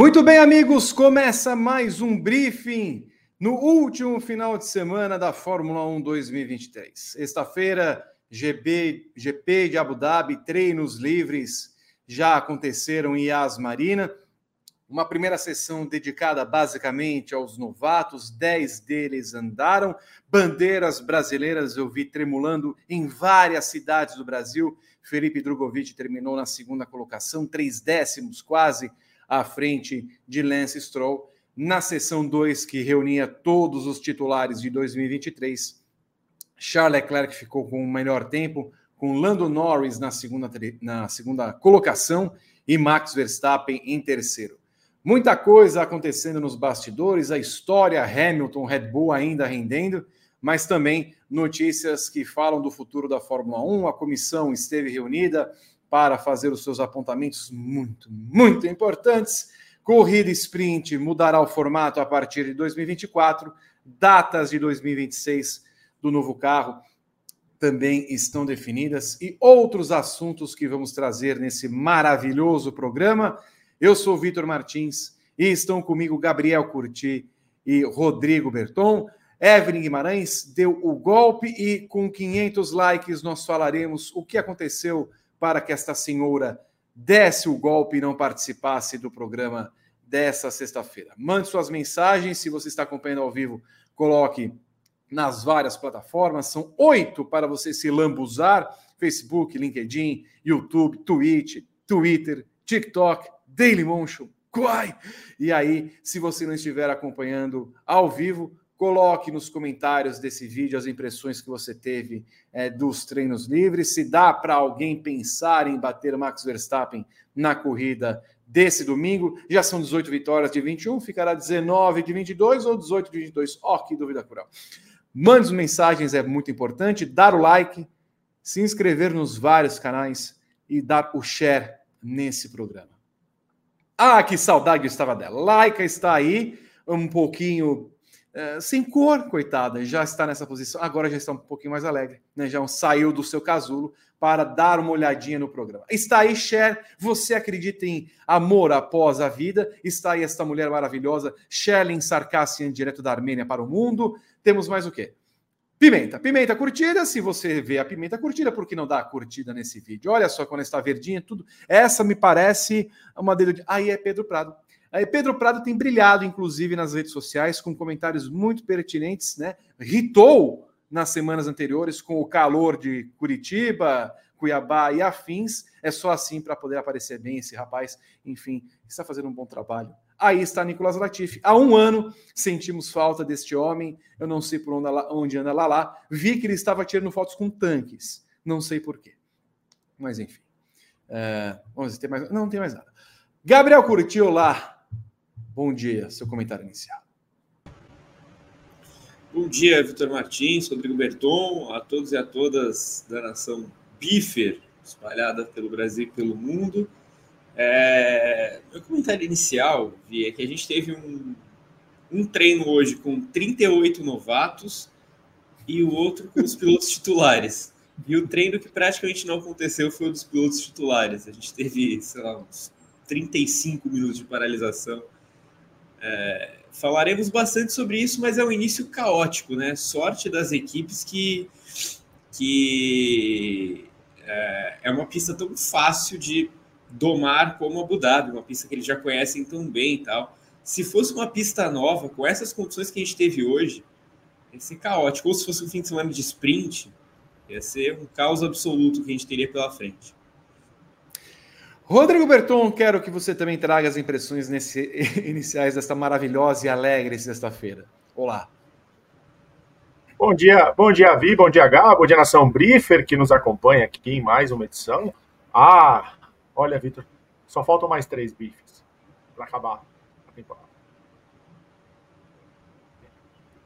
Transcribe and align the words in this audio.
Muito 0.00 0.22
bem, 0.22 0.38
amigos, 0.38 0.94
começa 0.94 1.54
mais 1.54 2.00
um 2.00 2.18
briefing 2.18 3.06
no 3.38 3.52
último 3.52 4.18
final 4.18 4.56
de 4.56 4.64
semana 4.64 5.18
da 5.18 5.30
Fórmula 5.30 5.86
1 5.86 6.00
2023. 6.00 6.90
Sexta-feira, 6.94 8.02
GP, 8.30 9.12
GP 9.14 9.68
de 9.68 9.76
Abu 9.76 9.94
Dhabi, 9.94 10.42
treinos 10.42 10.96
livres 10.96 11.76
já 12.06 12.38
aconteceram 12.38 13.14
em 13.14 13.26
Yas 13.26 13.58
Marina. 13.58 14.10
Uma 14.88 15.06
primeira 15.06 15.36
sessão 15.36 15.84
dedicada 15.86 16.46
basicamente 16.46 17.34
aos 17.34 17.58
novatos, 17.58 18.30
dez 18.30 18.80
deles 18.80 19.34
andaram. 19.34 19.94
Bandeiras 20.30 20.98
brasileiras 20.98 21.76
eu 21.76 21.90
vi 21.90 22.06
tremulando 22.06 22.74
em 22.88 23.06
várias 23.06 23.66
cidades 23.66 24.16
do 24.16 24.24
Brasil. 24.24 24.78
Felipe 25.02 25.42
Drogovic 25.42 25.92
terminou 25.92 26.36
na 26.36 26.46
segunda 26.46 26.86
colocação, 26.86 27.46
três 27.46 27.82
décimos 27.82 28.40
quase 28.40 28.90
à 29.30 29.44
frente 29.44 30.08
de 30.26 30.42
Lance 30.42 30.80
Stroll. 30.80 31.30
Na 31.56 31.80
sessão 31.80 32.26
2, 32.26 32.64
que 32.64 32.82
reunia 32.82 33.28
todos 33.28 33.86
os 33.86 34.00
titulares 34.00 34.60
de 34.60 34.68
2023, 34.68 35.80
Charles 36.56 37.00
Leclerc 37.00 37.34
ficou 37.34 37.68
com 37.68 37.82
o 37.82 37.90
melhor 37.90 38.28
tempo, 38.28 38.72
com 38.96 39.18
Lando 39.18 39.48
Norris 39.48 39.98
na 39.98 40.10
segunda, 40.10 40.50
na 40.82 41.08
segunda 41.08 41.52
colocação 41.52 42.34
e 42.66 42.76
Max 42.76 43.14
Verstappen 43.14 43.80
em 43.84 44.00
terceiro. 44.00 44.58
Muita 45.02 45.36
coisa 45.36 45.80
acontecendo 45.80 46.40
nos 46.40 46.54
bastidores, 46.54 47.30
a 47.30 47.38
história 47.38 48.04
Hamilton, 48.04 48.64
Red 48.66 48.90
Bull 48.90 49.12
ainda 49.12 49.46
rendendo, 49.46 50.06
mas 50.40 50.66
também 50.66 51.14
notícias 51.30 52.10
que 52.10 52.24
falam 52.24 52.60
do 52.60 52.70
futuro 52.70 53.08
da 53.08 53.20
Fórmula 53.20 53.62
1. 53.62 53.88
A 53.88 53.92
comissão 53.92 54.52
esteve 54.52 54.90
reunida, 54.90 55.50
para 55.90 56.16
fazer 56.16 56.52
os 56.52 56.62
seus 56.62 56.78
apontamentos 56.78 57.50
muito, 57.50 58.08
muito 58.10 58.66
importantes. 58.66 59.50
Corrida 59.82 60.30
sprint 60.30 60.96
mudará 60.96 61.40
o 61.40 61.48
formato 61.48 62.00
a 62.00 62.06
partir 62.06 62.44
de 62.44 62.54
2024. 62.54 63.52
Datas 63.84 64.50
de 64.50 64.58
2026 64.60 65.64
do 66.00 66.12
novo 66.12 66.34
carro 66.34 66.80
também 67.58 68.06
estão 68.08 68.46
definidas 68.46 69.20
e 69.20 69.36
outros 69.40 69.90
assuntos 69.90 70.54
que 70.54 70.68
vamos 70.68 70.92
trazer 70.92 71.38
nesse 71.38 71.68
maravilhoso 71.68 72.72
programa. 72.72 73.38
Eu 73.80 73.94
sou 73.94 74.16
Vitor 74.16 74.46
Martins 74.46 75.18
e 75.36 75.46
estão 75.46 75.82
comigo 75.82 76.16
Gabriel 76.18 76.68
Curti 76.68 77.28
e 77.66 77.82
Rodrigo 77.84 78.50
Berton. 78.50 79.08
Evelyn 79.40 79.82
Guimarães 79.82 80.44
deu 80.44 80.78
o 80.82 80.94
golpe 80.94 81.48
e 81.48 81.86
com 81.88 82.10
500 82.10 82.72
likes 82.72 83.22
nós 83.22 83.44
falaremos 83.44 84.14
o 84.14 84.24
que 84.24 84.38
aconteceu 84.38 85.10
para 85.40 85.60
que 85.60 85.72
esta 85.72 85.94
senhora 85.94 86.60
desse 86.94 87.48
o 87.48 87.56
golpe 87.56 87.96
e 87.96 88.00
não 88.00 88.14
participasse 88.14 88.98
do 88.98 89.10
programa 89.10 89.72
dessa 90.06 90.50
sexta-feira. 90.50 91.14
Mande 91.16 91.48
suas 91.48 91.70
mensagens, 91.70 92.38
se 92.38 92.50
você 92.50 92.68
está 92.68 92.82
acompanhando 92.82 93.22
ao 93.22 93.30
vivo, 93.32 93.62
coloque 93.94 94.52
nas 95.10 95.42
várias 95.42 95.76
plataformas, 95.76 96.46
são 96.46 96.74
oito 96.76 97.24
para 97.24 97.46
você 97.46 97.72
se 97.72 97.90
lambuzar: 97.90 98.68
Facebook, 98.98 99.56
LinkedIn, 99.56 100.24
YouTube, 100.44 100.98
Twitch, 100.98 101.64
Twitter, 101.86 102.46
TikTok, 102.64 103.28
Dailymotion, 103.46 104.28
Quai. 104.50 104.96
E 105.38 105.52
aí, 105.52 105.92
se 106.02 106.18
você 106.18 106.46
não 106.46 106.54
estiver 106.54 106.90
acompanhando 106.90 107.72
ao 107.86 108.10
vivo, 108.10 108.52
Coloque 108.80 109.30
nos 109.30 109.50
comentários 109.50 110.18
desse 110.18 110.48
vídeo 110.48 110.78
as 110.78 110.86
impressões 110.86 111.42
que 111.42 111.50
você 111.50 111.74
teve 111.74 112.24
é, 112.50 112.70
dos 112.70 113.04
treinos 113.04 113.46
livres. 113.46 113.92
Se 113.92 114.08
dá 114.08 114.32
para 114.32 114.54
alguém 114.54 115.02
pensar 115.02 115.66
em 115.66 115.78
bater 115.78 116.16
Max 116.16 116.42
Verstappen 116.42 117.04
na 117.36 117.54
corrida 117.54 118.24
desse 118.46 118.82
domingo. 118.82 119.38
Já 119.50 119.62
são 119.62 119.82
18 119.82 120.10
vitórias 120.10 120.50
de 120.50 120.62
21, 120.62 120.98
ficará 120.98 121.34
19 121.34 122.02
de 122.02 122.10
22 122.14 122.64
ou 122.64 122.78
18 122.78 123.12
de 123.12 123.18
22. 123.18 123.58
Ó, 123.62 123.74
oh, 123.74 123.84
que 123.84 123.94
dúvida 123.94 124.24
cruel. 124.24 124.46
Mande 125.12 125.52
mensagens, 125.52 126.14
é 126.14 126.22
muito 126.22 126.50
importante. 126.50 127.04
Dar 127.04 127.34
o 127.34 127.38
like, 127.38 127.86
se 128.42 128.62
inscrever 128.62 129.12
nos 129.12 129.36
vários 129.36 129.78
canais 129.78 130.40
e 130.66 130.80
dar 130.80 131.10
o 131.12 131.20
share 131.20 131.74
nesse 132.02 132.48
programa. 132.48 132.98
Ah, 133.98 134.22
que 134.22 134.38
saudade 134.38 134.84
eu 134.84 134.88
estava 134.88 135.14
dela. 135.14 135.38
Laika 135.38 135.84
está 135.84 136.14
aí, 136.14 136.58
um 136.88 137.06
pouquinho 137.06 137.92
é, 138.32 138.60
sem 138.60 138.82
cor, 138.84 139.28
coitada, 139.28 139.84
já 139.84 140.04
está 140.04 140.26
nessa 140.26 140.46
posição. 140.46 140.82
Agora 140.82 141.10
já 141.10 141.16
está 141.16 141.32
um 141.32 141.36
pouquinho 141.36 141.72
mais 141.72 141.84
alegre, 141.84 142.20
né? 142.34 142.48
Já 142.48 142.66
saiu 142.68 143.12
do 143.12 143.24
seu 143.24 143.40
casulo 143.40 143.92
para 144.20 144.44
dar 144.44 144.78
uma 144.78 144.90
olhadinha 144.90 145.38
no 145.38 145.48
programa. 145.48 145.84
Está 145.90 146.18
aí, 146.20 146.36
Cher. 146.36 146.84
Você 146.98 147.34
acredita 147.34 147.86
em 147.86 148.10
amor 148.26 148.70
após 148.70 149.20
a 149.20 149.28
vida? 149.28 149.74
Está 149.82 150.12
aí 150.12 150.22
esta 150.22 150.44
mulher 150.44 150.68
maravilhosa, 150.70 151.34
Sherlyn 151.48 152.00
Sarkassian, 152.00 152.70
direto 152.70 153.02
da 153.02 153.10
Armênia 153.10 153.46
para 153.46 153.62
o 153.62 153.66
mundo. 153.66 154.14
Temos 154.42 154.68
mais 154.68 154.86
o 154.86 154.92
quê? 154.92 155.14
Pimenta. 155.78 156.20
Pimenta 156.20 156.54
curtida. 156.54 157.06
Se 157.06 157.22
você 157.22 157.62
vê 157.62 157.78
a 157.78 157.84
pimenta 157.86 158.18
curtida, 158.18 158.52
por 158.52 158.66
que 158.66 158.76
não 158.76 158.86
dá 158.86 158.98
a 158.98 159.04
curtida 159.04 159.54
nesse 159.54 159.80
vídeo? 159.80 160.12
Olha 160.12 160.28
só 160.28 160.44
quando 160.44 160.60
está 160.60 160.78
verdinha, 160.78 161.22
tudo. 161.22 161.46
Essa 161.66 162.04
me 162.04 162.14
parece 162.14 162.90
uma 163.16 163.34
dedo 163.34 163.54
de. 163.54 163.64
Aí 163.66 163.88
é 163.88 163.96
Pedro 163.96 164.22
Prado. 164.24 164.54
Aí 164.92 165.06
Pedro 165.06 165.38
Prado 165.38 165.62
tem 165.62 165.76
brilhado, 165.76 166.24
inclusive, 166.24 166.74
nas 166.74 166.94
redes 166.94 167.12
sociais, 167.12 167.60
com 167.60 167.74
comentários 167.74 168.28
muito 168.28 168.64
pertinentes, 168.64 169.36
né? 169.36 169.56
Ritou 169.78 170.68
nas 170.90 171.10
semanas 171.10 171.46
anteriores 171.46 172.02
com 172.02 172.20
o 172.20 172.26
calor 172.26 172.76
de 172.76 173.04
Curitiba, 173.16 174.12
Cuiabá 174.36 174.92
e 174.92 175.00
afins. 175.00 175.66
É 175.82 175.90
só 175.90 176.10
assim 176.10 176.40
para 176.40 176.56
poder 176.56 176.78
aparecer 176.78 177.18
bem 177.18 177.38
esse 177.38 177.54
rapaz. 177.54 177.98
Enfim, 178.24 178.64
está 178.88 179.04
fazendo 179.04 179.28
um 179.28 179.32
bom 179.32 179.46
trabalho. 179.46 179.94
Aí 180.18 180.40
está 180.40 180.64
Nicolas 180.64 180.96
Latifi. 180.96 181.40
Há 181.42 181.56
um 181.56 181.76
ano 181.76 182.12
sentimos 182.34 182.90
falta 182.90 183.24
deste 183.24 183.54
homem. 183.54 183.98
Eu 184.18 184.26
não 184.26 184.42
sei 184.42 184.58
por 184.58 184.74
onde, 184.74 185.38
anda 185.38 185.52
lá 185.52 185.66
lá. 185.66 185.96
Vi 186.10 186.38
que 186.38 186.46
ele 186.46 186.54
estava 186.54 186.84
tirando 186.84 187.12
fotos 187.12 187.34
com 187.34 187.48
tanques. 187.48 188.26
Não 188.44 188.60
sei 188.60 188.80
por 188.80 188.98
quê. 188.98 189.14
Mas 189.96 190.18
enfim. 190.18 190.40
Uh, 191.08 191.58
vamos 191.74 191.92
ver, 191.94 192.00
tem 192.00 192.10
mais. 192.10 192.30
Não, 192.30 192.42
não 192.42 192.48
tem 192.48 192.60
mais 192.60 192.74
nada. 192.74 192.90
Gabriel 193.44 193.82
Curti, 193.84 194.20
olá. 194.20 194.79
Bom 195.52 195.74
dia, 195.74 196.08
seu 196.10 196.28
comentário 196.28 196.64
inicial. 196.64 197.02
Bom 199.34 199.48
dia, 199.48 199.82
Vitor 199.82 200.08
Martins, 200.08 200.68
Rodrigo 200.68 200.94
Berton, 200.94 201.72
a 201.74 201.80
todos 201.80 202.12
e 202.12 202.16
a 202.16 202.22
todas 202.22 203.04
da 203.08 203.20
nação 203.20 203.70
Bifer, 203.98 204.60
espalhada 204.84 205.44
pelo 205.44 205.68
Brasil 205.68 206.04
e 206.04 206.10
pelo 206.10 206.36
mundo. 206.36 206.88
É... 207.56 208.60
Meu 208.72 208.80
comentário 208.80 209.24
inicial, 209.24 209.92
Vi, 210.08 210.24
é 210.24 210.30
que 210.30 210.40
a 210.40 210.46
gente 210.46 210.68
teve 210.68 210.92
um, 210.92 211.34
um 212.12 212.24
treino 212.24 212.68
hoje 212.68 212.94
com 212.94 213.20
38 213.20 214.04
novatos 214.04 214.88
e 215.66 215.82
o 215.82 215.92
outro 215.92 216.28
com 216.28 216.42
os 216.42 216.54
pilotos 216.54 216.90
titulares. 216.90 217.74
E 218.06 218.16
o 218.16 218.28
treino 218.28 218.60
que 218.60 218.68
praticamente 218.68 219.26
não 219.26 219.40
aconteceu 219.40 219.90
foi 219.90 220.10
o 220.10 220.12
dos 220.12 220.22
pilotos 220.22 220.60
titulares. 220.60 221.26
A 221.26 221.32
gente 221.32 221.52
teve, 221.52 222.00
sei 222.00 222.22
lá, 222.22 222.38
uns 222.38 222.72
35 223.08 223.88
minutos 223.88 224.18
de 224.18 224.24
paralisação 224.24 225.02
é, 226.00 226.60
falaremos 226.72 227.28
bastante 227.28 227.72
sobre 227.72 227.98
isso, 227.98 228.20
mas 228.20 228.38
é 228.38 228.44
um 228.44 228.50
início 228.50 228.86
caótico, 228.86 229.54
né? 229.54 229.74
Sorte 229.76 230.28
das 230.28 230.52
equipes 230.52 231.04
que, 231.04 231.48
que 232.32 233.88
é, 234.22 234.78
é 234.84 234.90
uma 234.90 235.06
pista 235.06 235.34
tão 235.34 235.56
fácil 235.56 236.18
de 236.18 236.50
domar 236.90 237.58
como 237.58 237.80
Abu 237.80 237.98
Dhabi, 237.98 238.30
uma 238.30 238.42
pista 238.42 238.66
que 238.66 238.74
eles 238.74 238.86
já 238.86 238.96
conhecem 238.96 239.44
tão 239.44 239.68
bem 239.68 239.94
e 239.94 239.98
tal. 239.98 240.36
Se 240.62 240.84
fosse 240.84 241.12
uma 241.12 241.26
pista 241.26 241.70
nova, 241.70 242.08
com 242.08 242.26
essas 242.26 242.52
condições 242.52 242.90
que 242.90 243.00
a 243.00 243.04
gente 243.04 243.16
teve 243.16 243.44
hoje, 243.44 243.84
ia 244.52 244.60
ser 244.60 244.76
caótico. 244.76 245.28
Ou 245.28 245.34
se 245.34 245.44
fosse 245.44 245.64
um 245.64 245.68
fim 245.68 245.80
de 245.80 245.88
semana 245.88 246.10
de 246.10 246.20
sprint, 246.20 246.92
ia 247.48 247.60
ser 247.60 247.98
um 247.98 248.06
caos 248.06 248.42
absoluto 248.42 249.02
que 249.02 249.10
a 249.10 249.12
gente 249.12 249.26
teria 249.26 249.50
pela 249.50 249.70
frente. 249.70 250.14
Rodrigo 251.90 252.24
Berton, 252.24 252.70
quero 252.70 253.02
que 253.02 253.10
você 253.10 253.34
também 253.34 253.58
traga 253.58 253.88
as 253.88 253.96
impressões 253.96 254.48
nesse, 254.48 254.80
iniciais 255.28 255.74
desta 255.74 255.92
maravilhosa 255.92 256.66
e 256.66 256.68
alegre 256.68 257.18
sexta-feira. 257.18 257.84
Olá. 258.14 258.48
Bom 260.16 260.32
dia, 260.32 260.72
bom 260.76 260.92
dia, 260.92 261.16
Vi, 261.16 261.34
bom 261.34 261.50
dia, 261.50 261.66
Gá, 261.66 261.92
bom 261.96 262.06
dia, 262.06 262.16
Nação 262.16 262.48
Briefer, 262.48 263.04
que 263.04 263.16
nos 263.16 263.32
acompanha 263.32 263.86
aqui 263.86 264.12
em 264.12 264.22
mais 264.22 264.52
uma 264.52 264.66
edição. 264.66 265.12
Ah, 265.52 266.12
olha, 266.54 266.78
Vitor, 266.78 267.04
só 267.44 267.64
faltam 267.64 267.88
mais 267.88 268.06
três 268.06 268.32
bifes 268.32 268.84
para 269.34 269.46
acabar 269.46 269.82
a 270.28 270.32
temporada. 270.32 270.68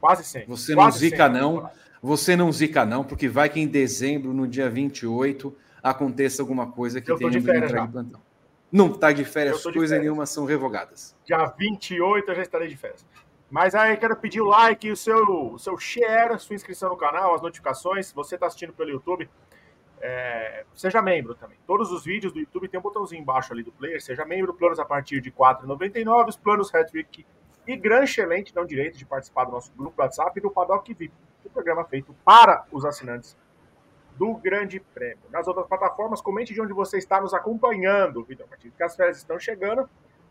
Quase 0.00 0.24
100. 0.24 0.46
Você 0.46 0.74
não 0.74 0.90
zica, 0.90 1.28
não. 1.28 1.70
Você 2.02 2.36
não 2.36 2.50
zica, 2.50 2.86
não, 2.86 3.04
porque 3.04 3.28
vai 3.28 3.50
que 3.50 3.60
em 3.60 3.66
dezembro, 3.66 4.32
no 4.32 4.48
dia 4.48 4.70
28 4.70 5.54
aconteça 5.84 6.40
alguma 6.40 6.72
coisa 6.72 6.98
que 6.98 7.14
tenha 7.14 7.30
que 7.30 7.36
entrar 7.36 7.86
de 7.86 7.92
plantão. 7.92 8.20
Não 8.72 8.86
está 8.86 9.12
de 9.12 9.24
férias, 9.24 9.62
coisas 9.62 10.00
nenhuma 10.00 10.24
são 10.24 10.46
revogadas. 10.46 11.14
Dia 11.24 11.44
28 11.44 12.30
eu 12.30 12.34
já 12.34 12.42
estarei 12.42 12.68
de 12.68 12.76
férias. 12.76 13.06
Mas 13.50 13.74
aí 13.74 13.96
quero 13.98 14.16
pedir 14.16 14.40
o 14.40 14.46
like, 14.46 14.90
o 14.90 14.96
seu, 14.96 15.52
o 15.52 15.58
seu 15.58 15.78
share, 15.78 16.36
sua 16.40 16.56
inscrição 16.56 16.88
no 16.88 16.96
canal, 16.96 17.34
as 17.34 17.42
notificações. 17.42 18.06
Se 18.06 18.14
você 18.14 18.34
está 18.34 18.46
assistindo 18.46 18.72
pelo 18.72 18.90
YouTube, 18.90 19.28
é, 20.00 20.64
seja 20.74 21.00
membro 21.02 21.34
também. 21.34 21.58
Todos 21.66 21.92
os 21.92 22.04
vídeos 22.04 22.32
do 22.32 22.40
YouTube 22.40 22.66
tem 22.66 22.80
um 22.80 22.82
botãozinho 22.82 23.20
embaixo 23.20 23.52
ali 23.52 23.62
do 23.62 23.70
player. 23.70 24.02
Seja 24.02 24.24
membro, 24.24 24.54
planos 24.54 24.80
a 24.80 24.84
partir 24.84 25.20
de 25.20 25.28
R$ 25.28 25.36
4,99, 25.36 26.30
os 26.30 26.36
planos 26.36 26.74
Hattrick 26.74 27.24
e 27.66 27.76
Gran 27.76 28.02
Excelente 28.02 28.52
dão 28.52 28.64
direito 28.64 28.98
de 28.98 29.04
participar 29.04 29.44
do 29.44 29.52
nosso 29.52 29.70
grupo 29.76 30.02
WhatsApp 30.02 30.32
e 30.36 30.42
do 30.42 30.50
Paddock 30.50 30.92
VIP, 30.92 31.14
o 31.44 31.50
programa 31.50 31.84
feito 31.84 32.14
para 32.24 32.64
os 32.72 32.84
assinantes 32.84 33.36
do 34.16 34.34
Grande 34.34 34.80
Prêmio. 34.80 35.24
Nas 35.30 35.46
outras 35.46 35.66
plataformas, 35.66 36.20
comente 36.20 36.54
de 36.54 36.60
onde 36.60 36.72
você 36.72 36.98
está 36.98 37.20
nos 37.20 37.34
acompanhando, 37.34 38.22
Vitor 38.24 38.46
Martins, 38.48 38.70
porque 38.70 38.82
as 38.82 38.96
férias 38.96 39.18
estão 39.18 39.38
chegando 39.38 39.88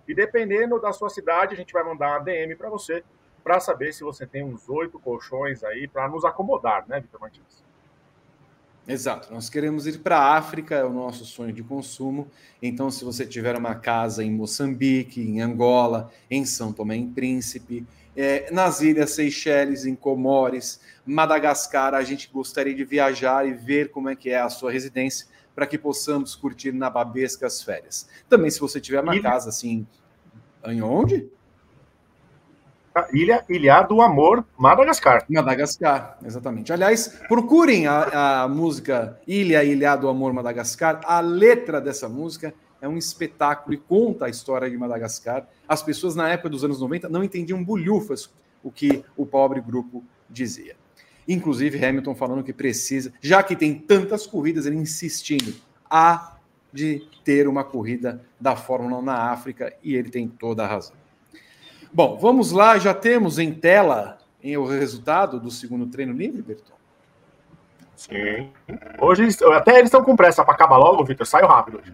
e 0.08 0.14
dependendo 0.14 0.80
da 0.80 0.92
sua 0.92 1.10
cidade, 1.10 1.54
a 1.54 1.58
gente 1.58 1.74
vai 1.74 1.84
mandar 1.84 2.10
uma 2.10 2.20
DM 2.20 2.56
para 2.56 2.70
você 2.70 3.04
para 3.44 3.60
saber 3.60 3.94
se 3.94 4.04
você 4.04 4.26
tem 4.26 4.44
uns 4.44 4.70
oito 4.70 4.98
colchões 5.00 5.64
aí 5.64 5.88
para 5.88 6.08
nos 6.08 6.24
acomodar, 6.24 6.86
né, 6.88 7.00
Vitor 7.02 7.20
Martins? 7.20 7.64
Exato, 8.86 9.34
nós 9.34 9.50
queremos 9.50 9.88
ir 9.88 10.00
para 10.00 10.18
a 10.18 10.38
África, 10.38 10.76
é 10.76 10.84
o 10.84 10.92
nosso 10.92 11.24
sonho 11.24 11.54
de 11.54 11.64
consumo. 11.64 12.28
Então, 12.62 12.92
se 12.92 13.06
você 13.06 13.26
tiver 13.26 13.56
uma 13.56 13.76
casa 13.76 14.24
em 14.24 14.32
Moçambique, 14.32 15.22
em 15.22 15.42
Angola, 15.42 16.12
em 16.30 16.44
São 16.46 16.74
Tomé 16.74 16.98
em 16.98 17.10
Príncipe, 17.10 17.88
é, 18.16 18.52
nas 18.52 18.82
ilhas 18.82 19.12
Seychelles, 19.12 19.86
em 19.86 19.96
Comores, 19.96 20.80
Madagascar, 21.06 21.94
a 21.94 22.04
gente 22.04 22.30
gostaria 22.32 22.74
de 22.74 22.84
viajar 22.84 23.48
e 23.48 23.54
ver 23.54 23.92
como 23.92 24.10
é 24.10 24.16
que 24.16 24.30
é 24.30 24.40
a 24.40 24.50
sua 24.50 24.72
residência 24.72 25.28
para 25.56 25.68
que 25.68 25.78
possamos 25.78 26.36
curtir 26.36 26.72
na 26.72 26.90
Babesca 26.90 27.46
as 27.46 27.62
férias. 27.62 28.08
Também, 28.28 28.50
se 28.50 28.60
você 28.60 28.80
tiver 28.80 29.02
uma 29.02 29.16
Ilha... 29.16 29.24
casa 29.24 29.50
assim, 29.50 29.86
em 30.66 30.82
onde? 30.82 31.30
Ilha, 33.12 33.44
Ilha 33.50 33.82
do 33.82 34.02
Amor, 34.02 34.46
Madagascar. 34.58 35.26
Madagascar, 35.28 36.18
exatamente. 36.24 36.72
Aliás, 36.72 37.20
procurem 37.28 37.88
a, 37.88 38.44
a 38.44 38.48
música 38.48 39.20
Ilha, 39.28 39.64
Ilha 39.64 39.96
do 39.96 40.08
Amor, 40.08 40.32
Madagascar. 40.32 41.02
A 41.04 41.20
letra 41.20 41.82
dessa 41.82 42.08
música 42.08 42.54
é 42.84 42.90
um 42.90 42.98
espetáculo 42.98 43.74
e 43.74 43.78
conta 43.78 44.26
a 44.26 44.30
história 44.30 44.70
de 44.70 44.78
Madagascar. 44.78 45.48
As 45.66 45.82
pessoas 45.82 46.16
na 46.16 46.28
época 46.28 46.50
dos 46.50 46.66
anos 46.66 46.82
90 46.82 47.08
não 47.08 47.24
entendiam 47.24 47.64
bulhufas 47.64 48.30
o 48.62 48.70
que 48.70 49.06
o 49.16 49.26
pobre 49.26 49.62
grupo 49.62 50.04
dizia. 50.30 50.76
Inclusive 51.26 51.84
Hamilton 51.84 52.14
falando 52.14 52.44
que 52.44 52.52
precisa, 52.52 53.14
já 53.22 53.42
que 53.42 53.56
tem 53.56 53.74
tantas 53.74 54.28
corridas, 54.28 54.66
ele 54.66 54.76
insistindo, 54.76 55.56
há 55.90 56.36
de 56.74 57.08
ter 57.24 57.48
uma 57.48 57.64
corrida 57.64 58.22
da 58.38 58.54
Fórmula 58.54 58.98
1 58.98 59.02
na 59.02 59.32
África 59.32 59.74
e 59.82 59.96
ele 59.96 60.10
tem 60.10 60.28
toda 60.28 60.66
a 60.66 60.68
razão. 60.68 60.98
Bom, 61.94 62.18
vamos 62.18 62.52
lá, 62.52 62.78
já 62.78 62.94
temos 62.94 63.40
em 63.40 63.54
tela 63.54 64.18
o 64.44 64.66
resultado 64.66 65.40
do 65.40 65.50
segundo 65.50 65.88
treino 65.88 66.12
livre, 66.12 66.42
Berton? 66.42 66.74
Sim. 67.96 68.52
Hoje 69.00 69.26
até 69.56 69.76
eles 69.76 69.86
estão 69.86 70.04
com 70.04 70.18
pressa 70.18 70.44
para 70.44 70.54
acabar 70.54 70.76
logo, 70.76 71.06
Vitor. 71.06 71.26
Saiu 71.26 71.48
rápido 71.48 71.80
hoje 71.80 71.94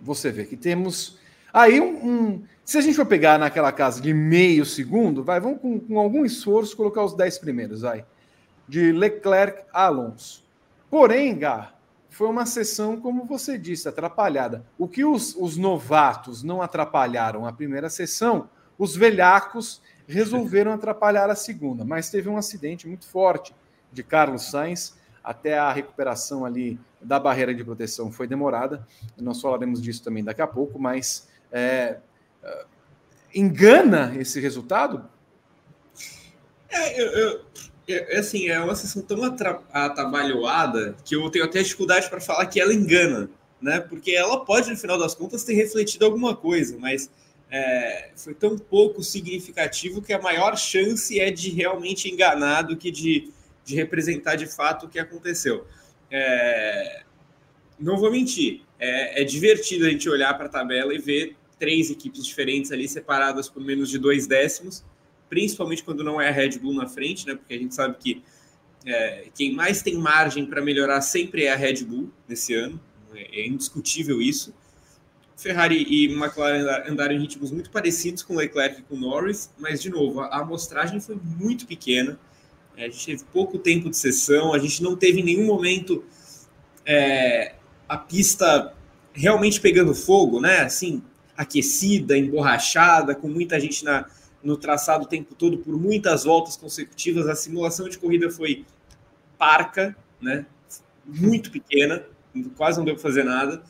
você 0.00 0.30
vê 0.30 0.44
que 0.44 0.56
temos 0.56 1.18
aí 1.52 1.80
um, 1.80 2.06
um, 2.06 2.42
Se 2.64 2.78
a 2.78 2.80
gente 2.80 2.96
for 2.96 3.06
pegar 3.06 3.38
naquela 3.38 3.72
casa 3.72 4.00
de 4.00 4.12
meio 4.12 4.64
segundo, 4.64 5.22
vai, 5.24 5.40
vamos 5.40 5.60
com, 5.60 5.78
com 5.80 5.98
algum 5.98 6.24
esforço 6.24 6.76
colocar 6.76 7.04
os 7.04 7.14
dez 7.14 7.38
primeiros, 7.38 7.82
vai. 7.82 8.04
De 8.68 8.92
Leclerc 8.92 9.62
a 9.72 9.86
Alonso. 9.86 10.44
Porém, 10.90 11.38
Gá, 11.38 11.72
foi 12.10 12.28
uma 12.28 12.46
sessão, 12.46 13.00
como 13.00 13.24
você 13.24 13.56
disse, 13.56 13.88
atrapalhada. 13.88 14.64
O 14.76 14.88
que 14.88 15.04
os, 15.04 15.34
os 15.36 15.56
novatos 15.56 16.42
não 16.42 16.60
atrapalharam 16.60 17.46
a 17.46 17.52
primeira 17.52 17.88
sessão, 17.88 18.48
os 18.78 18.96
velhacos 18.96 19.80
resolveram 20.06 20.72
atrapalhar 20.74 21.30
a 21.30 21.34
segunda. 21.34 21.84
Mas 21.84 22.10
teve 22.10 22.28
um 22.28 22.36
acidente 22.36 22.88
muito 22.88 23.06
forte 23.06 23.54
de 23.92 24.02
Carlos 24.02 24.50
Sainz 24.50 24.96
até 25.22 25.58
a 25.58 25.72
recuperação 25.72 26.44
ali 26.44 26.78
da 27.00 27.18
barreira 27.18 27.54
de 27.54 27.64
proteção 27.64 28.10
foi 28.10 28.26
demorada. 28.26 28.86
Nós 29.16 29.40
falaremos 29.40 29.80
disso 29.80 30.02
também 30.02 30.24
daqui 30.24 30.42
a 30.42 30.46
pouco, 30.46 30.78
mas 30.78 31.28
é, 31.52 31.98
é 32.42 32.64
engana 33.34 34.14
esse 34.18 34.40
resultado? 34.40 35.08
É, 36.70 37.00
eu, 37.00 37.06
eu, 37.06 37.40
é, 37.88 38.18
assim, 38.18 38.48
é 38.48 38.60
uma 38.60 38.74
sessão 38.74 39.02
tão 39.02 39.18
atabalhoada 39.72 40.94
que 41.04 41.16
eu 41.16 41.30
tenho 41.30 41.44
até 41.44 41.62
dificuldade 41.62 42.08
para 42.08 42.20
falar 42.20 42.46
que 42.46 42.60
ela 42.60 42.74
engana, 42.74 43.30
né? 43.60 43.80
Porque 43.80 44.12
ela 44.12 44.44
pode, 44.44 44.70
no 44.70 44.76
final 44.76 44.98
das 44.98 45.14
contas, 45.14 45.44
ter 45.44 45.54
refletido 45.54 46.04
alguma 46.04 46.36
coisa, 46.36 46.76
mas 46.78 47.10
é, 47.50 48.10
foi 48.14 48.34
tão 48.34 48.58
pouco 48.58 49.02
significativo 49.02 50.02
que 50.02 50.12
a 50.12 50.20
maior 50.20 50.56
chance 50.56 51.18
é 51.18 51.30
de 51.30 51.50
realmente 51.50 52.10
enganar 52.10 52.62
do 52.62 52.76
que 52.76 52.90
de 52.90 53.32
de 53.68 53.76
representar 53.76 54.36
de 54.36 54.46
fato 54.46 54.86
o 54.86 54.88
que 54.88 54.98
aconteceu. 54.98 55.66
É, 56.10 57.02
não 57.78 57.98
vou 57.98 58.10
mentir, 58.10 58.62
é, 58.78 59.20
é, 59.20 59.24
divertido 59.24 59.84
a 59.84 59.90
gente 59.90 60.08
olhar 60.08 60.32
para 60.34 60.46
a 60.46 60.48
tabela 60.48 60.94
e 60.94 60.98
ver 60.98 61.36
três 61.58 61.90
equipes 61.90 62.24
diferentes 62.24 62.72
ali 62.72 62.88
separadas 62.88 63.48
por 63.48 63.62
menos 63.62 63.90
de 63.90 63.98
dois 63.98 64.26
décimos, 64.26 64.82
principalmente 65.28 65.84
quando 65.84 66.02
não 66.02 66.18
é 66.18 66.28
a 66.28 66.32
Red 66.32 66.58
Bull 66.58 66.72
na 66.72 66.88
frente, 66.88 67.26
né? 67.26 67.34
Porque 67.34 67.52
a 67.52 67.58
gente 67.58 67.74
sabe 67.74 67.96
que 67.98 68.22
é, 68.86 69.26
quem 69.34 69.54
mais 69.54 69.82
tem 69.82 69.96
margem 69.98 70.46
para 70.46 70.62
melhorar 70.62 71.02
sempre 71.02 71.44
é 71.44 71.52
a 71.52 71.56
Red 71.56 71.84
Bull 71.84 72.10
nesse 72.26 72.54
ano, 72.54 72.80
é, 73.14 73.42
é 73.42 73.46
indiscutível 73.46 74.22
isso. 74.22 74.54
Ferrari 75.36 75.84
e 75.88 76.06
McLaren 76.06 76.64
andaram 76.88 77.14
em 77.14 77.20
ritmos 77.20 77.50
muito 77.50 77.70
parecidos 77.70 78.22
com 78.22 78.34
Leclerc 78.34 78.80
e 78.80 78.82
com 78.82 78.96
Norris, 78.96 79.50
mas 79.58 79.80
de 79.80 79.90
novo, 79.90 80.20
a 80.20 80.40
amostragem 80.40 81.00
foi 81.00 81.16
muito 81.22 81.66
pequena. 81.66 82.18
É, 82.78 82.84
a 82.84 82.88
gente 82.88 83.06
teve 83.06 83.24
pouco 83.32 83.58
tempo 83.58 83.90
de 83.90 83.96
sessão, 83.96 84.54
a 84.54 84.58
gente 84.58 84.80
não 84.84 84.94
teve 84.94 85.20
em 85.20 85.24
nenhum 85.24 85.44
momento 85.44 86.04
é, 86.86 87.56
a 87.88 87.98
pista 87.98 88.72
realmente 89.12 89.60
pegando 89.60 89.92
fogo, 89.92 90.40
né? 90.40 90.60
Assim, 90.60 91.02
aquecida, 91.36 92.16
emborrachada, 92.16 93.16
com 93.16 93.26
muita 93.26 93.58
gente 93.58 93.84
na, 93.84 94.06
no 94.44 94.56
traçado 94.56 95.04
o 95.04 95.08
tempo 95.08 95.34
todo 95.34 95.58
por 95.58 95.76
muitas 95.76 96.22
voltas 96.22 96.56
consecutivas. 96.56 97.26
A 97.26 97.34
simulação 97.34 97.88
de 97.88 97.98
corrida 97.98 98.30
foi 98.30 98.64
parca, 99.36 99.96
né? 100.20 100.46
Muito 101.04 101.50
pequena, 101.50 102.04
quase 102.56 102.78
não 102.78 102.84
deu 102.84 102.94
para 102.94 103.02
fazer 103.02 103.24
nada. 103.24 103.60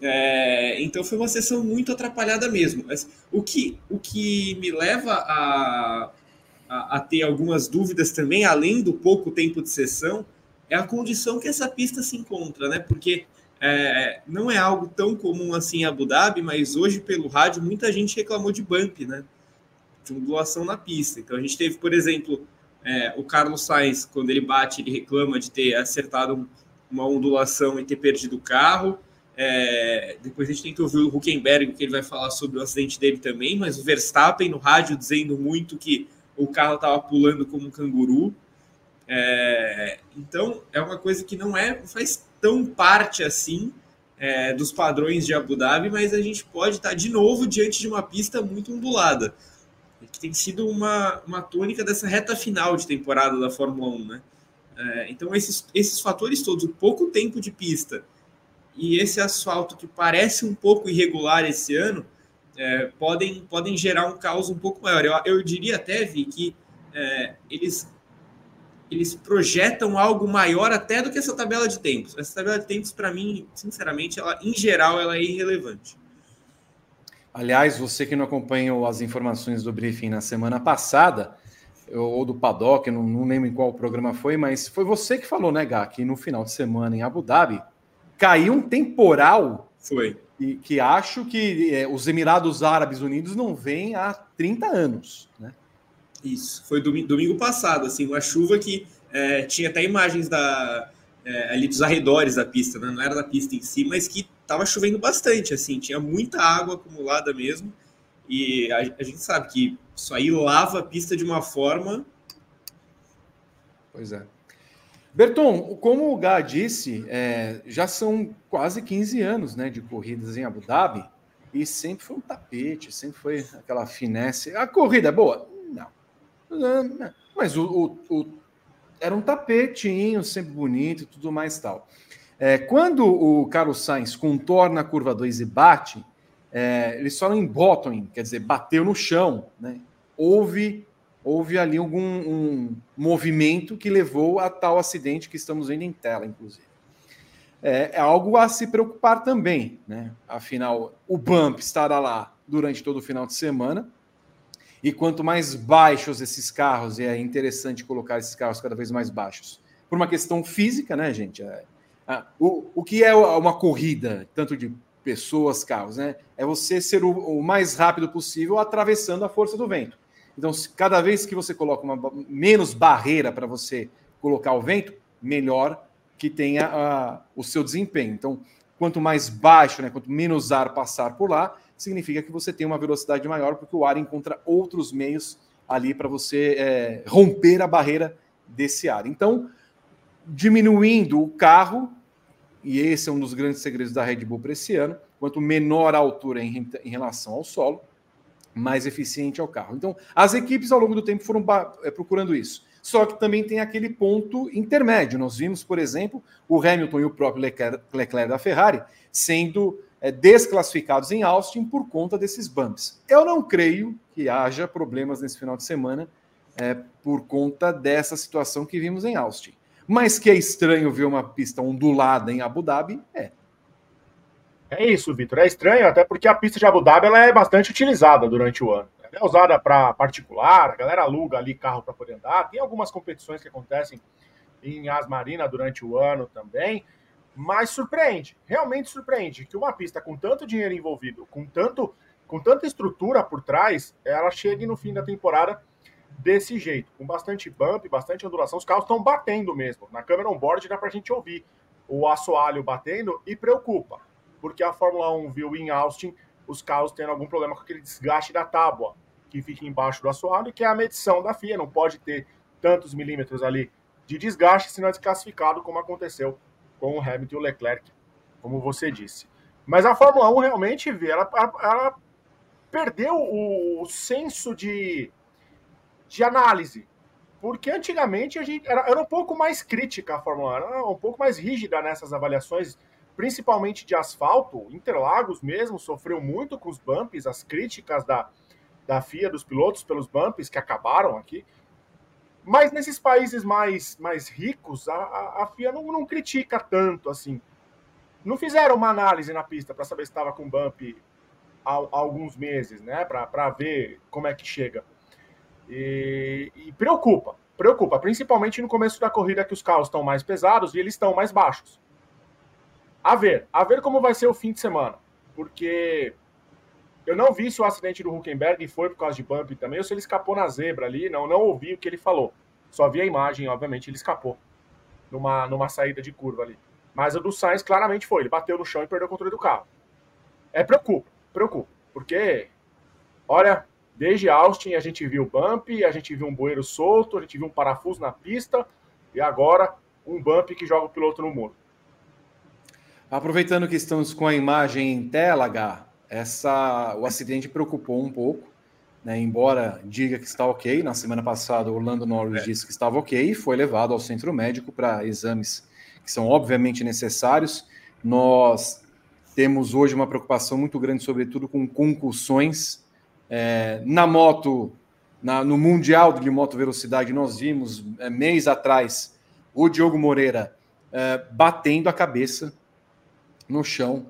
É, 0.00 0.80
então 0.80 1.02
foi 1.02 1.18
uma 1.18 1.26
sessão 1.26 1.64
muito 1.64 1.90
atrapalhada 1.90 2.48
mesmo. 2.48 2.84
Mas 2.86 3.08
o 3.32 3.42
que, 3.42 3.80
o 3.90 3.98
que 3.98 4.54
me 4.60 4.70
leva 4.70 5.12
a, 5.12 6.10
a, 6.68 6.96
a, 6.96 7.00
ter 7.00 7.22
algumas 7.22 7.68
dúvidas 7.68 8.12
também, 8.12 8.44
além 8.44 8.82
do 8.82 8.92
pouco 8.92 9.30
tempo 9.30 9.62
de 9.62 9.68
sessão, 9.68 10.24
é 10.68 10.76
a 10.76 10.86
condição 10.86 11.38
que 11.38 11.48
essa 11.48 11.68
pista 11.68 12.02
se 12.02 12.16
encontra, 12.16 12.68
né? 12.68 12.78
Porque 12.78 13.26
é, 13.60 14.20
não 14.26 14.50
é 14.50 14.56
algo 14.56 14.88
tão 14.88 15.14
comum 15.14 15.54
assim 15.54 15.78
em 15.78 15.84
Abu 15.84 16.06
Dhabi, 16.06 16.42
mas 16.42 16.76
hoje 16.76 17.00
pelo 17.00 17.28
rádio 17.28 17.62
muita 17.62 17.92
gente 17.92 18.16
reclamou 18.16 18.52
de 18.52 18.62
bump, 18.62 19.06
né? 19.06 19.24
De 20.04 20.12
ondulação 20.12 20.64
na 20.64 20.76
pista. 20.76 21.20
Então 21.20 21.36
a 21.36 21.40
gente 21.40 21.56
teve, 21.56 21.78
por 21.78 21.92
exemplo, 21.94 22.46
é, 22.84 23.14
o 23.16 23.24
Carlos 23.24 23.64
Sainz, 23.64 24.04
quando 24.04 24.30
ele 24.30 24.40
bate, 24.40 24.82
ele 24.82 24.90
reclama 24.90 25.38
de 25.38 25.50
ter 25.50 25.74
acertado 25.74 26.48
uma 26.90 27.06
ondulação 27.06 27.80
e 27.80 27.84
ter 27.84 27.96
perdido 27.96 28.36
o 28.36 28.40
carro. 28.40 28.98
É, 29.36 30.16
depois 30.22 30.48
a 30.48 30.52
gente 30.52 30.62
tem 30.62 30.74
que 30.74 30.82
ouvir 30.82 30.98
o 30.98 31.08
Huckenberg, 31.08 31.72
que 31.72 31.82
ele 31.82 31.92
vai 31.92 32.02
falar 32.02 32.30
sobre 32.30 32.58
o 32.58 32.62
acidente 32.62 33.00
dele 33.00 33.18
também, 33.18 33.58
mas 33.58 33.78
o 33.78 33.82
Verstappen 33.82 34.48
no 34.48 34.58
rádio 34.58 34.96
dizendo 34.96 35.36
muito 35.36 35.76
que 35.76 36.06
o 36.36 36.46
carro 36.46 36.76
estava 36.76 37.00
pulando 37.00 37.46
como 37.46 37.66
um 37.66 37.70
canguru. 37.70 38.34
É, 39.06 39.98
então, 40.16 40.62
é 40.72 40.80
uma 40.80 40.98
coisa 40.98 41.24
que 41.24 41.36
não 41.36 41.56
é 41.56 41.74
faz 41.86 42.24
tão 42.40 42.64
parte 42.64 43.22
assim 43.22 43.72
é, 44.18 44.52
dos 44.52 44.72
padrões 44.72 45.26
de 45.26 45.34
Abu 45.34 45.56
Dhabi, 45.56 45.90
mas 45.90 46.14
a 46.14 46.20
gente 46.20 46.44
pode 46.44 46.76
estar 46.76 46.94
de 46.94 47.08
novo 47.08 47.46
diante 47.46 47.80
de 47.80 47.88
uma 47.88 48.02
pista 48.02 48.40
muito 48.40 48.72
ondulada, 48.72 49.34
que 50.12 50.18
tem 50.18 50.32
sido 50.32 50.68
uma, 50.68 51.20
uma 51.26 51.42
tônica 51.42 51.84
dessa 51.84 52.06
reta 52.06 52.36
final 52.36 52.76
de 52.76 52.86
temporada 52.86 53.38
da 53.38 53.50
Fórmula 53.50 53.94
1. 53.94 54.04
Né? 54.04 54.22
É, 54.76 55.10
então, 55.10 55.34
esses, 55.34 55.66
esses 55.74 56.00
fatores 56.00 56.42
todos, 56.42 56.64
o 56.64 56.68
pouco 56.68 57.06
tempo 57.06 57.40
de 57.40 57.50
pista 57.50 58.04
e 58.76 58.98
esse 58.98 59.20
asfalto 59.20 59.76
que 59.76 59.86
parece 59.86 60.44
um 60.44 60.54
pouco 60.54 60.88
irregular 60.88 61.44
esse 61.44 61.76
ano, 61.76 62.04
é, 62.56 62.90
podem, 62.98 63.46
podem 63.48 63.76
gerar 63.76 64.06
um 64.06 64.16
caos 64.16 64.48
um 64.50 64.58
pouco 64.58 64.82
maior. 64.82 65.04
Eu, 65.04 65.12
eu 65.24 65.42
diria 65.42 65.76
até, 65.76 66.04
Vi, 66.04 66.24
que 66.24 66.56
é, 66.92 67.34
eles, 67.50 67.92
eles 68.90 69.14
projetam 69.14 69.98
algo 69.98 70.26
maior 70.28 70.72
até 70.72 71.02
do 71.02 71.10
que 71.10 71.18
essa 71.18 71.34
tabela 71.36 71.68
de 71.68 71.78
tempos. 71.80 72.16
Essa 72.16 72.36
tabela 72.36 72.58
de 72.58 72.66
tempos, 72.66 72.92
para 72.92 73.12
mim, 73.12 73.46
sinceramente, 73.54 74.20
ela, 74.20 74.38
em 74.42 74.54
geral, 74.54 75.00
ela 75.00 75.16
é 75.16 75.22
irrelevante. 75.22 75.96
Aliás, 77.32 77.78
você 77.78 78.06
que 78.06 78.14
não 78.14 78.24
acompanhou 78.24 78.86
as 78.86 79.00
informações 79.00 79.64
do 79.64 79.72
briefing 79.72 80.08
na 80.08 80.20
semana 80.20 80.60
passada, 80.60 81.36
ou 81.92 82.24
do 82.24 82.34
Paddock, 82.34 82.90
não, 82.90 83.02
não 83.02 83.26
lembro 83.26 83.48
em 83.48 83.52
qual 83.52 83.72
programa 83.72 84.14
foi, 84.14 84.36
mas 84.36 84.68
foi 84.68 84.84
você 84.84 85.18
que 85.18 85.26
falou, 85.26 85.50
né, 85.50 85.64
Gá, 85.64 85.84
que 85.86 86.04
no 86.04 86.16
final 86.16 86.44
de 86.44 86.52
semana 86.52 86.96
em 86.96 87.02
Abu 87.02 87.20
Dhabi 87.22 87.60
caiu 88.16 88.54
um 88.54 88.62
temporal. 88.62 89.72
Foi 89.78 90.16
e 90.44 90.56
que 90.56 90.78
acho 90.78 91.24
que 91.24 91.74
é, 91.74 91.88
os 91.88 92.06
Emirados 92.06 92.62
Árabes 92.62 93.00
Unidos 93.00 93.34
não 93.34 93.54
vêm 93.54 93.94
há 93.94 94.12
30 94.12 94.66
anos, 94.66 95.28
né? 95.40 95.54
Isso, 96.22 96.64
foi 96.66 96.82
domingo, 96.82 97.08
domingo 97.08 97.36
passado, 97.36 97.86
assim, 97.86 98.06
uma 98.06 98.20
chuva 98.20 98.58
que 98.58 98.86
é, 99.10 99.42
tinha 99.42 99.70
até 99.70 99.82
imagens 99.82 100.28
da, 100.28 100.90
é, 101.24 101.54
ali 101.54 101.66
dos 101.66 101.80
arredores 101.80 102.34
da 102.34 102.44
pista, 102.44 102.78
né? 102.78 102.90
não 102.90 103.02
era 103.02 103.14
da 103.14 103.24
pista 103.24 103.54
em 103.54 103.62
si, 103.62 103.84
mas 103.84 104.06
que 104.06 104.28
estava 104.42 104.66
chovendo 104.66 104.98
bastante, 104.98 105.54
assim, 105.54 105.78
tinha 105.78 105.98
muita 105.98 106.40
água 106.40 106.74
acumulada 106.74 107.32
mesmo. 107.32 107.72
E 108.28 108.70
a, 108.72 108.78
a, 108.78 109.02
gente 109.02 109.18
sabe 109.18 109.48
que 109.52 109.78
isso 109.94 110.14
aí 110.14 110.30
lava 110.30 110.80
a 110.80 110.82
pista 110.82 111.16
de 111.16 111.24
uma 111.24 111.42
forma. 111.42 112.04
Pois 113.92 114.12
é. 114.12 114.26
Berton, 115.14 115.76
como 115.76 116.12
o 116.12 116.16
Gá 116.16 116.40
disse, 116.40 117.04
é, 117.08 117.60
já 117.66 117.86
são 117.86 118.34
quase 118.50 118.82
15 118.82 119.20
anos 119.22 119.54
né, 119.54 119.70
de 119.70 119.80
corridas 119.80 120.36
em 120.36 120.44
Abu 120.44 120.60
Dhabi 120.60 121.04
e 121.52 121.64
sempre 121.64 122.04
foi 122.04 122.16
um 122.16 122.20
tapete, 122.20 122.90
sempre 122.90 123.18
foi 123.18 123.46
aquela 123.54 123.86
finesse. 123.86 124.56
A 124.56 124.66
corrida 124.66 125.08
é 125.10 125.12
boa? 125.12 125.48
Não. 125.70 127.12
Mas 127.36 127.56
o, 127.56 127.96
o, 128.10 128.14
o 128.20 128.26
era 129.00 129.14
um 129.14 129.20
tapetinho, 129.20 130.24
sempre 130.24 130.52
bonito 130.52 131.04
e 131.04 131.06
tudo 131.06 131.30
mais 131.30 131.58
tal. 131.58 131.86
É, 132.38 132.58
quando 132.58 133.06
o 133.06 133.46
Carlos 133.46 133.84
Sainz 133.84 134.16
contorna 134.16 134.80
a 134.80 134.84
curva 134.84 135.14
2 135.14 135.40
e 135.40 135.44
bate, 135.44 136.04
é, 136.50 136.96
ele 136.98 137.10
só 137.10 137.32
em 137.34 137.46
bottom, 137.46 138.06
quer 138.12 138.22
dizer, 138.22 138.40
bateu 138.40 138.84
no 138.84 138.94
chão, 138.94 139.46
né? 139.60 139.80
Houve, 140.16 140.86
houve 141.24 141.58
ali 141.58 141.78
algum 141.78 142.00
um 142.00 142.76
movimento 142.96 143.76
que 143.76 143.88
levou 143.88 144.38
a 144.38 144.50
tal 144.50 144.78
acidente 144.78 145.28
que 145.28 145.36
estamos 145.36 145.68
vendo 145.68 145.82
em 145.82 145.92
tela, 145.92 146.26
inclusive. 146.26 146.66
É, 147.62 147.92
é 147.94 148.00
algo 148.00 148.36
a 148.36 148.46
se 148.46 148.66
preocupar 148.66 149.24
também, 149.24 149.80
né? 149.88 150.12
Afinal, 150.28 150.94
o 151.08 151.16
bump 151.16 151.58
estará 151.60 151.98
lá 151.98 152.34
durante 152.46 152.84
todo 152.84 152.98
o 152.98 153.02
final 153.02 153.26
de 153.26 153.32
semana, 153.32 153.88
e 154.82 154.92
quanto 154.92 155.24
mais 155.24 155.54
baixos 155.54 156.20
esses 156.20 156.50
carros, 156.50 156.98
e 156.98 157.04
é 157.04 157.16
interessante 157.16 157.82
colocar 157.82 158.18
esses 158.18 158.34
carros 158.34 158.60
cada 158.60 158.74
vez 158.74 158.90
mais 158.90 159.08
baixos, 159.08 159.58
por 159.88 159.96
uma 159.96 160.06
questão 160.06 160.44
física, 160.44 160.94
né, 160.94 161.12
gente? 161.14 161.42
É, 161.42 161.64
o, 162.38 162.66
o 162.74 162.84
que 162.84 163.02
é 163.02 163.14
uma 163.14 163.54
corrida, 163.54 164.28
tanto 164.34 164.54
de 164.54 164.70
pessoas, 165.02 165.64
carros, 165.64 165.96
né? 165.96 166.16
É 166.36 166.44
você 166.44 166.82
ser 166.82 167.02
o, 167.02 167.10
o 167.10 167.42
mais 167.42 167.76
rápido 167.76 168.10
possível 168.10 168.58
atravessando 168.58 169.24
a 169.24 169.28
força 169.28 169.56
do 169.56 169.66
vento. 169.66 170.03
Então, 170.36 170.50
cada 170.76 171.00
vez 171.00 171.24
que 171.24 171.34
você 171.34 171.54
coloca 171.54 171.84
uma 171.84 172.12
menos 172.28 172.74
barreira 172.74 173.30
para 173.30 173.46
você 173.46 173.88
colocar 174.20 174.52
o 174.52 174.60
vento, 174.60 174.92
melhor 175.22 175.86
que 176.18 176.28
tenha 176.28 176.66
a, 176.66 177.20
o 177.36 177.44
seu 177.44 177.62
desempenho. 177.62 178.14
Então, 178.14 178.40
quanto 178.78 179.00
mais 179.00 179.28
baixo, 179.28 179.82
né, 179.82 179.90
quanto 179.90 180.10
menos 180.10 180.52
ar 180.52 180.74
passar 180.74 181.16
por 181.16 181.30
lá, 181.30 181.56
significa 181.76 182.22
que 182.22 182.32
você 182.32 182.52
tem 182.52 182.66
uma 182.66 182.78
velocidade 182.78 183.26
maior, 183.28 183.56
porque 183.56 183.74
o 183.74 183.84
ar 183.84 183.96
encontra 183.96 184.40
outros 184.44 184.92
meios 184.92 185.38
ali 185.68 185.94
para 185.94 186.08
você 186.08 186.56
é, 186.58 187.02
romper 187.06 187.62
a 187.62 187.66
barreira 187.66 188.16
desse 188.46 188.88
ar. 188.88 189.06
Então, 189.06 189.50
diminuindo 190.26 191.20
o 191.20 191.28
carro, 191.28 191.90
e 192.62 192.80
esse 192.80 193.08
é 193.08 193.12
um 193.12 193.20
dos 193.20 193.34
grandes 193.34 193.60
segredos 193.60 193.92
da 193.92 194.04
Red 194.04 194.24
Bull 194.24 194.40
para 194.40 194.52
esse 194.52 194.76
ano, 194.76 194.96
quanto 195.18 195.40
menor 195.40 195.94
a 195.94 195.98
altura 195.98 196.42
em, 196.42 196.70
em 196.84 196.90
relação 196.90 197.34
ao 197.34 197.44
solo, 197.44 197.82
mais 198.54 198.86
eficiente 198.86 199.40
é 199.40 199.44
o 199.44 199.48
carro. 199.48 199.76
Então, 199.76 199.96
as 200.14 200.34
equipes 200.34 200.70
ao 200.70 200.78
longo 200.78 200.94
do 200.94 201.02
tempo 201.02 201.24
foram 201.24 201.44
é, 201.82 201.90
procurando 201.90 202.34
isso. 202.34 202.64
Só 202.82 203.06
que 203.06 203.18
também 203.18 203.42
tem 203.42 203.60
aquele 203.60 203.88
ponto 203.88 204.50
intermédio. 204.52 205.18
Nós 205.18 205.38
vimos, 205.38 205.64
por 205.64 205.78
exemplo, 205.78 206.22
o 206.46 206.60
Hamilton 206.60 207.00
e 207.00 207.04
o 207.04 207.10
próprio 207.10 207.42
Leclerc, 207.42 207.82
Leclerc 207.92 208.28
da 208.28 208.38
Ferrari 208.38 208.82
sendo 209.10 209.80
é, 210.00 210.12
desclassificados 210.12 211.10
em 211.10 211.22
Austin 211.22 211.64
por 211.64 211.88
conta 211.88 212.18
desses 212.18 212.46
bumps. 212.46 213.00
Eu 213.08 213.24
não 213.24 213.42
creio 213.42 213.98
que 214.14 214.28
haja 214.28 214.68
problemas 214.68 215.22
nesse 215.22 215.38
final 215.38 215.56
de 215.56 215.64
semana 215.64 216.06
é, 216.56 216.76
por 217.02 217.22
conta 217.22 217.72
dessa 217.72 218.16
situação 218.16 218.66
que 218.66 218.78
vimos 218.78 219.04
em 219.04 219.16
Austin. 219.16 219.54
Mas 219.86 220.18
que 220.18 220.30
é 220.30 220.34
estranho 220.34 220.92
ver 220.92 221.04
uma 221.04 221.22
pista 221.22 221.62
ondulada 221.62 222.32
em 222.32 222.40
Abu 222.40 222.60
Dhabi, 222.60 223.00
é. 223.14 223.30
É 224.78 224.86
isso, 224.86 225.14
Vitor. 225.14 225.38
É 225.38 225.46
estranho, 225.46 225.86
até 225.86 226.04
porque 226.04 226.28
a 226.28 226.34
pista 226.34 226.58
de 226.58 226.66
Abu 226.66 226.80
Dhabi 226.80 227.06
ela 227.06 227.24
é 227.24 227.32
bastante 227.32 227.70
utilizada 227.70 228.28
durante 228.28 228.62
o 228.62 228.72
ano. 228.72 228.88
Ela 229.02 229.22
é 229.22 229.24
usada 229.24 229.58
para 229.58 229.92
particular, 229.94 230.70
a 230.70 230.76
galera 230.76 231.02
aluga 231.02 231.38
ali 231.38 231.54
carro 231.54 231.82
para 231.82 231.94
poder 231.94 232.14
andar. 232.14 232.50
Tem 232.50 232.60
algumas 232.60 232.90
competições 232.90 233.42
que 233.42 233.48
acontecem 233.48 234.00
em 234.62 234.88
Asmarina 234.88 235.48
durante 235.48 235.84
o 235.84 235.98
ano 235.98 236.26
também. 236.26 236.84
Mas 237.36 237.70
surpreende, 237.70 238.36
realmente 238.46 238.88
surpreende, 238.88 239.44
que 239.44 239.56
uma 239.56 239.72
pista 239.72 240.00
com 240.00 240.16
tanto 240.16 240.46
dinheiro 240.46 240.72
envolvido, 240.72 241.26
com 241.26 241.44
tanto 241.44 241.92
com 242.26 242.40
tanta 242.40 242.66
estrutura 242.66 243.22
por 243.22 243.42
trás, 243.42 243.94
ela 244.04 244.30
chegue 244.30 244.66
no 244.66 244.76
fim 244.76 244.94
da 244.94 245.02
temporada 245.02 245.62
desse 246.18 246.58
jeito, 246.58 246.90
com 246.96 247.06
bastante 247.06 247.50
bump, 247.50 247.86
bastante 247.88 248.26
ondulação. 248.26 248.58
Os 248.58 248.64
carros 248.64 248.84
estão 248.84 249.02
batendo 249.02 249.54
mesmo. 249.54 249.88
Na 249.92 250.02
câmera 250.02 250.30
on-board 250.30 250.68
dá 250.68 250.78
para 250.78 250.88
a 250.88 250.90
gente 250.90 251.12
ouvir 251.12 251.44
o 251.86 252.08
assoalho 252.08 252.62
batendo 252.62 253.20
e 253.26 253.36
preocupa, 253.36 254.00
porque 254.44 254.62
a 254.62 254.74
Fórmula 254.74 255.10
1 255.10 255.30
viu 255.30 255.56
em 255.56 255.70
Austin 255.70 256.14
os 256.46 256.60
carros 256.60 256.92
tendo 256.92 257.08
algum 257.08 257.26
problema 257.26 257.54
com 257.54 257.62
aquele 257.62 257.80
desgaste 257.80 258.30
da 258.30 258.44
tábua 258.44 258.94
que 259.30 259.40
fica 259.40 259.64
embaixo 259.64 260.02
do 260.02 260.08
assoalho, 260.10 260.52
que 260.52 260.62
é 260.62 260.66
a 260.66 260.74
medição 260.74 261.22
da 261.22 261.32
FIA. 261.32 261.56
Não 261.56 261.66
pode 261.66 261.98
ter 261.98 262.26
tantos 262.60 262.92
milímetros 262.92 263.42
ali 263.42 263.72
de 264.04 264.18
desgaste, 264.18 264.70
senão 264.70 264.88
é 264.88 264.90
desclassificado, 264.90 265.62
como 265.62 265.78
aconteceu 265.78 266.38
com 266.78 266.98
o 266.98 267.00
Hamilton 267.00 267.36
e 267.36 267.38
o 267.38 267.40
Leclerc, 267.40 267.90
como 268.42 268.60
você 268.60 268.90
disse. 268.90 269.26
Mas 269.64 269.86
a 269.86 269.96
Fórmula 269.96 270.28
1 270.28 270.38
realmente, 270.40 270.90
ela, 270.90 271.30
ela 271.62 271.94
perdeu 272.70 273.14
o 273.16 273.86
senso 273.86 274.54
de, 274.54 275.10
de 276.06 276.22
análise. 276.22 276.86
Porque 277.40 277.70
antigamente 277.70 278.38
a 278.38 278.42
gente 278.42 278.68
era, 278.68 278.90
era 278.90 279.00
um 279.00 279.06
pouco 279.06 279.34
mais 279.34 279.62
crítica 279.62 280.16
a 280.16 280.20
Fórmula 280.20 280.52
1, 280.52 280.56
era 280.56 280.86
um 280.86 280.98
pouco 280.98 281.18
mais 281.18 281.38
rígida 281.38 281.80
nessas 281.80 282.12
avaliações, 282.12 282.76
principalmente 283.16 283.84
de 283.86 283.94
asfalto. 283.94 284.66
Interlagos 284.70 285.40
mesmo 285.40 285.78
sofreu 285.78 286.20
muito 286.20 286.58
com 286.58 286.68
os 286.68 286.78
bumps, 286.78 287.26
as 287.26 287.42
críticas 287.42 288.04
da, 288.04 288.28
da 288.86 289.00
FIA, 289.00 289.30
dos 289.30 289.44
pilotos 289.44 289.82
pelos 289.82 290.06
bumps 290.06 290.48
que 290.48 290.58
acabaram 290.58 291.16
aqui. 291.16 291.44
Mas 292.44 292.72
nesses 292.72 292.98
países 292.98 293.42
mais, 293.42 293.96
mais 293.96 294.28
ricos, 294.28 294.88
a, 294.88 294.94
a, 294.94 295.50
FIA 295.56 295.72
não, 295.72 295.84
não 295.84 296.04
critica 296.04 296.60
tanto 296.60 297.08
assim. 297.08 297.40
Não 298.24 298.36
fizeram 298.36 298.74
uma 298.74 298.90
análise 298.90 299.32
na 299.32 299.42
pista 299.42 299.74
para 299.74 299.84
saber 299.84 300.04
se 300.04 300.10
estava 300.10 300.32
com 300.32 300.48
bump 300.48 300.96
há, 301.64 301.74
há, 301.74 301.88
alguns 301.90 302.36
meses, 302.36 302.82
né? 302.82 303.04
Para 303.04 303.50
ver 303.50 304.00
como 304.10 304.26
é 304.26 304.34
que 304.34 304.46
chega. 304.46 304.84
E, 305.68 306.52
e, 306.54 306.72
preocupa, 306.72 307.34
preocupa, 307.56 307.98
principalmente 307.98 308.60
no 308.60 308.68
começo 308.68 309.00
da 309.00 309.08
corrida 309.08 309.44
que 309.44 309.54
os 309.54 309.62
carros 309.62 309.88
estão 309.88 310.02
mais 310.02 310.22
pesados 310.22 310.74
e 310.74 310.78
eles 310.78 310.92
estão 310.92 311.14
mais 311.14 311.32
baixos. 311.32 311.80
A 313.04 313.14
ver, 313.14 313.46
a 313.52 313.62
ver 313.64 313.82
como 313.82 314.00
vai 314.00 314.14
ser 314.14 314.26
o 314.26 314.32
fim 314.32 314.50
de 314.50 314.60
semana, 314.60 314.96
porque 315.36 316.14
eu 317.06 317.14
não 317.14 317.34
vi 317.34 317.50
se 317.50 317.60
o 317.60 317.64
acidente 317.64 318.02
do 318.02 318.14
Huckenberg 318.14 318.66
foi 318.66 318.88
por 318.88 318.96
causa 318.96 319.14
de 319.14 319.22
bump 319.22 319.54
também, 319.56 319.78
ou 319.78 319.84
se 319.84 319.92
ele 319.92 320.00
escapou 320.00 320.34
na 320.34 320.48
zebra 320.48 320.86
ali. 320.86 321.10
Não, 321.10 321.26
não 321.26 321.40
ouvi 321.40 321.74
o 321.74 321.78
que 321.78 321.86
ele 321.86 321.98
falou. 321.98 322.32
Só 322.70 322.88
vi 322.88 323.02
a 323.02 323.04
imagem, 323.04 323.46
obviamente, 323.46 323.90
ele 323.90 323.96
escapou 323.96 324.38
numa, 325.10 325.46
numa 325.46 325.68
saída 325.68 326.00
de 326.00 326.12
curva 326.12 326.44
ali. 326.44 326.58
Mas 326.94 327.14
o 327.14 327.20
do 327.20 327.30
Sainz 327.30 327.62
claramente 327.62 328.06
foi. 328.06 328.22
Ele 328.22 328.30
bateu 328.30 328.56
no 328.56 328.64
chão 328.64 328.82
e 328.82 328.86
perdeu 328.86 329.06
o 329.06 329.10
controle 329.10 329.30
do 329.30 329.38
carro. 329.38 329.66
É 330.50 330.64
preocupa, 330.64 331.10
preocupa. 331.30 331.68
Porque, 331.92 332.48
olha, 333.28 333.66
desde 333.94 334.30
Austin 334.30 334.74
a 334.74 334.80
gente 334.80 335.06
viu 335.06 335.26
bump, 335.26 335.68
a 335.84 335.90
gente 335.90 336.14
viu 336.14 336.26
um 336.26 336.34
bueiro 336.34 336.64
solto, 336.64 337.18
a 337.18 337.20
gente 337.20 337.36
viu 337.36 337.48
um 337.48 337.50
parafuso 337.50 338.00
na 338.00 338.12
pista 338.12 338.66
e 339.14 339.20
agora 339.20 339.74
um 340.06 340.22
bump 340.22 340.54
que 340.54 340.66
joga 340.66 340.86
o 340.86 340.88
piloto 340.88 341.20
no 341.20 341.34
muro. 341.34 341.54
Aproveitando 343.14 343.68
que 343.68 343.76
estamos 343.76 344.12
com 344.12 344.26
a 344.26 344.34
imagem 344.34 344.92
em 344.92 345.08
tela, 345.08 345.44
H, 345.44 345.86
essa, 346.10 346.96
o 346.98 347.06
acidente 347.06 347.48
preocupou 347.48 348.04
um 348.04 348.10
pouco, 348.10 348.52
né? 349.04 349.16
embora 349.16 349.80
diga 349.84 350.18
que 350.18 350.24
está 350.24 350.44
ok. 350.44 350.82
Na 350.82 350.94
semana 350.94 351.22
passada, 351.22 351.70
Orlando 351.70 352.04
Norris 352.04 352.42
é. 352.42 352.44
disse 352.44 352.66
que 352.66 352.72
estava 352.72 352.98
ok 352.98 353.30
e 353.30 353.32
foi 353.32 353.54
levado 353.54 353.92
ao 353.92 354.00
centro 354.00 354.32
médico 354.32 354.72
para 354.72 355.06
exames 355.06 355.62
que 356.04 356.10
são 356.10 356.26
obviamente 356.26 356.82
necessários. 356.82 357.64
Nós 358.02 358.82
temos 359.36 359.74
hoje 359.74 359.94
uma 359.94 360.08
preocupação 360.08 360.58
muito 360.58 360.80
grande, 360.80 361.04
sobretudo 361.04 361.46
com 361.46 361.68
concussões. 361.68 362.84
É, 363.30 363.80
na 363.84 364.08
moto, 364.08 364.72
na, 365.22 365.44
no 365.44 365.56
Mundial 365.56 366.14
de 366.14 366.28
Moto 366.28 366.56
Velocidade, 366.56 367.12
nós 367.12 367.38
vimos 367.38 367.84
é, 368.00 368.10
mês 368.10 368.48
atrás 368.48 369.14
o 369.54 369.68
Diogo 369.68 369.96
Moreira 369.96 370.56
é, 370.92 371.22
batendo 371.30 371.88
a 371.88 371.92
cabeça 371.92 372.52
no 373.48 373.62
chão 373.62 374.06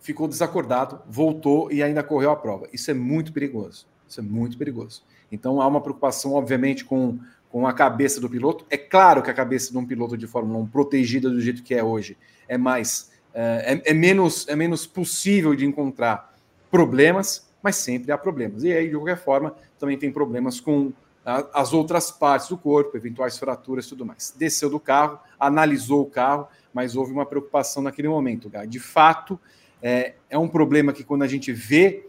ficou 0.00 0.28
desacordado, 0.28 1.00
voltou 1.08 1.72
e 1.72 1.82
ainda 1.82 2.02
correu 2.02 2.30
a 2.30 2.36
prova. 2.36 2.68
Isso 2.72 2.90
é 2.90 2.94
muito 2.94 3.32
perigoso. 3.32 3.86
Isso 4.06 4.20
é 4.20 4.22
muito 4.22 4.58
perigoso. 4.58 5.02
Então 5.32 5.60
há 5.60 5.66
uma 5.66 5.80
preocupação, 5.80 6.34
obviamente, 6.34 6.84
com, 6.84 7.18
com 7.50 7.66
a 7.66 7.72
cabeça 7.72 8.20
do 8.20 8.28
piloto. 8.28 8.66
É 8.68 8.76
claro 8.76 9.22
que 9.22 9.30
a 9.30 9.34
cabeça 9.34 9.72
de 9.72 9.78
um 9.78 9.86
piloto 9.86 10.16
de 10.16 10.26
Fórmula 10.26 10.58
1, 10.60 10.66
protegida 10.66 11.30
do 11.30 11.40
jeito 11.40 11.62
que 11.62 11.74
é 11.74 11.82
hoje, 11.82 12.16
é 12.46 12.58
mais 12.58 13.10
é, 13.32 13.80
é, 13.86 13.90
é 13.90 13.94
menos, 13.94 14.46
é 14.48 14.54
menos 14.54 14.86
possível 14.86 15.54
de 15.54 15.64
encontrar 15.64 16.34
problemas, 16.70 17.48
mas 17.62 17.76
sempre 17.76 18.12
há 18.12 18.18
problemas. 18.18 18.62
E 18.62 18.72
aí, 18.72 18.88
de 18.88 18.94
qualquer 18.94 19.16
forma, 19.16 19.54
também 19.78 19.96
tem 19.96 20.12
problemas 20.12 20.60
com, 20.60 20.92
as 21.24 21.72
outras 21.72 22.10
partes 22.10 22.48
do 22.48 22.58
corpo, 22.58 22.96
eventuais 22.96 23.38
fraturas 23.38 23.86
e 23.86 23.88
tudo 23.88 24.04
mais. 24.04 24.34
Desceu 24.36 24.68
do 24.68 24.78
carro, 24.78 25.18
analisou 25.40 26.02
o 26.02 26.06
carro, 26.06 26.46
mas 26.74 26.96
houve 26.96 27.12
uma 27.12 27.24
preocupação 27.24 27.82
naquele 27.82 28.08
momento, 28.08 28.50
Gá. 28.50 28.64
De 28.64 28.80
fato, 28.80 29.40
é, 29.80 30.14
é 30.28 30.36
um 30.36 30.48
problema 30.48 30.92
que 30.92 31.04
quando 31.04 31.22
a 31.22 31.28
gente 31.28 31.52
vê, 31.52 32.06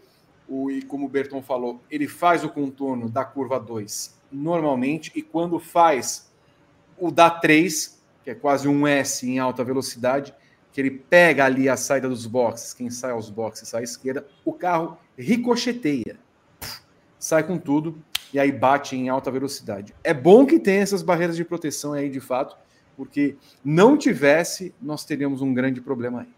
o, 0.48 0.70
e 0.70 0.82
como 0.82 1.06
o 1.06 1.08
Berton 1.08 1.40
falou, 1.40 1.80
ele 1.88 2.08
faz 2.08 2.44
o 2.44 2.48
contorno 2.48 3.08
da 3.08 3.24
curva 3.24 3.60
2 3.60 4.16
normalmente, 4.30 5.12
e 5.14 5.22
quando 5.22 5.58
faz 5.60 6.30
o 6.98 7.10
da 7.10 7.30
3, 7.30 8.02
que 8.24 8.30
é 8.30 8.34
quase 8.34 8.66
um 8.66 8.86
S 8.86 9.28
em 9.28 9.38
alta 9.38 9.62
velocidade, 9.62 10.34
que 10.72 10.80
ele 10.80 10.90
pega 10.90 11.44
ali 11.44 11.68
a 11.68 11.76
saída 11.76 12.08
dos 12.08 12.26
boxes, 12.26 12.74
quem 12.74 12.90
sai 12.90 13.12
aos 13.12 13.30
boxes 13.30 13.68
sai 13.68 13.82
à 13.82 13.84
esquerda, 13.84 14.26
o 14.44 14.52
carro 14.52 14.98
ricocheteia, 15.16 16.18
sai 17.18 17.44
com 17.44 17.56
tudo 17.56 18.02
e 18.32 18.38
aí 18.38 18.52
bate 18.52 18.96
em 18.96 19.08
alta 19.08 19.30
velocidade. 19.30 19.94
É 20.04 20.12
bom 20.12 20.44
que 20.44 20.58
tenha 20.58 20.82
essas 20.82 21.02
barreiras 21.02 21.36
de 21.36 21.44
proteção 21.44 21.92
aí 21.92 22.10
de 22.10 22.20
fato, 22.20 22.56
porque 22.96 23.36
não 23.64 23.96
tivesse, 23.96 24.74
nós 24.80 25.04
teríamos 25.04 25.42
um 25.42 25.52
grande 25.52 25.80
problema 25.80 26.22
aí. 26.22 26.36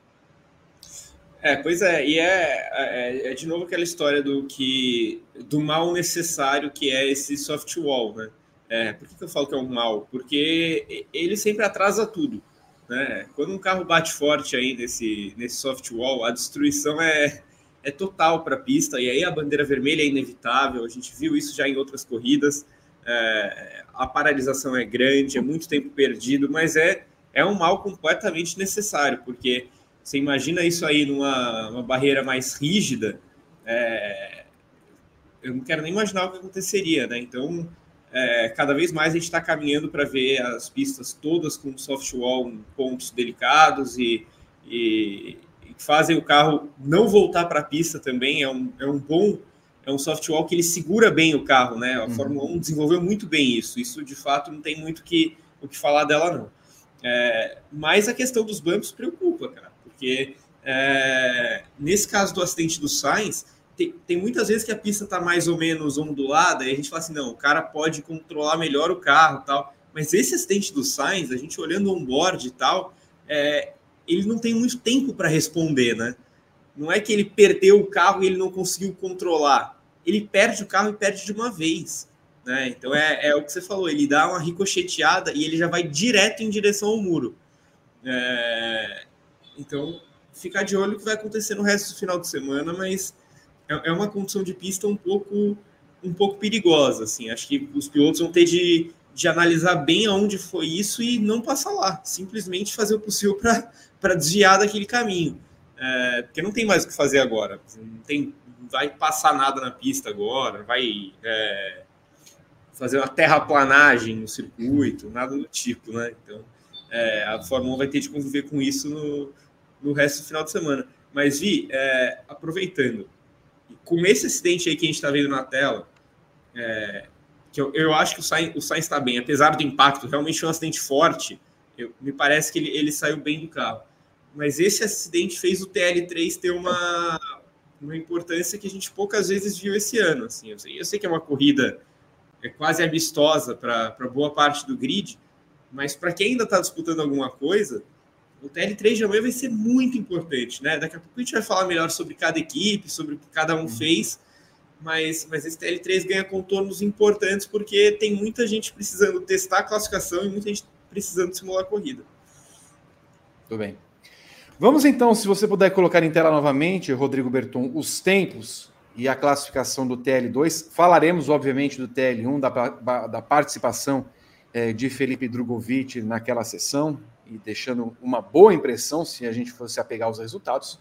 É, 1.40 1.54
pois 1.56 1.82
é, 1.82 2.04
e 2.04 2.18
é, 2.18 2.68
é, 2.72 3.30
é, 3.30 3.34
de 3.34 3.46
novo 3.46 3.64
aquela 3.64 3.84
história 3.84 4.20
do 4.20 4.44
que 4.44 5.22
do 5.46 5.60
mal 5.60 5.92
necessário 5.92 6.70
que 6.70 6.90
é 6.90 7.08
esse 7.08 7.36
soft 7.36 7.76
wall, 7.76 8.14
né? 8.16 8.28
É, 8.68 8.92
por 8.92 9.08
que, 9.08 9.14
que 9.14 9.24
eu 9.24 9.28
falo 9.28 9.46
que 9.46 9.54
é 9.54 9.58
um 9.58 9.68
mal? 9.68 10.06
Porque 10.10 11.06
ele 11.12 11.36
sempre 11.36 11.64
atrasa 11.64 12.06
tudo. 12.06 12.42
Né? 12.88 13.26
Quando 13.34 13.52
um 13.52 13.58
carro 13.58 13.84
bate 13.84 14.12
forte 14.12 14.56
aí 14.56 14.76
nesse, 14.76 15.32
nesse 15.36 15.56
soft 15.56 15.90
wall, 15.90 16.24
a 16.24 16.30
destruição 16.30 17.00
é, 17.00 17.42
é 17.82 17.90
total 17.90 18.42
para 18.42 18.56
a 18.56 18.58
pista, 18.58 19.00
e 19.00 19.08
aí 19.08 19.24
a 19.24 19.30
bandeira 19.30 19.64
vermelha 19.64 20.02
é 20.02 20.06
inevitável, 20.06 20.84
a 20.84 20.88
gente 20.88 21.14
viu 21.16 21.36
isso 21.36 21.56
já 21.56 21.68
em 21.68 21.76
outras 21.76 22.04
corridas, 22.04 22.66
é, 23.08 23.84
a 23.94 24.06
paralisação 24.06 24.76
é 24.76 24.84
grande, 24.84 25.38
é 25.38 25.40
muito 25.40 25.66
tempo 25.66 25.88
perdido, 25.88 26.50
mas 26.50 26.76
é, 26.76 27.06
é 27.32 27.44
um 27.44 27.54
mal 27.54 27.82
completamente 27.82 28.58
necessário, 28.58 29.22
porque 29.24 29.68
você 30.04 30.18
imagina 30.18 30.62
isso 30.62 30.84
aí 30.84 31.06
numa 31.06 31.82
barreira 31.82 32.22
mais 32.22 32.54
rígida, 32.54 33.18
é, 33.64 34.44
eu 35.42 35.54
não 35.54 35.64
quero 35.64 35.82
nem 35.82 35.92
imaginar 35.92 36.26
o 36.26 36.32
que 36.32 36.38
aconteceria, 36.38 37.06
né? 37.06 37.18
Então, 37.18 37.68
é, 38.12 38.48
cada 38.50 38.74
vez 38.74 38.92
mais 38.92 39.10
a 39.10 39.14
gente 39.14 39.24
está 39.24 39.40
caminhando 39.40 39.88
para 39.88 40.04
ver 40.04 40.40
as 40.42 40.68
pistas 40.68 41.12
todas 41.12 41.56
com 41.56 41.76
soft 41.76 42.12
wall 42.14 42.52
pontos 42.76 43.10
delicados 43.10 43.98
e, 43.98 44.26
e, 44.66 45.38
e 45.64 45.74
fazem 45.78 46.16
o 46.16 46.22
carro 46.22 46.70
não 46.78 47.08
voltar 47.08 47.46
para 47.46 47.60
a 47.60 47.64
pista 47.64 47.98
também. 47.98 48.42
É 48.42 48.50
um, 48.50 48.72
é 48.78 48.86
um 48.86 48.98
bom, 48.98 49.38
é 49.88 49.92
um 49.92 49.98
soft 49.98 50.28
wall 50.28 50.44
que 50.44 50.54
ele 50.54 50.62
segura 50.62 51.10
bem 51.10 51.34
o 51.34 51.44
carro, 51.44 51.78
né? 51.78 51.94
A 51.94 52.04
uhum. 52.04 52.10
Fórmula 52.10 52.50
1 52.50 52.58
desenvolveu 52.58 53.00
muito 53.00 53.26
bem 53.26 53.56
isso. 53.56 53.80
Isso 53.80 54.04
de 54.04 54.14
fato 54.14 54.52
não 54.52 54.60
tem 54.60 54.78
muito 54.78 55.02
que, 55.02 55.36
o 55.62 55.66
que 55.66 55.78
falar 55.78 56.04
dela, 56.04 56.30
não. 56.30 56.50
É, 57.02 57.58
mas 57.72 58.06
a 58.06 58.12
questão 58.12 58.44
dos 58.44 58.60
bumps 58.60 58.92
preocupa, 58.92 59.48
cara, 59.48 59.72
porque 59.82 60.36
é, 60.62 61.62
nesse 61.78 62.06
caso 62.06 62.34
do 62.34 62.42
acidente 62.42 62.80
do 62.80 62.88
Sainz 62.88 63.46
tem, 63.76 63.94
tem 64.06 64.16
muitas 64.16 64.48
vezes 64.48 64.64
que 64.64 64.72
a 64.72 64.76
pista 64.76 65.04
está 65.04 65.20
mais 65.20 65.48
ou 65.48 65.56
menos 65.56 65.96
ondulada 65.96 66.64
e 66.64 66.72
a 66.72 66.76
gente 66.76 66.90
fala 66.90 67.00
assim, 67.00 67.14
não, 67.14 67.30
o 67.30 67.34
cara 67.34 67.62
pode 67.62 68.02
controlar 68.02 68.58
melhor 68.58 68.90
o 68.90 68.96
carro 68.96 69.42
tal. 69.46 69.74
Mas 69.94 70.12
esse 70.12 70.34
acidente 70.34 70.74
do 70.74 70.84
Sainz, 70.84 71.30
a 71.30 71.36
gente 71.36 71.58
olhando 71.58 71.90
onboard 71.90 72.46
e 72.46 72.50
tal, 72.50 72.92
é, 73.26 73.72
ele 74.06 74.26
não 74.26 74.38
tem 74.38 74.52
muito 74.52 74.76
tempo 74.78 75.14
para 75.14 75.28
responder, 75.28 75.96
né? 75.96 76.14
Não 76.76 76.92
é 76.92 77.00
que 77.00 77.12
ele 77.12 77.24
perdeu 77.24 77.80
o 77.80 77.86
carro 77.86 78.22
e 78.22 78.26
ele 78.26 78.36
não 78.36 78.50
conseguiu 78.50 78.92
controlar. 78.92 79.77
Ele 80.08 80.28
perde 80.30 80.62
o 80.62 80.66
carro 80.66 80.90
e 80.90 80.94
perde 80.94 81.24
de 81.24 81.32
uma 81.32 81.50
vez. 81.50 82.08
Né? 82.44 82.68
Então 82.68 82.94
é, 82.94 83.28
é 83.28 83.34
o 83.34 83.44
que 83.44 83.52
você 83.52 83.60
falou, 83.60 83.88
ele 83.88 84.06
dá 84.06 84.26
uma 84.26 84.40
ricocheteada 84.40 85.32
e 85.34 85.44
ele 85.44 85.56
já 85.56 85.68
vai 85.68 85.82
direto 85.82 86.42
em 86.42 86.48
direção 86.48 86.88
ao 86.88 86.96
muro. 86.96 87.36
É, 88.02 89.04
então, 89.58 90.00
ficar 90.32 90.62
de 90.62 90.76
olho 90.76 90.94
o 90.94 90.98
que 90.98 91.04
vai 91.04 91.14
acontecer 91.14 91.54
no 91.54 91.62
resto 91.62 91.92
do 91.92 91.98
final 91.98 92.18
de 92.18 92.26
semana, 92.26 92.72
mas 92.72 93.14
é, 93.68 93.90
é 93.90 93.92
uma 93.92 94.08
condição 94.08 94.42
de 94.42 94.54
pista 94.54 94.86
um 94.86 94.96
pouco 94.96 95.58
um 96.02 96.12
pouco 96.12 96.38
perigosa, 96.38 97.04
assim. 97.04 97.28
Acho 97.28 97.46
que 97.48 97.68
os 97.74 97.88
pilotos 97.88 98.20
vão 98.20 98.30
ter 98.30 98.44
de, 98.44 98.92
de 99.14 99.28
analisar 99.28 99.74
bem 99.74 100.06
aonde 100.06 100.38
foi 100.38 100.66
isso 100.66 101.02
e 101.02 101.18
não 101.18 101.40
passar 101.40 101.70
lá, 101.70 102.00
simplesmente 102.04 102.74
fazer 102.74 102.94
o 102.94 103.00
possível 103.00 103.38
para 104.00 104.14
desviar 104.14 104.58
daquele 104.58 104.86
caminho, 104.86 105.40
é, 105.76 106.22
porque 106.22 106.40
não 106.40 106.52
tem 106.52 106.64
mais 106.64 106.84
o 106.84 106.88
que 106.88 106.94
fazer 106.94 107.18
agora. 107.18 107.60
Não 107.76 108.00
tem, 108.06 108.34
vai 108.70 108.90
passar 108.90 109.34
nada 109.34 109.60
na 109.60 109.70
pista 109.70 110.10
agora, 110.10 110.62
vai 110.62 111.12
é, 111.22 111.82
fazer 112.72 112.98
uma 112.98 113.08
terraplanagem 113.08 114.16
no 114.16 114.28
circuito, 114.28 115.10
nada 115.10 115.36
do 115.36 115.46
tipo, 115.46 115.92
né? 115.92 116.12
Então, 116.22 116.44
é, 116.90 117.24
a 117.24 117.42
Fórmula 117.42 117.74
1 117.74 117.78
vai 117.78 117.86
ter 117.88 118.00
de 118.00 118.08
conviver 118.08 118.42
com 118.48 118.60
isso 118.62 118.88
no, 118.88 119.32
no 119.82 119.92
resto 119.92 120.22
do 120.22 120.26
final 120.26 120.44
de 120.44 120.50
semana. 120.50 120.86
Mas, 121.12 121.40
Vi, 121.40 121.68
é, 121.70 122.20
aproveitando, 122.28 123.08
com 123.84 124.04
esse 124.06 124.26
acidente 124.26 124.68
aí 124.68 124.76
que 124.76 124.84
a 124.84 124.88
gente 124.88 124.96
está 124.96 125.10
vendo 125.10 125.28
na 125.28 125.42
tela, 125.42 125.88
é, 126.54 127.06
que 127.52 127.60
eu, 127.60 127.72
eu, 127.74 127.92
acho 127.94 128.14
que 128.14 128.20
o 128.20 128.22
Sainz, 128.24 128.54
está 128.78 129.00
bem, 129.00 129.18
apesar 129.18 129.56
do 129.56 129.62
impacto, 129.62 130.06
realmente 130.06 130.38
foi 130.38 130.48
um 130.48 130.50
acidente 130.50 130.80
forte, 130.80 131.40
eu, 131.76 131.92
me 132.00 132.12
parece 132.12 132.52
que 132.52 132.58
ele, 132.58 132.70
ele 132.70 132.92
saiu 132.92 133.16
bem 133.16 133.40
do 133.40 133.48
carro. 133.48 133.82
Mas 134.34 134.60
esse 134.60 134.84
acidente 134.84 135.38
fez 135.38 135.62
o 135.62 135.68
TL3 135.68 136.38
ter 136.38 136.50
uma, 136.50 137.37
uma 137.80 137.96
importância 137.96 138.58
que 138.58 138.66
a 138.66 138.70
gente 138.70 138.90
poucas 138.90 139.28
vezes 139.28 139.58
viu 139.58 139.74
esse 139.74 139.98
ano. 139.98 140.24
Assim, 140.24 140.50
eu, 140.50 140.58
sei, 140.58 140.80
eu 140.80 140.84
sei 140.84 140.98
que 140.98 141.06
é 141.06 141.08
uma 141.08 141.20
corrida 141.20 141.80
é 142.42 142.48
quase 142.48 142.82
amistosa 142.82 143.54
para 143.54 144.08
boa 144.12 144.32
parte 144.32 144.66
do 144.66 144.76
grid, 144.76 145.18
mas 145.72 145.96
para 145.96 146.12
quem 146.12 146.32
ainda 146.32 146.44
está 146.44 146.60
disputando 146.60 147.00
alguma 147.00 147.30
coisa, 147.30 147.82
o 148.42 148.48
TL3 148.48 148.94
de 148.94 149.04
amanhã 149.04 149.22
vai 149.22 149.32
ser 149.32 149.48
muito 149.48 149.98
importante, 149.98 150.62
né? 150.62 150.78
Daqui 150.78 150.96
a 150.96 151.00
pouco 151.00 151.14
a 151.16 151.20
gente 151.20 151.32
vai 151.32 151.42
falar 151.42 151.66
melhor 151.66 151.90
sobre 151.90 152.14
cada 152.14 152.38
equipe, 152.38 152.88
sobre 152.88 153.16
o 153.16 153.18
que 153.18 153.26
cada 153.28 153.56
um 153.56 153.62
uhum. 153.62 153.68
fez, 153.68 154.20
mas, 154.80 155.26
mas 155.28 155.44
esse 155.44 155.58
TL3 155.58 156.06
ganha 156.06 156.24
contornos 156.24 156.80
importantes 156.80 157.46
porque 157.46 157.92
tem 157.92 158.14
muita 158.14 158.46
gente 158.46 158.72
precisando 158.72 159.20
testar 159.20 159.58
a 159.58 159.62
classificação 159.64 160.24
e 160.24 160.28
muita 160.28 160.48
gente 160.48 160.64
precisando 160.88 161.34
simular 161.34 161.64
a 161.64 161.66
corrida. 161.66 162.04
Tudo 163.48 163.58
bem. 163.58 163.76
Vamos 164.60 164.84
então, 164.84 165.14
se 165.14 165.28
você 165.28 165.46
puder 165.46 165.70
colocar 165.70 166.02
em 166.02 166.10
tela 166.10 166.32
novamente, 166.32 166.92
Rodrigo 166.92 167.30
Berton, 167.30 167.70
os 167.74 168.00
tempos 168.00 168.72
e 168.96 169.06
a 169.06 169.14
classificação 169.14 169.86
do 169.86 169.96
TL2. 169.96 170.72
Falaremos, 170.72 171.28
obviamente, 171.28 171.78
do 171.78 171.86
TL1, 171.86 172.40
da, 172.40 173.06
da 173.06 173.22
participação 173.22 174.06
é, 174.52 174.72
de 174.72 174.90
Felipe 174.90 175.28
Drogovic 175.28 176.02
naquela 176.02 176.42
sessão, 176.42 176.98
e 177.24 177.38
deixando 177.38 177.96
uma 178.02 178.20
boa 178.20 178.52
impressão 178.52 179.04
se 179.04 179.28
a 179.28 179.32
gente 179.32 179.52
fosse 179.52 179.78
apegar 179.78 180.10
os 180.10 180.18
resultados. 180.18 180.80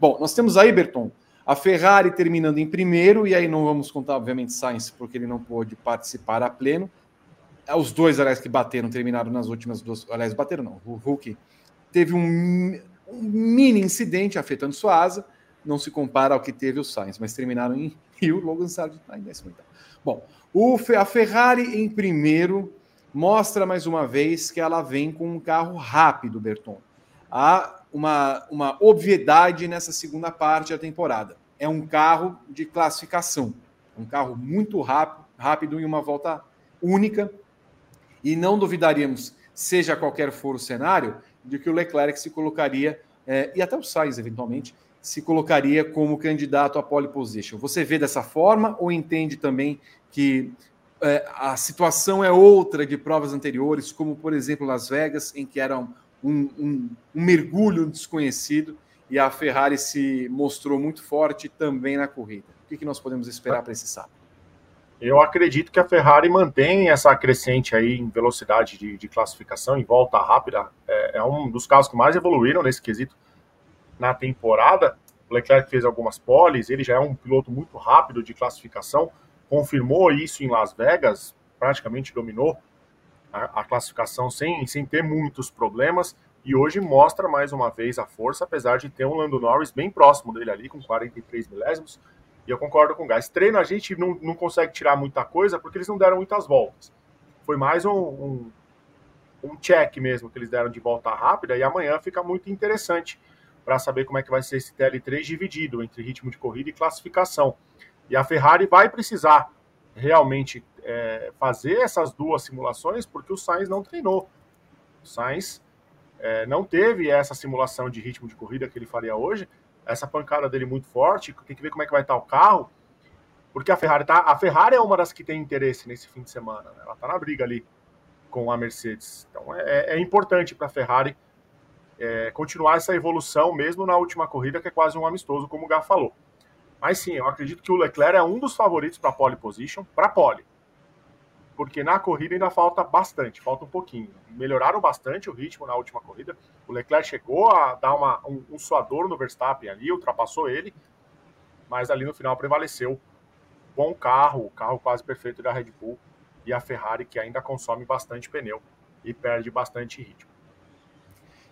Bom, 0.00 0.16
nós 0.18 0.32
temos 0.32 0.56
aí, 0.56 0.72
Berton, 0.72 1.10
a 1.44 1.54
Ferrari 1.54 2.12
terminando 2.12 2.56
em 2.56 2.66
primeiro, 2.66 3.26
e 3.26 3.34
aí 3.34 3.46
não 3.46 3.66
vamos 3.66 3.90
contar, 3.90 4.16
obviamente, 4.16 4.54
Sainz, 4.54 4.88
porque 4.88 5.18
ele 5.18 5.26
não 5.26 5.38
pôde 5.38 5.76
participar 5.76 6.42
a 6.42 6.48
pleno. 6.48 6.90
Os 7.76 7.92
dois, 7.92 8.18
aliás, 8.18 8.40
que 8.40 8.48
bateram, 8.48 8.88
terminaram 8.88 9.30
nas 9.30 9.48
últimas 9.48 9.82
duas. 9.82 10.06
Aliás, 10.10 10.32
bateram 10.32 10.64
não. 10.64 10.80
O 10.82 10.94
Hulk 10.94 11.36
teve 11.92 12.14
um, 12.14 12.80
um 13.12 13.22
mini 13.22 13.80
incidente 13.80 14.38
afetando 14.38 14.74
sua 14.74 15.02
asa, 15.02 15.24
não 15.64 15.78
se 15.78 15.90
compara 15.90 16.34
ao 16.34 16.40
que 16.40 16.52
teve 16.52 16.80
o 16.80 16.84
Sainz, 16.84 17.18
mas 17.18 17.34
terminaram 17.34 17.74
em 17.74 17.96
Rio, 18.20 18.40
Logan 18.40 18.68
Sargent 18.68 19.00
está 19.00 19.18
em 19.18 19.22
décimo. 19.22 19.52
Bom, 20.04 20.24
o, 20.52 20.78
a 20.96 21.04
Ferrari 21.04 21.82
em 21.82 21.88
primeiro, 21.88 22.72
mostra 23.12 23.66
mais 23.66 23.86
uma 23.86 24.06
vez 24.06 24.50
que 24.50 24.60
ela 24.60 24.82
vem 24.82 25.12
com 25.12 25.36
um 25.36 25.40
carro 25.40 25.76
rápido, 25.76 26.40
Berton. 26.40 26.80
Há 27.30 27.82
uma, 27.92 28.46
uma 28.50 28.76
obviedade 28.80 29.68
nessa 29.68 29.92
segunda 29.92 30.30
parte 30.30 30.72
da 30.72 30.78
temporada. 30.78 31.36
É 31.58 31.68
um 31.68 31.86
carro 31.86 32.38
de 32.48 32.64
classificação, 32.64 33.54
um 33.96 34.04
carro 34.04 34.34
muito 34.36 34.80
rápido, 34.80 35.24
rápido 35.36 35.80
em 35.80 35.84
uma 35.84 36.00
volta 36.00 36.42
única. 36.80 37.30
E 38.24 38.34
não 38.36 38.58
duvidaríamos, 38.58 39.34
seja 39.54 39.96
qualquer 39.96 40.32
for 40.32 40.54
o 40.54 40.58
cenário, 40.58 41.16
de 41.44 41.58
que 41.58 41.68
o 41.68 41.72
Leclerc 41.72 42.18
se 42.18 42.30
colocaria, 42.30 43.00
é, 43.26 43.52
e 43.54 43.62
até 43.62 43.76
o 43.76 43.82
Sainz 43.82 44.18
eventualmente, 44.18 44.74
se 45.00 45.20
colocaria 45.20 45.84
como 45.84 46.16
candidato 46.16 46.78
à 46.78 46.82
pole 46.82 47.08
position. 47.08 47.58
Você 47.58 47.82
vê 47.82 47.98
dessa 47.98 48.22
forma 48.22 48.76
ou 48.78 48.92
entende 48.92 49.36
também 49.36 49.80
que 50.10 50.52
é, 51.00 51.24
a 51.34 51.56
situação 51.56 52.22
é 52.22 52.30
outra 52.30 52.86
de 52.86 52.96
provas 52.96 53.32
anteriores, 53.32 53.90
como 53.90 54.14
por 54.14 54.32
exemplo 54.32 54.66
Las 54.66 54.88
Vegas, 54.88 55.34
em 55.34 55.44
que 55.44 55.58
era 55.58 55.78
um, 55.78 55.88
um, 56.22 56.48
um 56.56 56.90
mergulho 57.12 57.86
desconhecido 57.86 58.78
e 59.10 59.18
a 59.18 59.30
Ferrari 59.30 59.76
se 59.76 60.28
mostrou 60.30 60.78
muito 60.78 61.02
forte 61.02 61.48
também 61.48 61.96
na 61.96 62.06
corrida. 62.06 62.46
O 62.64 62.68
que, 62.68 62.78
que 62.78 62.84
nós 62.84 63.00
podemos 63.00 63.26
esperar 63.26 63.62
para 63.62 63.72
esse 63.72 63.86
sábado? 63.86 64.21
Eu 65.04 65.20
acredito 65.20 65.72
que 65.72 65.80
a 65.80 65.84
Ferrari 65.84 66.28
mantém 66.28 66.88
essa 66.88 67.14
crescente 67.16 67.74
aí 67.74 67.98
em 67.98 68.08
velocidade 68.08 68.78
de, 68.78 68.96
de 68.96 69.08
classificação, 69.08 69.76
em 69.76 69.84
volta 69.84 70.18
rápida. 70.18 70.70
É, 70.86 71.18
é, 71.18 71.22
um 71.24 71.50
dos 71.50 71.66
carros 71.66 71.88
que 71.88 71.96
mais 71.96 72.14
evoluíram 72.14 72.62
nesse 72.62 72.80
quesito 72.80 73.16
na 73.98 74.14
temporada. 74.14 74.96
O 75.28 75.34
Leclerc 75.34 75.68
fez 75.68 75.84
algumas 75.84 76.18
poles, 76.18 76.70
ele 76.70 76.84
já 76.84 76.94
é 76.94 77.00
um 77.00 77.14
piloto 77.14 77.50
muito 77.50 77.76
rápido 77.76 78.22
de 78.22 78.32
classificação 78.32 79.10
confirmou 79.52 80.10
isso 80.10 80.42
em 80.42 80.48
Las 80.48 80.72
Vegas, 80.72 81.36
praticamente 81.58 82.14
dominou 82.14 82.56
a, 83.30 83.60
a 83.60 83.64
classificação 83.64 84.30
sem, 84.30 84.66
sem 84.66 84.86
ter 84.86 85.02
muitos 85.02 85.50
problemas 85.50 86.16
e 86.42 86.56
hoje 86.56 86.80
mostra 86.80 87.28
mais 87.28 87.52
uma 87.52 87.68
vez 87.68 87.98
a 87.98 88.06
força, 88.06 88.44
apesar 88.44 88.78
de 88.78 88.88
ter 88.88 89.04
um 89.04 89.12
Lando 89.14 89.38
Norris 89.38 89.70
bem 89.70 89.90
próximo 89.90 90.32
dele 90.32 90.50
ali, 90.50 90.70
com 90.70 90.80
43 90.80 91.48
milésimos. 91.48 92.00
E 92.46 92.50
eu 92.50 92.58
concordo 92.58 92.94
com 92.94 93.04
o 93.04 93.06
Gás. 93.06 93.28
Treino 93.28 93.58
a 93.58 93.64
gente 93.64 93.96
não, 93.96 94.18
não 94.20 94.34
consegue 94.34 94.72
tirar 94.72 94.96
muita 94.96 95.24
coisa 95.24 95.58
porque 95.58 95.78
eles 95.78 95.88
não 95.88 95.98
deram 95.98 96.16
muitas 96.16 96.46
voltas. 96.46 96.92
Foi 97.44 97.56
mais 97.56 97.84
um, 97.84 97.92
um, 97.92 98.52
um 99.44 99.56
check 99.56 99.96
mesmo 99.98 100.30
que 100.30 100.38
eles 100.38 100.50
deram 100.50 100.70
de 100.70 100.80
volta 100.80 101.10
rápida 101.10 101.56
e 101.56 101.62
amanhã 101.62 101.98
fica 101.98 102.22
muito 102.22 102.50
interessante 102.50 103.20
para 103.64 103.78
saber 103.78 104.04
como 104.04 104.18
é 104.18 104.22
que 104.22 104.30
vai 104.30 104.42
ser 104.42 104.56
esse 104.56 104.74
TL3 104.74 105.22
dividido 105.22 105.82
entre 105.82 106.02
ritmo 106.02 106.30
de 106.30 106.38
corrida 106.38 106.70
e 106.70 106.72
classificação. 106.72 107.56
E 108.10 108.16
a 108.16 108.24
Ferrari 108.24 108.66
vai 108.66 108.88
precisar 108.88 109.50
realmente 109.94 110.64
é, 110.82 111.32
fazer 111.38 111.78
essas 111.78 112.12
duas 112.12 112.42
simulações 112.42 113.06
porque 113.06 113.32
o 113.32 113.36
Sainz 113.36 113.68
não 113.68 113.82
treinou. 113.82 114.28
O 115.02 115.06
Sainz 115.06 115.62
é, 116.18 116.46
não 116.46 116.64
teve 116.64 117.08
essa 117.08 117.34
simulação 117.34 117.88
de 117.88 118.00
ritmo 118.00 118.28
de 118.28 118.34
corrida 118.34 118.68
que 118.68 118.78
ele 118.78 118.86
faria 118.86 119.16
hoje, 119.16 119.48
essa 119.86 120.06
pancada 120.06 120.48
dele 120.48 120.64
muito 120.64 120.86
forte, 120.86 121.34
tem 121.46 121.56
que 121.56 121.62
ver 121.62 121.70
como 121.70 121.82
é 121.82 121.86
que 121.86 121.92
vai 121.92 122.02
estar 122.02 122.16
o 122.16 122.22
carro, 122.22 122.70
porque 123.52 123.70
a 123.70 123.76
Ferrari 123.76 124.04
tá, 124.04 124.18
a 124.26 124.36
Ferrari 124.36 124.76
é 124.76 124.80
uma 124.80 124.96
das 124.96 125.12
que 125.12 125.22
tem 125.22 125.40
interesse 125.40 125.88
nesse 125.88 126.08
fim 126.08 126.22
de 126.22 126.30
semana, 126.30 126.70
né? 126.70 126.82
ela 126.82 126.94
está 126.94 127.06
na 127.08 127.18
briga 127.18 127.44
ali 127.44 127.66
com 128.30 128.50
a 128.50 128.56
Mercedes. 128.56 129.28
Então 129.30 129.54
é, 129.54 129.94
é 129.94 129.98
importante 129.98 130.54
para 130.54 130.66
a 130.66 130.70
Ferrari 130.70 131.16
é, 131.98 132.30
continuar 132.30 132.76
essa 132.76 132.94
evolução 132.94 133.52
mesmo 133.54 133.84
na 133.84 133.96
última 133.96 134.26
corrida, 134.26 134.60
que 134.60 134.68
é 134.68 134.70
quase 134.70 134.96
um 134.96 135.06
amistoso, 135.06 135.46
como 135.48 135.66
o 135.66 135.68
Gá 135.68 135.82
falou. 135.82 136.12
Mas 136.80 136.98
sim, 136.98 137.12
eu 137.12 137.28
acredito 137.28 137.62
que 137.62 137.70
o 137.70 137.76
Leclerc 137.76 138.16
é 138.16 138.22
um 138.22 138.38
dos 138.38 138.56
favoritos 138.56 138.98
para 138.98 139.12
pole 139.12 139.36
position, 139.36 139.84
para 139.94 140.08
pole. 140.08 140.44
Porque 141.56 141.84
na 141.84 141.98
corrida 141.98 142.34
ainda 142.34 142.50
falta 142.50 142.82
bastante, 142.82 143.40
falta 143.40 143.64
um 143.64 143.68
pouquinho. 143.68 144.10
Melhoraram 144.30 144.80
bastante 144.80 145.28
o 145.28 145.32
ritmo 145.32 145.66
na 145.66 145.74
última 145.74 146.00
corrida. 146.00 146.36
O 146.66 146.72
Leclerc 146.72 147.06
chegou 147.06 147.50
a 147.50 147.74
dar 147.74 147.94
uma, 147.94 148.20
um, 148.26 148.42
um 148.50 148.58
suador 148.58 149.08
no 149.08 149.16
Verstappen 149.16 149.68
ali, 149.68 149.92
ultrapassou 149.92 150.48
ele, 150.48 150.74
mas 151.68 151.90
ali 151.90 152.04
no 152.04 152.14
final 152.14 152.36
prevaleceu. 152.36 152.98
Bom 153.76 153.92
carro, 153.94 154.46
o 154.46 154.50
carro 154.50 154.78
quase 154.78 155.04
perfeito 155.04 155.42
da 155.42 155.52
Red 155.52 155.70
Bull 155.78 155.98
e 156.44 156.52
a 156.52 156.60
Ferrari 156.60 157.04
que 157.04 157.18
ainda 157.18 157.40
consome 157.40 157.84
bastante 157.84 158.28
pneu 158.28 158.62
e 159.04 159.12
perde 159.12 159.50
bastante 159.50 160.02
ritmo. 160.02 160.31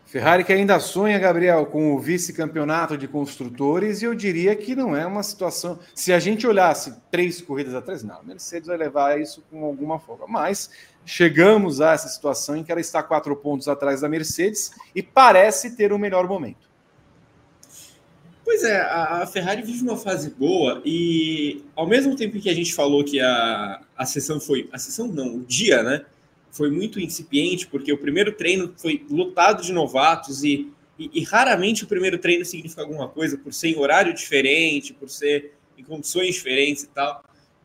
Ferrari 0.07 0.43
que 0.43 0.53
ainda 0.53 0.81
sonha, 0.81 1.19
Gabriel, 1.19 1.67
com 1.67 1.95
o 1.95 1.99
vice-campeonato 2.01 2.99
de 2.99 3.07
construtores, 3.07 4.03
e 4.03 4.07
eu 4.07 4.15
diria 4.15 4.57
que 4.57 4.75
não 4.75 4.97
é 4.97 5.07
uma 5.07 5.23
situação. 5.23 5.79
Se 5.95 6.13
a 6.13 6.19
gente 6.19 6.47
olhasse 6.47 6.95
três 7.13 7.41
corridas 7.41 7.75
atrás, 7.75 8.03
não, 8.03 8.19
a 8.19 8.23
Mercedes 8.23 8.67
vai 8.67 8.77
levar 8.77 9.21
isso 9.21 9.45
com 9.49 9.65
alguma 9.65 10.01
forma. 10.01 10.27
Mas 10.27 10.69
chegamos 11.07 11.81
a 11.81 11.93
essa 11.93 12.09
situação 12.09 12.57
em 12.57 12.65
que 12.65 12.73
ela 12.73 12.81
está 12.81 13.03
quatro 13.03 13.37
pontos 13.37 13.69
atrás 13.69 14.01
da 14.01 14.09
Mercedes 14.09 14.73
e 14.95 15.03
parece 15.03 15.77
ter 15.77 15.93
o 15.93 15.97
um 15.97 15.99
melhor 15.99 16.27
momento. 16.27 16.71
Pois 18.45 18.65
é, 18.65 18.81
a 18.81 19.25
Ferrari 19.29 19.63
vive 19.63 19.85
uma 19.85 19.97
fase 19.97 20.31
boa 20.31 20.83
e 20.85 21.63
ao 21.77 21.87
mesmo 21.87 22.17
tempo 22.17 22.41
que 22.41 22.51
a 22.51 22.55
gente 22.55 22.75
falou 22.75 23.05
que 23.05 23.21
a, 23.21 23.81
a 23.97 24.05
sessão 24.05 24.41
foi. 24.41 24.69
A 24.73 24.79
sessão 24.79 25.07
não, 25.07 25.37
o 25.37 25.45
dia, 25.45 25.85
né? 25.85 26.05
Foi 26.51 26.71
muito 26.71 27.01
incipiente, 27.01 27.67
porque 27.67 27.93
o 27.93 27.99
primeiro 27.99 28.33
treino 28.33 28.75
foi 28.77 29.05
lotado 29.11 29.63
de 29.63 29.73
novatos 29.73 30.43
e, 30.43 30.73
e, 30.99 31.11
e, 31.15 31.25
raramente 31.25 31.85
o 31.85 31.87
primeiro 31.87 32.19
treino 32.19 32.45
significa 32.45 32.83
alguma 32.83 33.09
coisa, 33.09 33.39
por 33.39 33.53
ser 33.53 33.69
em 33.69 33.79
horário 33.79 34.13
diferente, 34.13 34.93
por 34.93 35.09
ser 35.09 35.55
em 35.79 35.83
condições 35.83 36.35
diferentes 36.35 36.85
e 36.85 36.89
tal. 36.89 37.25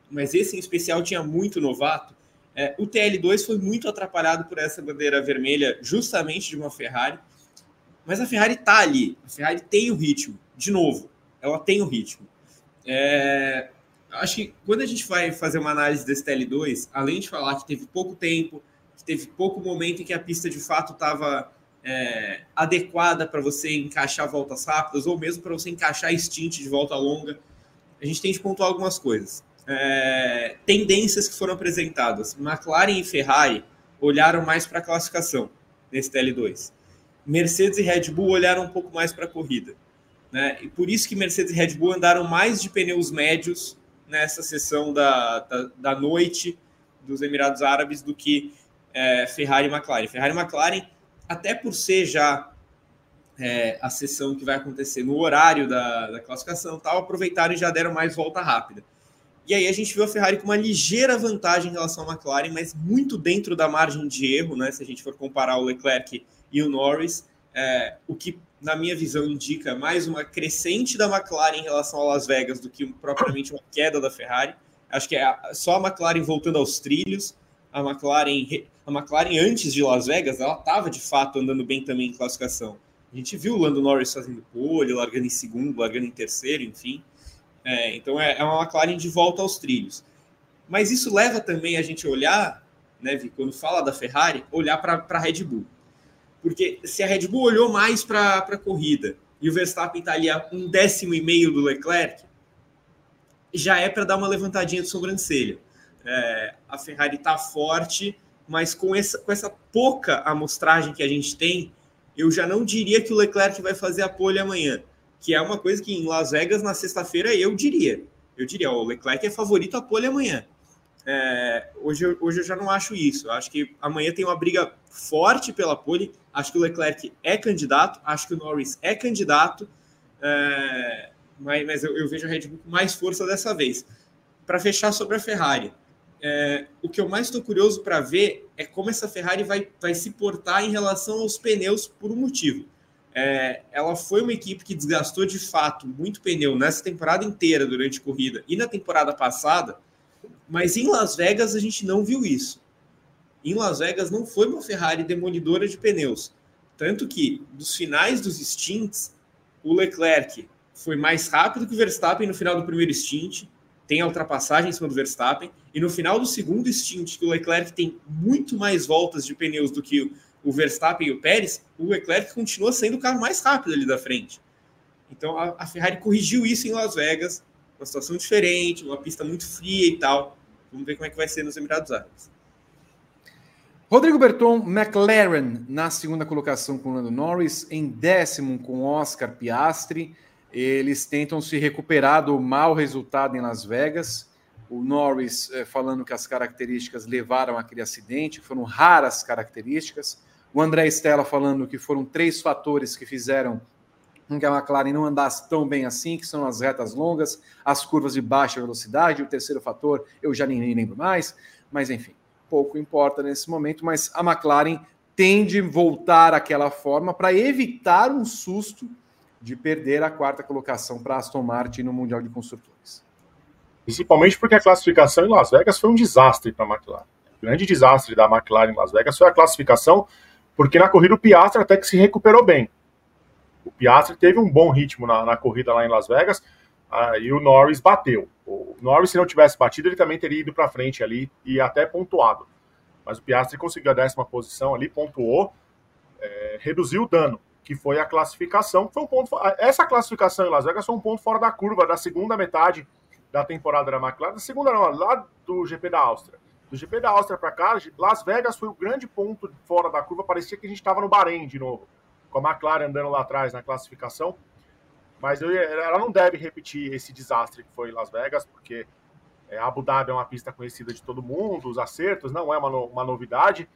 Mas 0.10 0.34
esse 0.34 0.56
em 0.56 0.60
especial 0.60 1.04
tinha 1.04 1.24
muito 1.24 1.60
novato. 1.60 2.16
É, 2.56 2.74
o 2.78 2.88
TL2 2.88 3.46
foi 3.46 3.58
muito 3.58 3.90
atrapalhado 3.90 4.46
por 4.46 4.58
essa 4.58 4.82
bandeira 4.82 5.22
vermelha, 5.22 5.78
justamente 5.82 6.50
de 6.50 6.56
uma 6.56 6.72
Ferrari. 6.72 7.20
Mas 8.06 8.22
a 8.22 8.26
Ferrari 8.26 8.56
tá 8.56 8.80
ali, 8.80 9.18
a 9.26 9.30
Ferrari 9.30 9.62
tem 9.62 9.92
o 9.92 9.96
ritmo, 9.96 10.40
de 10.56 10.72
novo, 10.72 11.10
ela 11.42 11.60
tem 11.60 11.82
o 11.82 11.88
ritmo. 11.88 12.26
É, 12.86 13.70
acho 14.12 14.36
que 14.36 14.54
quando 14.66 14.82
a 14.82 14.86
gente 14.86 15.06
vai 15.08 15.32
fazer 15.32 15.58
uma 15.58 15.72
análise 15.72 16.06
desse 16.06 16.24
TL2, 16.24 16.88
além 16.94 17.20
de 17.20 17.28
falar 17.28 17.56
que 17.56 17.66
teve 17.66 17.88
pouco 17.88 18.16
tempo, 18.16 18.62
teve 19.06 19.28
pouco 19.28 19.60
momento 19.62 20.02
em 20.02 20.06
que 20.06 20.14
a 20.14 20.20
pista 20.20 20.50
de 20.50 20.60
fato 20.60 20.94
estava 20.94 21.52
é, 21.84 22.42
adequada 22.56 23.28
para 23.28 23.40
você 23.40 23.76
encaixar 23.76 24.30
voltas 24.30 24.66
rápidas 24.66 25.06
ou 25.06 25.18
mesmo 25.18 25.44
para 25.44 25.54
você 25.54 25.70
encaixar 25.70 26.18
stint 26.18 26.58
de 26.58 26.68
volta 26.68 26.96
longa. 26.96 27.40
A 28.02 28.06
gente 28.06 28.22
tem 28.22 28.32
de 28.32 28.40
pontuar 28.40 28.70
algumas 28.70 28.98
coisas. 28.98 29.44
É, 29.68 30.58
tendências 30.66 31.28
que 31.28 31.36
foram 31.36 31.54
apresentadas. 31.54 32.36
McLaren 32.40 33.00
e 33.00 33.04
Ferrari 33.04 33.64
olharam 34.02 34.44
mais 34.44 34.66
para 34.66 34.80
a 34.80 34.82
classificação 34.82 35.50
nesse 35.92 36.12
TL2. 36.12 36.72
Mercedes 37.26 37.78
e 37.78 37.82
Red 37.82 38.12
Bull 38.12 38.30
olharam 38.30 38.64
um 38.64 38.70
pouco 38.70 38.94
mais 38.94 39.14
para 39.14 39.26
a 39.26 39.28
corrida. 39.28 39.76
Né? 40.32 40.58
E 40.62 40.68
por 40.68 40.90
isso 40.90 41.08
que 41.08 41.16
Mercedes 41.16 41.52
e 41.52 41.56
Red 41.56 41.76
Bull 41.76 41.94
andaram 41.94 42.24
mais 42.24 42.62
de 42.62 42.70
pneus 42.70 43.12
médios 43.12 43.78
nessa 44.08 44.44
sessão 44.44 44.94
da, 44.94 45.40
da, 45.40 45.72
da 45.78 46.00
noite 46.00 46.58
dos 47.08 47.22
Emirados 47.22 47.62
Árabes 47.62 48.02
do 48.02 48.14
que 48.14 48.54
é, 48.96 49.28
Ferrari 49.28 49.68
e 49.68 49.72
McLaren. 49.72 50.08
Ferrari 50.08 50.34
e 50.34 50.40
McLaren, 50.40 50.88
até 51.28 51.54
por 51.54 51.74
ser 51.74 52.06
já 52.06 52.50
é, 53.38 53.78
a 53.82 53.90
sessão 53.90 54.34
que 54.34 54.46
vai 54.46 54.56
acontecer 54.56 55.04
no 55.04 55.18
horário 55.18 55.68
da, 55.68 56.12
da 56.12 56.20
classificação, 56.22 56.80
tal, 56.80 57.00
aproveitaram 57.00 57.54
e 57.54 57.58
já 57.58 57.70
deram 57.70 57.94
mais 57.94 58.16
volta 58.16 58.42
rápida. 58.42 58.82
E 59.46 59.54
aí 59.54 59.68
a 59.68 59.72
gente 59.72 59.94
viu 59.94 60.04
a 60.04 60.08
Ferrari 60.08 60.38
com 60.38 60.46
uma 60.46 60.56
ligeira 60.56 61.18
vantagem 61.18 61.70
em 61.70 61.74
relação 61.74 62.10
à 62.10 62.14
McLaren, 62.14 62.52
mas 62.52 62.74
muito 62.74 63.18
dentro 63.18 63.56
da 63.56 63.68
margem 63.68 64.08
de 64.08 64.34
erro, 64.34 64.56
né? 64.56 64.72
Se 64.72 64.82
a 64.82 64.86
gente 64.86 65.04
for 65.04 65.14
comparar 65.16 65.58
o 65.58 65.64
Leclerc 65.66 66.26
e 66.52 66.64
o 66.64 66.70
Norris, 66.70 67.28
é, 67.54 67.98
o 68.08 68.16
que, 68.16 68.40
na 68.60 68.76
minha 68.76 68.96
visão, 68.96 69.26
indica 69.26 69.76
mais 69.76 70.08
uma 70.08 70.24
crescente 70.24 70.98
da 70.98 71.06
McLaren 71.06 71.58
em 71.58 71.64
relação 71.64 72.00
a 72.00 72.14
Las 72.14 72.26
Vegas 72.26 72.60
do 72.60 72.70
que 72.70 72.88
propriamente 72.88 73.52
uma 73.52 73.62
queda 73.72 74.02
da 74.02 74.10
Ferrari. 74.10 74.56
Acho 74.90 75.08
que 75.08 75.16
é 75.16 75.38
só 75.54 75.76
a 75.76 75.88
McLaren 75.88 76.24
voltando 76.24 76.58
aos 76.58 76.80
trilhos 76.80 77.36
a 77.76 77.82
McLaren, 77.82 78.64
a 78.88 78.92
McLaren 78.92 79.38
antes 79.38 79.74
de 79.74 79.84
Las 79.84 80.08
Vegas, 80.08 80.40
ela 80.40 80.54
estava 80.54 80.90
de 80.90 81.02
fato 81.02 81.40
andando 81.40 81.66
bem 81.66 81.84
também 81.84 82.08
em 82.08 82.14
classificação. 82.14 82.78
A 83.12 83.16
gente 83.18 83.36
viu 83.36 83.56
o 83.56 83.58
Lando 83.58 83.82
Norris 83.82 84.14
fazendo 84.14 84.46
pole, 84.54 84.94
largando 84.94 85.26
em 85.26 85.30
segundo, 85.30 85.78
largando 85.78 86.06
em 86.06 86.12
terceiro, 86.12 86.64
enfim. 86.64 87.04
É, 87.66 87.94
então 87.94 88.20
é, 88.20 88.38
é 88.38 88.44
uma 88.46 88.62
McLaren 88.62 88.96
de 88.96 89.10
volta 89.10 89.42
aos 89.42 89.58
trilhos. 89.58 90.06
Mas 90.70 90.90
isso 90.90 91.14
leva 91.14 91.42
também 91.42 91.76
a 91.76 91.82
gente 91.82 92.08
olhar, 92.08 92.66
né, 93.02 93.18
Vi, 93.18 93.30
quando 93.30 93.52
fala 93.52 93.82
da 93.82 93.92
Ferrari, 93.92 94.46
olhar 94.54 94.78
para 94.78 95.06
a 95.10 95.20
Red 95.20 95.44
Bull. 95.44 95.66
Porque 96.42 96.80
se 96.86 97.04
a 97.04 97.08
Red 97.08 97.28
Bull 97.28 97.44
olhou 97.44 97.70
mais 97.70 98.06
para 98.06 98.38
a 98.38 98.58
corrida 98.58 99.18
e 99.42 99.50
o 99.50 99.54
Verstappen 99.54 100.00
está 100.00 100.14
ali 100.14 100.30
a 100.30 100.48
um 100.54 100.70
décimo 100.70 101.14
e 101.14 101.22
meio 101.22 101.52
do 101.52 101.60
Leclerc, 101.60 102.24
já 103.54 103.78
é 103.78 103.90
para 103.90 104.06
dar 104.06 104.16
uma 104.16 104.30
levantadinha 104.30 104.82
de 104.82 104.88
sobrancelha. 104.88 105.58
É, 106.06 106.56
a 106.70 106.78
Ferrari 106.78 107.16
está 107.16 107.38
forte, 107.38 108.18
mas 108.48 108.74
com 108.76 108.96
essa, 108.96 109.18
com 109.18 109.32
essa 109.32 109.50
pouca 109.50 110.20
amostragem 110.20 110.94
que 110.94 111.02
a 111.02 111.08
gente 111.08 111.36
tem, 111.36 111.74
eu 112.16 112.32
já 112.32 112.48
não 112.48 112.64
diria 112.64 113.02
que 113.02 113.12
o 113.12 113.16
Leclerc 113.16 113.62
vai 113.62 113.74
fazer 113.74 114.04
a 114.04 114.10
pole 114.10 114.40
amanhã, 114.40 114.82
que 115.20 115.34
é 115.34 115.42
uma 115.42 115.58
coisa 115.58 115.82
que 115.82 115.94
em 115.94 116.06
Las 116.06 116.32
Vegas, 116.32 116.62
na 116.62 116.74
sexta-feira, 116.74 117.34
eu 117.34 117.56
diria. 117.56 118.04
Eu 118.38 118.46
diria, 118.46 118.72
ó, 118.72 118.76
o 118.76 118.86
Leclerc 118.86 119.26
é 119.26 119.32
favorito 119.32 119.76
a 119.76 119.82
pole 119.82 120.06
amanhã. 120.06 120.46
É, 121.08 121.70
hoje, 121.82 122.18
hoje 122.20 122.40
eu 122.40 122.44
já 122.44 122.56
não 122.56 122.70
acho 122.70 122.96
isso. 122.96 123.28
Eu 123.28 123.32
acho 123.32 123.52
que 123.52 123.76
amanhã 123.82 124.12
tem 124.14 124.26
uma 124.26 124.36
briga 124.36 124.74
forte 124.90 125.54
pela 125.54 125.76
pole. 125.76 126.12
Acho 126.34 126.52
que 126.52 126.58
o 126.58 126.62
Leclerc 126.62 127.12
é 127.24 127.38
candidato, 127.38 128.00
acho 128.04 128.28
que 128.28 128.34
o 128.34 128.38
Norris 128.38 128.78
é 128.82 128.96
candidato, 128.96 129.70
é, 130.22 131.12
mas, 131.40 131.66
mas 131.66 131.84
eu, 131.84 131.96
eu 131.96 132.10
vejo 132.10 132.26
a 132.26 132.30
Red 132.30 132.48
Bull 132.48 132.60
com 132.64 132.70
mais 132.70 132.94
força 132.94 133.26
dessa 133.26 133.54
vez. 133.54 133.86
Para 134.46 134.60
fechar 134.60 134.92
sobre 134.92 135.18
a 135.18 135.20
Ferrari, 135.20 135.74
é, 136.28 136.66
o 136.82 136.90
que 136.90 137.00
eu 137.00 137.08
mais 137.08 137.28
estou 137.28 137.40
curioso 137.40 137.84
para 137.84 138.02
ver 138.02 138.50
é 138.58 138.66
como 138.66 138.90
essa 138.90 139.08
Ferrari 139.08 139.44
vai, 139.44 139.68
vai 139.80 139.94
se 139.94 140.10
portar 140.10 140.64
em 140.64 140.72
relação 140.72 141.20
aos 141.20 141.38
pneus 141.38 141.86
por 141.86 142.12
um 142.12 142.16
motivo. 142.16 142.66
É, 143.14 143.62
ela 143.72 143.96
foi 143.96 144.24
uma 144.24 144.34
equipe 144.34 144.66
que 144.66 144.74
desgastou 144.74 145.24
de 145.28 145.38
fato 145.38 145.86
muito 145.86 146.20
pneu 146.22 146.58
nessa 146.58 146.84
temporada 146.84 147.24
inteira 147.24 147.68
durante 147.68 148.00
a 148.00 148.02
corrida 148.02 148.44
e 148.48 148.58
na 148.58 148.68
temporada 148.68 149.14
passada, 149.14 149.78
mas 150.50 150.76
em 150.76 150.88
Las 150.88 151.16
Vegas 151.16 151.54
a 151.54 151.60
gente 151.60 151.86
não 151.86 152.04
viu 152.04 152.26
isso. 152.26 152.60
Em 153.44 153.54
Las 153.54 153.78
Vegas 153.78 154.10
não 154.10 154.26
foi 154.26 154.48
uma 154.48 154.64
Ferrari 154.64 155.04
demolidora 155.04 155.68
de 155.68 155.78
pneus. 155.78 156.34
Tanto 156.76 157.08
que, 157.08 157.44
dos 157.54 157.76
finais 157.76 158.20
dos 158.20 158.40
stints, 158.40 159.14
o 159.64 159.76
Leclerc 159.76 160.50
foi 160.74 160.96
mais 160.96 161.28
rápido 161.28 161.68
que 161.68 161.76
o 161.76 161.78
Verstappen 161.78 162.28
no 162.28 162.34
final 162.34 162.60
do 162.60 162.66
primeiro 162.66 162.92
stint, 162.92 163.44
tem 163.88 164.02
a 164.02 164.08
ultrapassagem 164.08 164.70
em 164.70 164.74
cima 164.74 164.88
do 164.88 164.96
Verstappen, 164.96 165.52
e 165.74 165.80
no 165.80 165.90
final 165.90 166.20
do 166.20 166.26
segundo 166.26 166.72
stint, 166.72 167.18
que 167.18 167.26
o 167.26 167.30
Leclerc 167.30 167.74
tem 167.74 167.98
muito 168.08 168.58
mais 168.58 168.86
voltas 168.86 169.26
de 169.26 169.36
pneus 169.36 169.72
do 169.72 169.82
que 169.82 170.12
o 170.44 170.52
Verstappen 170.52 171.08
e 171.08 171.12
o 171.12 171.20
Pérez, 171.20 171.64
o 171.78 171.88
Leclerc 171.88 172.34
continua 172.34 172.72
sendo 172.72 172.98
o 172.98 173.00
carro 173.00 173.20
mais 173.20 173.42
rápido 173.42 173.74
ali 173.74 173.86
da 173.86 173.98
frente. 173.98 174.40
Então 175.12 175.38
a, 175.38 175.56
a 175.58 175.68
Ferrari 175.68 175.98
corrigiu 175.98 176.46
isso 176.46 176.68
em 176.68 176.72
Las 176.72 176.96
Vegas, 176.96 177.44
uma 177.80 177.86
situação 177.86 178.16
diferente, 178.16 178.86
uma 178.86 178.98
pista 178.98 179.24
muito 179.24 179.46
fria 179.46 179.88
e 179.88 179.98
tal. 179.98 180.38
Vamos 180.72 180.86
ver 180.86 180.96
como 180.96 181.08
é 181.08 181.10
que 181.10 181.18
vai 181.18 181.28
ser 181.28 181.44
nos 181.44 181.58
Emirados 181.58 181.92
Árabes. 181.92 182.30
Rodrigo 183.90 184.18
Berton, 184.18 184.58
McLaren 184.68 185.64
na 185.70 185.90
segunda 185.90 186.26
colocação 186.26 186.78
com 186.78 186.94
Lando 186.94 187.12
Norris, 187.12 187.68
em 187.70 187.88
décimo 187.88 188.60
com 188.60 188.84
Oscar 188.84 189.32
Piastri. 189.36 190.16
Eles 190.56 191.06
tentam 191.06 191.42
se 191.42 191.58
recuperar 191.58 192.24
do 192.24 192.40
mau 192.40 192.74
resultado 192.74 193.36
em 193.36 193.42
Las 193.42 193.66
Vegas. 193.66 194.30
O 194.70 194.82
Norris 194.82 195.52
eh, 195.52 195.66
falando 195.66 196.06
que 196.06 196.14
as 196.14 196.26
características 196.26 197.06
levaram 197.06 197.58
aquele 197.58 197.82
acidente, 197.82 198.40
foram 198.40 198.64
raras 198.64 199.22
características. 199.22 200.24
O 200.54 200.62
André 200.62 200.88
Stella 200.88 201.26
falando 201.26 201.68
que 201.68 201.78
foram 201.78 202.06
três 202.06 202.42
fatores 202.42 202.96
que 202.96 203.06
fizeram 203.06 203.62
com 204.28 204.40
que 204.40 204.46
a 204.46 204.58
McLaren 204.58 204.94
não 204.94 205.06
andasse 205.06 205.48
tão 205.48 205.68
bem 205.68 205.86
assim, 205.86 206.18
que 206.18 206.26
são 206.26 206.48
as 206.48 206.62
retas 206.62 206.96
longas, 206.96 207.40
as 207.64 207.86
curvas 207.86 208.14
de 208.14 208.22
baixa 208.22 208.62
velocidade. 208.62 209.22
O 209.22 209.28
terceiro 209.28 209.62
fator 209.62 210.06
eu 210.24 210.34
já 210.34 210.48
nem 210.48 210.74
lembro 210.74 210.96
mais, 210.96 211.36
mas 211.72 211.90
enfim 211.90 212.16
pouco 212.50 212.78
importa 212.78 213.24
nesse 213.24 213.50
momento, 213.50 213.84
mas 213.84 214.12
a 214.14 214.22
McLaren 214.22 214.80
tende 215.16 215.60
a 215.60 215.68
voltar 215.68 216.34
àquela 216.34 216.70
forma 216.70 217.14
para 217.14 217.34
evitar 217.34 218.12
um 218.12 218.26
susto 218.26 218.90
de 219.46 219.56
perder 219.56 220.02
a 220.02 220.10
quarta 220.10 220.42
colocação 220.42 220.98
para 220.98 221.18
Aston 221.18 221.44
Martin 221.44 221.84
no 221.84 221.94
Mundial 221.94 222.20
de 222.20 222.28
Construtores. 222.30 223.06
Principalmente 223.84 224.40
porque 224.40 224.56
a 224.56 224.60
classificação 224.60 225.24
em 225.24 225.30
Las 225.30 225.52
Vegas 225.52 225.78
foi 225.78 225.92
um 225.92 225.94
desastre 225.94 226.52
para 226.52 226.66
a 226.66 226.70
McLaren. 226.70 227.06
O 227.38 227.46
grande 227.46 227.64
desastre 227.64 228.16
da 228.16 228.26
McLaren 228.26 228.72
em 228.72 228.76
Las 228.76 228.92
Vegas 228.92 229.16
foi 229.16 229.28
a 229.28 229.32
classificação, 229.32 230.08
porque 230.56 230.80
na 230.80 230.90
corrida 230.90 231.14
o 231.14 231.20
Piastri 231.20 231.62
até 231.62 231.78
que 231.78 231.86
se 231.86 231.96
recuperou 231.96 232.44
bem. 232.44 232.68
O 233.64 233.70
Piastri 233.70 234.18
teve 234.18 234.40
um 234.40 234.50
bom 234.50 234.72
ritmo 234.72 235.06
na, 235.06 235.24
na 235.24 235.38
corrida 235.38 235.76
lá 235.76 235.86
em 235.86 235.90
Las 235.90 236.08
Vegas, 236.08 236.42
ah, 236.90 237.16
e 237.20 237.32
o 237.32 237.40
Norris 237.40 237.80
bateu. 237.80 238.28
O 238.48 238.76
Norris, 238.82 239.12
se 239.12 239.18
não 239.18 239.28
tivesse 239.28 239.60
batido, 239.60 239.90
ele 239.90 239.96
também 239.96 240.18
teria 240.18 240.40
ido 240.40 240.54
para 240.56 240.70
frente 240.70 241.04
ali 241.04 241.30
e 241.46 241.62
até 241.62 241.86
pontuado. 241.86 242.48
Mas 243.06 243.20
o 243.20 243.22
Piastri 243.22 243.60
conseguiu 243.60 243.92
a 243.92 243.94
décima 243.94 244.26
posição 244.26 244.74
ali, 244.74 244.90
pontuou, 244.90 245.54
é, 246.20 246.58
reduziu 246.62 247.04
o 247.04 247.08
dano, 247.08 247.40
que 247.66 247.76
foi 247.76 248.00
a 248.00 248.06
classificação. 248.06 248.88
Foi 248.88 249.04
um 249.04 249.08
ponto, 249.08 249.36
essa 249.58 249.86
classificação 249.88 250.46
em 250.46 250.50
Las 250.50 250.64
Vegas 250.64 250.86
foi 250.86 250.96
um 250.96 251.00
ponto 251.00 251.22
fora 251.22 251.40
da 251.40 251.52
curva 251.52 251.86
da 251.88 251.98
segunda 251.98 252.38
metade 252.38 252.88
da 253.32 253.44
temporada 253.44 253.90
da 253.90 253.98
McLaren. 253.98 254.34
Da 254.34 254.40
segunda 254.40 254.72
não, 254.72 254.92
lá 254.92 255.26
do 255.46 255.66
GP 255.66 255.90
da 255.90 256.00
Áustria. 256.00 256.40
Do 256.70 256.78
GP 256.78 257.02
da 257.02 257.10
Áustria 257.10 257.40
para 257.40 257.52
cá, 257.52 257.78
Las 257.98 258.24
Vegas 258.24 258.56
foi 258.56 258.70
o 258.70 258.74
grande 258.74 259.08
ponto 259.08 259.52
fora 259.66 259.90
da 259.90 260.02
curva. 260.04 260.24
Parecia 260.24 260.56
que 260.56 260.68
a 260.68 260.70
gente 260.70 260.78
estava 260.78 261.02
no 261.02 261.10
Bahrein 261.10 261.48
de 261.48 261.58
novo, 261.58 261.88
com 262.30 262.38
a 262.38 262.52
McLaren 262.52 262.86
andando 262.86 263.10
lá 263.10 263.22
atrás 263.22 263.52
na 263.52 263.64
classificação. 263.64 264.38
Mas 265.20 265.42
eu, 265.42 265.52
ela 265.52 265.98
não 265.98 266.12
deve 266.12 266.38
repetir 266.38 266.94
esse 266.94 267.12
desastre 267.12 267.64
que 267.64 267.70
foi 267.76 267.90
em 267.90 267.94
Las 267.94 268.12
Vegas, 268.12 268.46
porque 268.46 268.86
é, 269.50 269.58
Abu 269.58 269.82
Dhabi 269.82 270.12
é 270.12 270.14
uma 270.14 270.26
pista 270.26 270.52
conhecida 270.52 270.94
de 270.94 271.02
todo 271.02 271.24
mundo, 271.24 271.68
os 271.68 271.80
acertos 271.80 272.32
não 272.32 272.54
é 272.54 272.58
uma, 272.60 272.70
uma 272.70 273.04
novidade. 273.04 273.68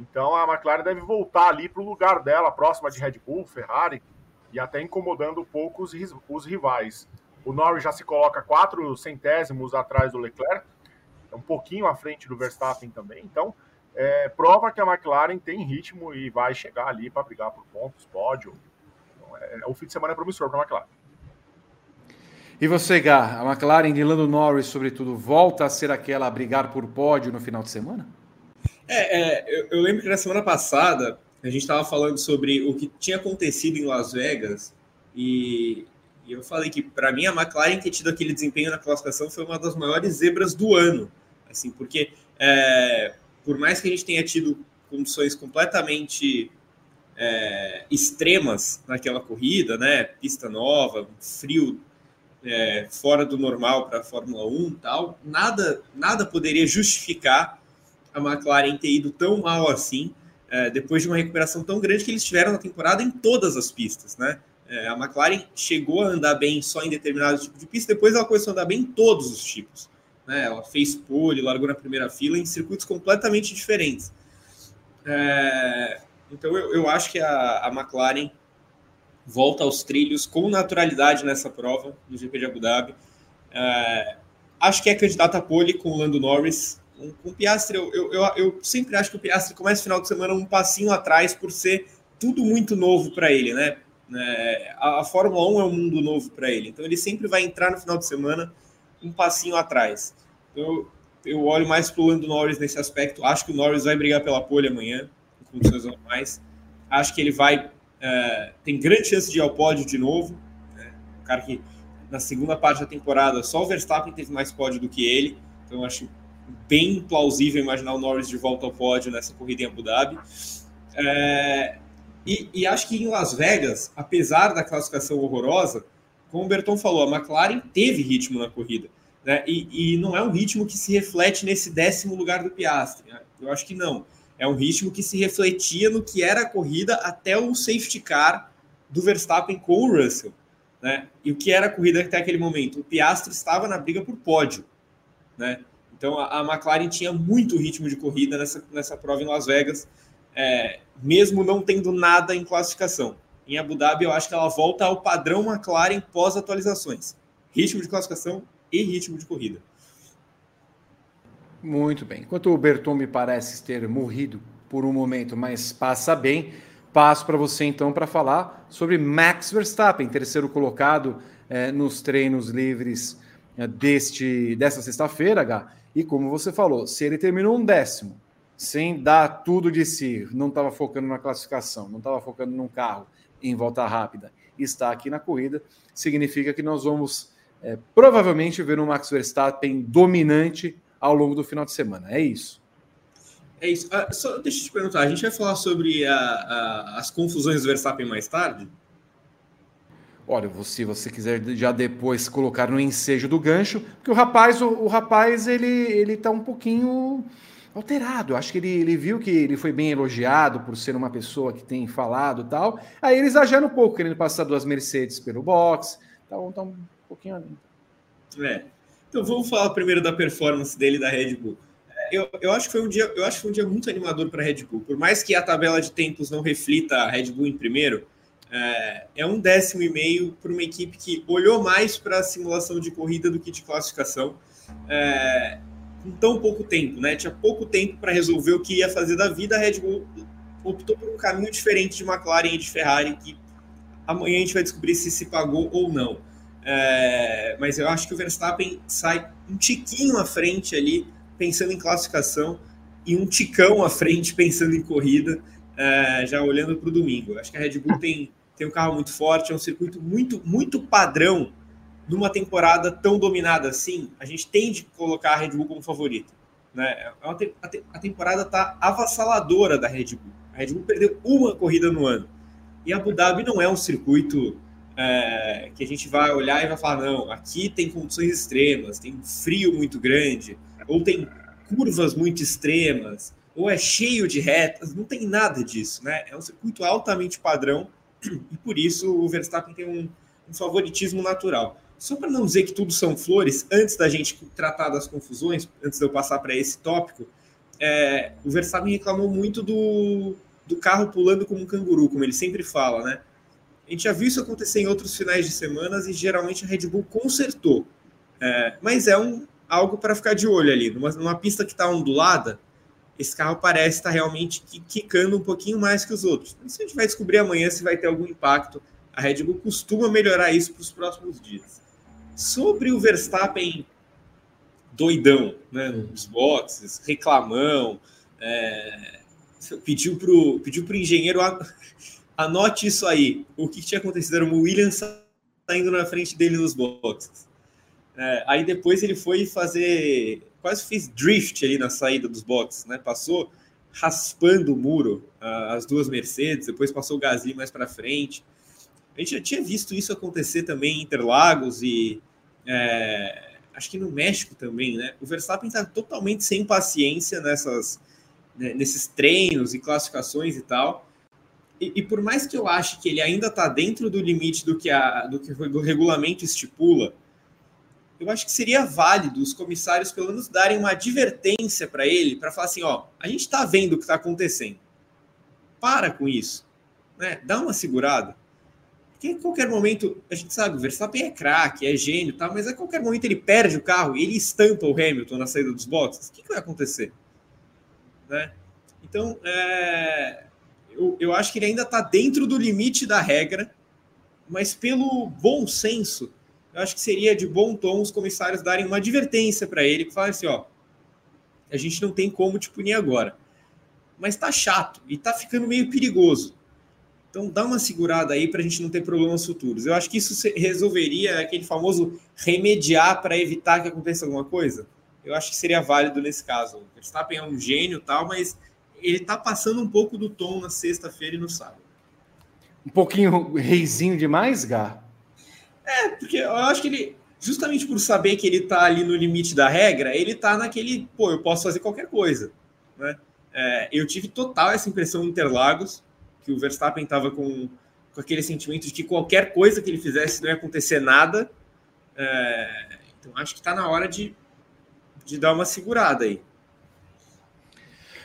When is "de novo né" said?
109.86-110.92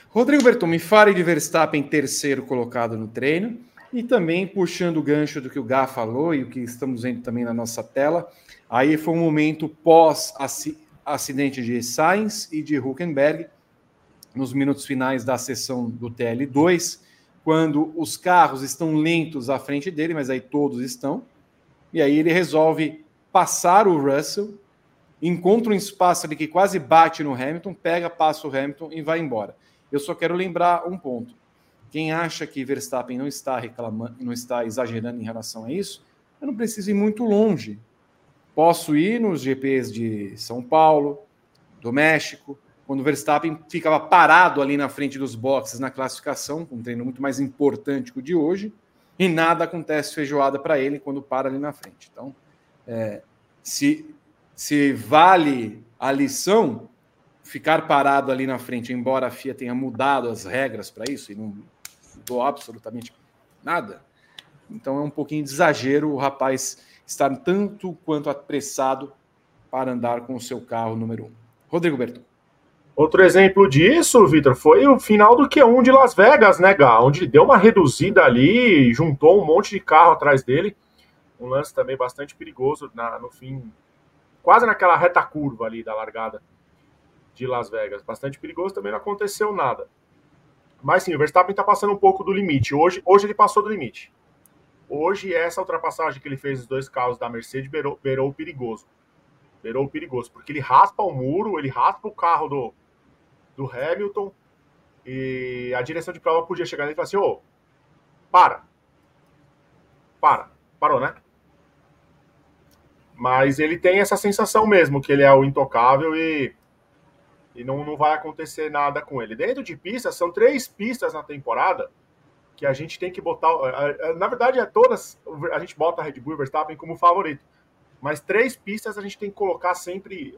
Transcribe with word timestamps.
Rodrigo 0.09 0.43
Berton, 0.43 0.67
me 0.67 0.79
fale 0.79 1.13
de 1.13 1.21
Verstappen 1.23 1.83
terceiro 1.83 2.43
colocado 2.43 2.97
no 2.97 3.07
treino. 3.07 3.59
E 3.93 4.03
também 4.03 4.45
puxando 4.45 4.97
o 4.97 5.03
gancho 5.03 5.39
do 5.39 5.49
que 5.49 5.59
o 5.59 5.63
Gá 5.63 5.87
falou 5.87 6.33
e 6.33 6.43
o 6.43 6.49
que 6.49 6.59
estamos 6.59 7.03
vendo 7.03 7.21
também 7.21 7.43
na 7.43 7.53
nossa 7.53 7.83
tela, 7.83 8.29
aí 8.69 8.97
foi 8.97 9.13
um 9.13 9.19
momento 9.19 9.69
pós-acidente 9.69 11.63
de 11.63 11.81
Sainz 11.81 12.51
e 12.51 12.61
de 12.61 12.77
Huckenberg, 12.77 13.47
nos 14.35 14.51
minutos 14.51 14.85
finais 14.85 15.23
da 15.23 15.37
sessão 15.37 15.89
do 15.89 16.11
TL2, 16.11 16.99
quando 17.43 17.93
os 17.95 18.17
carros 18.17 18.63
estão 18.63 18.95
lentos 18.95 19.49
à 19.49 19.57
frente 19.57 19.89
dele, 19.89 20.13
mas 20.13 20.29
aí 20.29 20.41
todos 20.41 20.81
estão, 20.81 21.23
e 21.93 22.01
aí 22.01 22.17
ele 22.17 22.33
resolve 22.33 23.05
passar 23.31 23.87
o 23.87 23.97
Russell, 23.97 24.59
encontra 25.21 25.71
um 25.71 25.75
espaço 25.75 26.25
ali 26.25 26.35
que 26.35 26.47
quase 26.47 26.79
bate 26.79 27.23
no 27.23 27.33
Hamilton, 27.33 27.73
pega, 27.73 28.09
passa 28.09 28.47
o 28.47 28.49
Hamilton 28.49 28.89
e 28.91 29.01
vai 29.01 29.19
embora. 29.19 29.55
Eu 29.91 29.99
só 29.99 30.13
quero 30.13 30.35
lembrar 30.35 30.87
um 30.87 30.97
ponto. 30.97 31.35
Quem 31.91 32.11
acha 32.11 32.45
que 32.45 32.63
Verstappen 32.65 33.17
não 33.17 33.27
está 33.27 33.57
reclamando, 33.59 34.15
não 34.19 34.33
está 34.33 34.65
exagerando 34.65 35.21
em 35.21 35.23
relação 35.23 35.65
a 35.65 35.71
isso, 35.71 36.03
eu 36.41 36.47
não 36.47 36.55
preciso 36.55 36.91
ir 36.91 36.93
muito 36.93 37.23
longe. 37.23 37.79
Posso 38.53 38.95
ir 38.95 39.19
nos 39.19 39.41
GPs 39.41 39.91
de 39.91 40.37
São 40.37 40.61
Paulo, 40.61 41.19
do 41.81 41.91
México, 41.91 42.57
quando 42.87 43.03
Verstappen 43.03 43.59
ficava 43.67 43.99
parado 43.99 44.61
ali 44.61 44.77
na 44.77 44.87
frente 44.89 45.17
dos 45.17 45.35
boxes 45.35 45.79
na 45.79 45.89
classificação, 45.89 46.67
um 46.71 46.81
treino 46.81 47.03
muito 47.03 47.21
mais 47.21 47.39
importante 47.39 48.11
que 48.11 48.19
o 48.19 48.21
de 48.21 48.35
hoje, 48.35 48.73
e 49.17 49.27
nada 49.27 49.63
acontece 49.63 50.13
feijoada 50.13 50.59
para 50.59 50.79
ele 50.79 50.99
quando 50.99 51.21
para 51.21 51.49
ali 51.49 51.57
na 51.57 51.73
frente. 51.73 52.09
Então, 52.11 52.35
é, 52.87 53.21
se, 53.63 54.05
se 54.55 54.93
vale 54.93 55.83
a 55.99 56.11
lição 56.11 56.89
ficar 57.43 57.87
parado 57.87 58.31
ali 58.31 58.45
na 58.45 58.59
frente, 58.59 58.93
embora 58.93 59.27
a 59.27 59.31
FIA 59.31 59.53
tenha 59.53 59.73
mudado 59.73 60.29
as 60.29 60.45
regras 60.45 60.91
para 60.91 61.11
isso 61.11 61.31
e 61.31 61.35
não 61.35 61.55
mudou 62.25 62.41
absolutamente 62.41 63.13
nada, 63.63 64.01
então 64.69 64.97
é 64.97 65.01
um 65.01 65.09
pouquinho 65.09 65.43
de 65.43 65.51
exagero 65.51 66.09
o 66.11 66.17
rapaz 66.17 66.83
estar 67.05 67.35
tanto 67.37 67.93
quanto 68.03 68.29
apressado 68.29 69.13
para 69.69 69.91
andar 69.91 70.21
com 70.21 70.35
o 70.35 70.41
seu 70.41 70.59
carro 70.59 70.95
número 70.95 71.25
um. 71.25 71.31
Rodrigo 71.67 71.97
Berton. 71.97 72.21
Outro 72.95 73.23
exemplo 73.23 73.69
disso, 73.69 74.25
Vitor, 74.25 74.55
foi 74.55 74.87
o 74.87 74.99
final 74.99 75.35
do 75.35 75.49
Q1 75.49 75.83
de 75.83 75.91
Las 75.91 76.15
Vegas, 76.15 76.59
né, 76.59 76.73
Gá? 76.73 76.99
Onde 77.01 77.27
deu 77.27 77.43
uma 77.43 77.57
reduzida 77.57 78.23
ali, 78.23 78.93
juntou 78.93 79.41
um 79.41 79.45
monte 79.45 79.71
de 79.71 79.79
carro 79.79 80.13
atrás 80.13 80.43
dele. 80.43 80.75
Um 81.39 81.47
lance 81.47 81.73
também 81.73 81.97
bastante 81.97 82.33
perigoso 82.33 82.89
na, 82.95 83.19
no 83.19 83.29
fim, 83.29 83.69
quase 84.41 84.65
naquela 84.65 84.95
reta 84.95 85.21
curva 85.23 85.65
ali 85.65 85.83
da 85.83 85.93
largada 85.93 86.41
de 87.33 87.45
Las 87.45 87.69
Vegas. 87.69 88.01
Bastante 88.01 88.39
perigoso, 88.39 88.73
também 88.73 88.93
não 88.93 88.99
aconteceu 88.99 89.53
nada. 89.53 89.89
Mas 90.85 91.01
sim, 91.01 91.15
o 91.15 91.17
Verstappen 91.17 91.49
está 91.49 91.63
passando 91.63 91.93
um 91.93 91.97
pouco 91.97 92.23
do 92.23 92.31
limite. 92.31 92.75
Hoje, 92.75 93.01
hoje 93.03 93.25
ele 93.25 93.33
passou 93.33 93.63
do 93.63 93.69
limite. 93.69 94.13
Hoje, 94.87 95.33
essa 95.33 95.59
ultrapassagem 95.59 96.21
que 96.21 96.27
ele 96.27 96.37
fez 96.37 96.59
os 96.59 96.67
dois 96.67 96.87
carros 96.87 97.17
da 97.17 97.27
Mercedes 97.27 97.71
o 98.29 98.31
perigoso. 98.31 98.85
Beirou 99.63 99.85
o 99.85 99.89
perigoso, 99.89 100.31
porque 100.31 100.51
ele 100.51 100.59
raspa 100.59 101.01
o 101.01 101.11
muro, 101.11 101.57
ele 101.57 101.69
raspa 101.69 102.07
o 102.07 102.11
carro 102.11 102.47
do, 102.47 102.73
do 103.57 103.65
Hamilton 103.65 104.31
e 105.03 105.73
a 105.75 105.81
direção 105.81 106.13
de 106.13 106.19
prova 106.19 106.45
podia 106.45 106.67
chegar 106.67 106.83
nele 106.83 106.93
e 106.93 106.95
falar 106.95 107.05
assim: 107.05 107.17
ô, 107.17 107.39
para. 108.31 108.63
Para. 110.21 110.51
Parou, 110.79 110.99
né? 110.99 111.15
Mas 113.15 113.57
ele 113.57 113.79
tem 113.79 114.01
essa 114.01 114.15
sensação 114.15 114.67
mesmo 114.67 115.01
que 115.01 115.11
ele 115.11 115.23
é 115.23 115.33
o 115.33 115.43
intocável 115.43 116.15
e, 116.15 116.55
e 117.55 117.63
não, 117.63 117.83
não 117.85 117.95
vai 117.95 118.13
acontecer 118.13 118.69
nada 118.69 119.01
com 119.01 119.21
ele. 119.21 119.35
Dentro 119.35 119.63
de 119.63 119.75
pistas, 119.75 120.15
são 120.15 120.31
três 120.31 120.67
pistas 120.67 121.13
na 121.13 121.23
temporada 121.23 121.89
que 122.55 122.65
a 122.65 122.73
gente 122.73 122.99
tem 122.99 123.11
que 123.11 123.21
botar. 123.21 123.49
Na 124.17 124.27
verdade, 124.27 124.59
é 124.59 124.65
todas. 124.65 125.19
A 125.51 125.59
gente 125.59 125.77
bota 125.77 126.01
a 126.01 126.05
Red 126.05 126.19
Bull 126.19 126.33
e 126.33 126.37
Verstappen 126.37 126.75
como 126.75 126.95
favorito. 126.95 127.43
Mas 128.01 128.19
três 128.19 128.55
pistas 128.55 128.97
a 128.97 129.01
gente 129.01 129.17
tem 129.17 129.29
que 129.29 129.35
colocar 129.35 129.73
sempre 129.73 130.37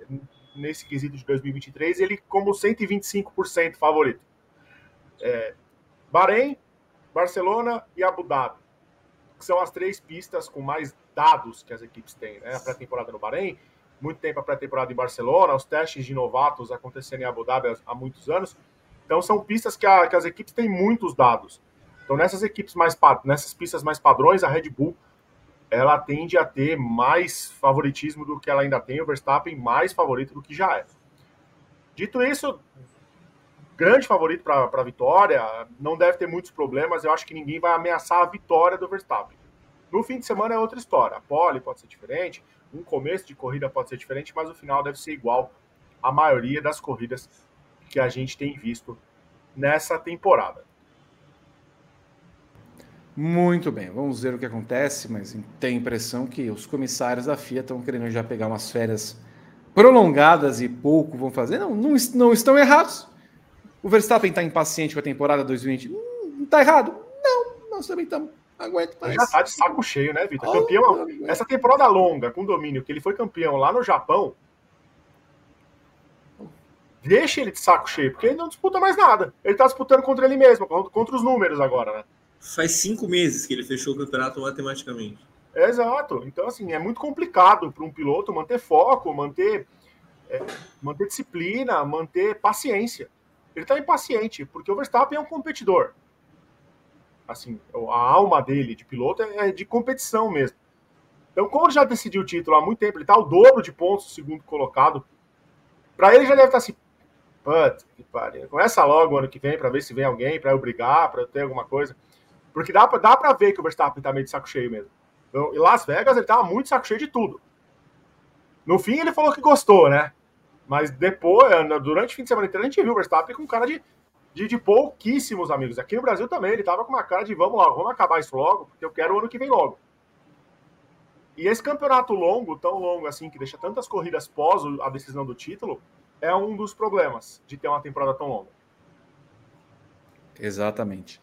nesse 0.56 0.86
quesito 0.86 1.16
de 1.16 1.26
2023, 1.26 2.00
ele 2.00 2.18
como 2.28 2.52
125% 2.52 3.76
favorito. 3.76 4.20
É, 5.22 5.54
Bahrein, 6.12 6.58
Barcelona 7.14 7.84
e 7.96 8.04
Abu 8.04 8.24
Dhabi, 8.24 8.60
que 9.38 9.46
são 9.46 9.60
as 9.60 9.70
três 9.70 10.00
pistas 10.00 10.50
com 10.50 10.62
mais 10.62 10.96
dados 11.14 11.64
que 11.64 11.74
as 11.74 11.82
equipes 11.82 12.14
têm. 12.14 12.40
Né? 12.40 12.56
A 12.56 12.60
pré-temporada 12.60 13.12
no 13.12 13.20
Bahrein, 13.20 13.58
muito 14.00 14.20
tempo 14.20 14.40
a 14.40 14.44
pré-temporada 14.44 14.92
em 14.92 14.96
Barcelona, 14.96 15.56
os 15.56 15.66
testes 15.66 16.06
de 16.06 16.14
novatos 16.14 16.72
acontecendo 16.72 17.22
em 17.22 17.26
Abu 17.26 17.44
Dhabi 17.44 17.76
há, 17.86 17.96
muitos 17.96 18.30
anos. 18.30 18.58
Então 19.06 19.22
são 19.22 19.44
pistas 19.44 19.76
que, 19.76 19.86
a, 19.86 20.08
que 20.08 20.16
as 20.16 20.26
equipes 20.26 20.54
têm 20.54 20.70
muitos 20.70 21.16
dados. 21.16 21.62
Então 22.04 22.16
nessas 22.16 22.44
equipes 22.44 22.76
mais 22.76 22.98
nessas 23.24 23.54
pistas 23.54 23.84
mais 23.84 24.00
padrões, 24.00 24.44
a 24.44 24.48
Red 24.48 24.70
Bull 24.70 24.96
ela 25.70 25.98
tende 26.00 26.38
a 26.38 26.46
ter 26.46 26.78
mais 26.78 27.52
favoritismo 27.52 28.26
do 28.26 28.40
que 28.40 28.50
ela 28.50 28.62
ainda 28.62 28.80
tem, 28.80 29.02
o 29.02 29.06
Verstappen 29.06 29.56
mais 29.56 29.92
favorito 29.92 30.34
do 30.34 30.42
que 30.42 30.54
já 30.54 30.78
é. 30.78 30.86
Dito 31.94 32.22
isso, 32.22 32.60
grande 33.76 34.08
favorito 34.08 34.44
para 34.44 34.64
a 34.64 34.84
vitória, 34.84 35.44
não 35.80 35.98
deve 35.98 36.18
ter 36.18 36.28
muitos 36.28 36.52
problemas, 36.52 37.04
eu 37.04 37.12
acho 37.12 37.26
que 37.26 37.34
ninguém 37.34 37.60
vai 37.60 37.74
ameaçar 37.74 38.22
a 38.22 38.26
vitória 38.26 38.78
do 38.78 38.88
Verstappen. 38.88 39.38
No 39.92 40.04
fim 40.04 40.20
de 40.20 40.26
semana 40.26 40.56
é 40.56 40.58
outra 40.58 40.80
história, 40.80 41.18
a 41.18 41.22
pole 41.22 41.60
pode 41.60 41.82
ser 41.82 41.88
diferente, 41.88 42.44
um 42.74 42.84
começo 42.84 43.26
de 43.26 43.36
corrida 43.36 43.70
pode 43.70 43.90
ser 43.90 43.98
diferente, 43.98 44.34
mas 44.36 44.50
o 44.50 44.54
final 44.54 44.84
deve 44.84 45.00
ser 45.00 45.12
igual 45.12 45.52
à 46.02 46.12
maioria 46.12 46.62
das 46.62 46.80
corridas 46.80 47.30
que 47.90 48.00
a 48.00 48.10
gente 48.10 48.38
tem 48.38 48.58
visto 48.58 48.98
nessa 49.56 49.98
temporada. 49.98 50.66
Muito 53.16 53.72
bem, 53.72 53.90
vamos 53.90 54.22
ver 54.22 54.36
o 54.36 54.38
que 54.38 54.46
acontece, 54.46 55.12
mas 55.12 55.36
tem 55.60 55.76
a 55.76 55.80
impressão 55.80 56.28
que 56.28 56.52
os 56.52 56.68
comissários 56.68 57.26
da 57.26 57.36
FIA 57.36 57.62
estão 57.62 57.82
querendo 57.82 58.10
já 58.12 58.24
pegar 58.24 58.46
umas 58.46 58.70
férias 58.70 59.20
prolongadas 59.74 60.62
e 60.62 60.70
pouco 60.70 61.18
vão 61.18 61.32
fazer. 61.32 61.58
Não, 61.58 61.74
não, 61.74 61.96
não 62.14 62.32
estão 62.32 62.58
errados. 62.58 63.08
O 63.82 63.90
Verstappen 63.90 64.30
está 64.30 64.44
impaciente 64.44 64.94
com 64.94 65.00
a 65.00 65.04
temporada 65.04 65.44
2020. 65.44 65.90
Não 65.90 66.44
está 66.44 66.62
errado? 66.62 66.94
Não, 67.24 67.70
nós 67.72 67.88
também 67.88 68.04
estamos. 68.04 68.30
Aguento 68.58 68.98
mais. 69.00 69.14
Já 69.16 69.24
está 69.24 69.42
de 69.42 69.52
saco 69.52 69.84
cheio, 69.84 70.14
né, 70.14 70.26
Vitor? 70.28 70.50
Oh, 70.50 70.62
campeão. 70.62 71.08
Essa 71.28 71.46
temporada 71.46 71.86
longa, 71.88 72.32
com 72.32 72.46
domínio, 72.46 72.84
que 72.84 72.92
ele 72.92 73.02
foi 73.02 73.14
campeão 73.14 73.56
lá 73.56 73.72
no 73.72 73.84
Japão. 73.84 74.34
Deixa 77.04 77.40
ele 77.40 77.52
de 77.52 77.60
saco 77.60 77.90
cheio, 77.90 78.12
porque 78.12 78.28
ele 78.28 78.36
não 78.36 78.48
disputa 78.50 78.80
mais 78.80 78.98
nada. 78.98 79.34
Ele 79.44 79.54
está 79.54 79.66
disputando 79.66 80.02
contra 80.02 80.26
ele 80.26 80.36
mesmo, 80.36 80.68
contra 80.68 81.16
os 81.16 81.24
números 81.24 81.60
agora, 81.62 81.94
né? 81.94 82.04
faz 82.40 82.74
cinco 82.74 83.08
meses 83.08 83.46
que 83.46 83.54
ele 83.54 83.64
fechou 83.64 83.94
o 83.94 83.98
campeonato 83.98 84.42
matematicamente. 84.42 85.26
Exato. 85.56 86.24
Então, 86.26 86.48
assim, 86.48 86.72
é 86.72 86.80
muito 86.80 87.00
complicado 87.00 87.72
para 87.72 87.84
um 87.84 87.92
piloto 87.92 88.34
manter 88.34 88.60
foco, 88.60 89.14
manter, 89.14 89.68
é, 90.30 90.42
manter 90.82 91.08
disciplina, 91.08 91.84
manter 91.84 92.40
paciência. 92.40 93.10
Ele 93.56 93.64
está 93.64 93.78
impaciente, 93.78 94.46
porque 94.46 94.72
o 94.72 94.76
Verstappen 94.76 95.18
é 95.18 95.22
um 95.22 95.26
competidor. 95.26 95.94
Assim, 97.28 97.60
a 97.74 98.00
alma 98.00 98.42
dele 98.42 98.76
de 98.76 98.86
piloto 98.86 99.22
é 99.22 99.52
de 99.52 99.66
competição 99.66 100.32
mesmo. 100.32 100.58
Então, 101.32 101.48
como 101.50 101.66
ele 101.66 101.74
já 101.74 101.84
decidiu 101.84 102.22
o 102.22 102.26
título 102.26 102.56
há 102.58 102.62
muito 102.66 102.80
tempo, 102.80 102.98
ele 102.98 103.04
está 103.04 103.14
ao 103.14 103.28
dobro 103.28 103.62
de 103.62 103.72
pontos, 103.72 104.16
segundo 104.16 104.44
colocado. 104.44 105.06
Para 105.96 106.16
ele 106.16 106.26
já 106.26 106.36
deve 106.36 106.48
estar 106.48 106.52
tá 106.52 106.58
assim, 106.58 106.76
putz, 107.44 107.86
que 107.96 108.04
pariu. 108.04 108.48
Começa 108.48 108.84
logo 108.84 109.18
ano 109.18 109.28
que 109.28 109.38
vem 109.38 109.58
para 109.58 109.70
ver 109.70 109.82
se 109.82 109.94
vem 109.94 110.06
alguém 110.06 110.40
para 110.40 110.52
eu 110.52 110.58
brigar, 110.58 111.12
para 111.12 111.22
eu 111.22 111.28
ter 111.28 111.42
alguma 111.42 111.66
coisa. 111.66 111.96
Porque 112.54 112.72
dá, 112.72 112.86
dá 112.88 113.16
pra 113.16 113.34
ver 113.34 113.52
que 113.52 113.60
o 113.60 113.64
Verstappen 113.64 114.02
tá 114.02 114.12
meio 114.12 114.24
de 114.24 114.32
saco 114.32 114.50
cheio 114.50 114.72
mesmo. 114.72 114.90
Então, 115.30 115.54
em 115.54 115.60
Las 115.60 115.86
Vegas, 115.86 116.18
ele 116.18 116.26
tava 116.26 116.44
muito 116.44 116.70
saco 116.70 116.88
cheio 116.88 117.00
de 117.00 117.08
tudo. 117.08 117.40
No 118.66 118.80
fim, 118.80 119.00
ele 119.00 119.14
falou 119.14 119.32
que 119.32 119.40
gostou, 119.40 119.90
né? 119.90 120.12
Mas 120.68 120.90
depois, 120.90 121.52
durante 121.84 122.14
o 122.14 122.16
fim 122.16 122.24
de 122.24 122.30
semana 122.30 122.48
inteiro, 122.48 122.66
a 122.66 122.70
gente 122.70 122.82
viu 122.82 122.92
o 122.92 122.96
Verstappen 122.96 123.36
com 123.36 123.46
cara 123.46 123.66
de, 123.66 123.82
de, 124.38 124.48
de, 124.48 124.58
pouquíssimos 124.60 125.50
amigos. 125.50 125.80
Aqui 125.80 125.96
no 125.96 126.02
Brasil 126.04 126.28
também, 126.28 126.52
ele 126.52 126.62
tava 126.62 126.86
com 126.86 126.94
uma 126.94 127.02
cara 127.02 127.24
de 127.24 127.34
vamos 127.34 127.58
lá, 127.58 127.68
vamos 127.70 127.90
acabar 127.90 128.20
isso 128.20 128.36
logo, 128.36 128.66
porque 128.68 128.86
eu 128.86 128.92
quero 128.92 129.16
o 129.16 129.20
ano 129.20 129.28
que 129.28 129.40
vem 129.40 129.50
logo. 129.50 129.80
E 131.36 131.48
esse 131.48 131.62
campeonato 131.62 132.14
longo, 132.14 132.56
tão 132.56 132.78
longo 132.78 133.08
assim, 133.08 133.32
que 133.32 133.40
deixa 133.40 133.58
tantas 133.58 133.88
corridas 133.88 134.28
pós 134.28 134.62
a 134.82 134.90
decisão 134.92 135.26
do 135.26 135.34
título, 135.34 135.82
é 136.22 136.34
um 136.36 136.56
dos 136.56 136.72
problemas 136.72 137.42
de 137.48 137.58
ter 137.58 137.68
uma 137.68 137.82
temporada 137.82 138.14
tão 138.14 138.28
longa. 138.28 138.50
Exatamente. 140.40 141.20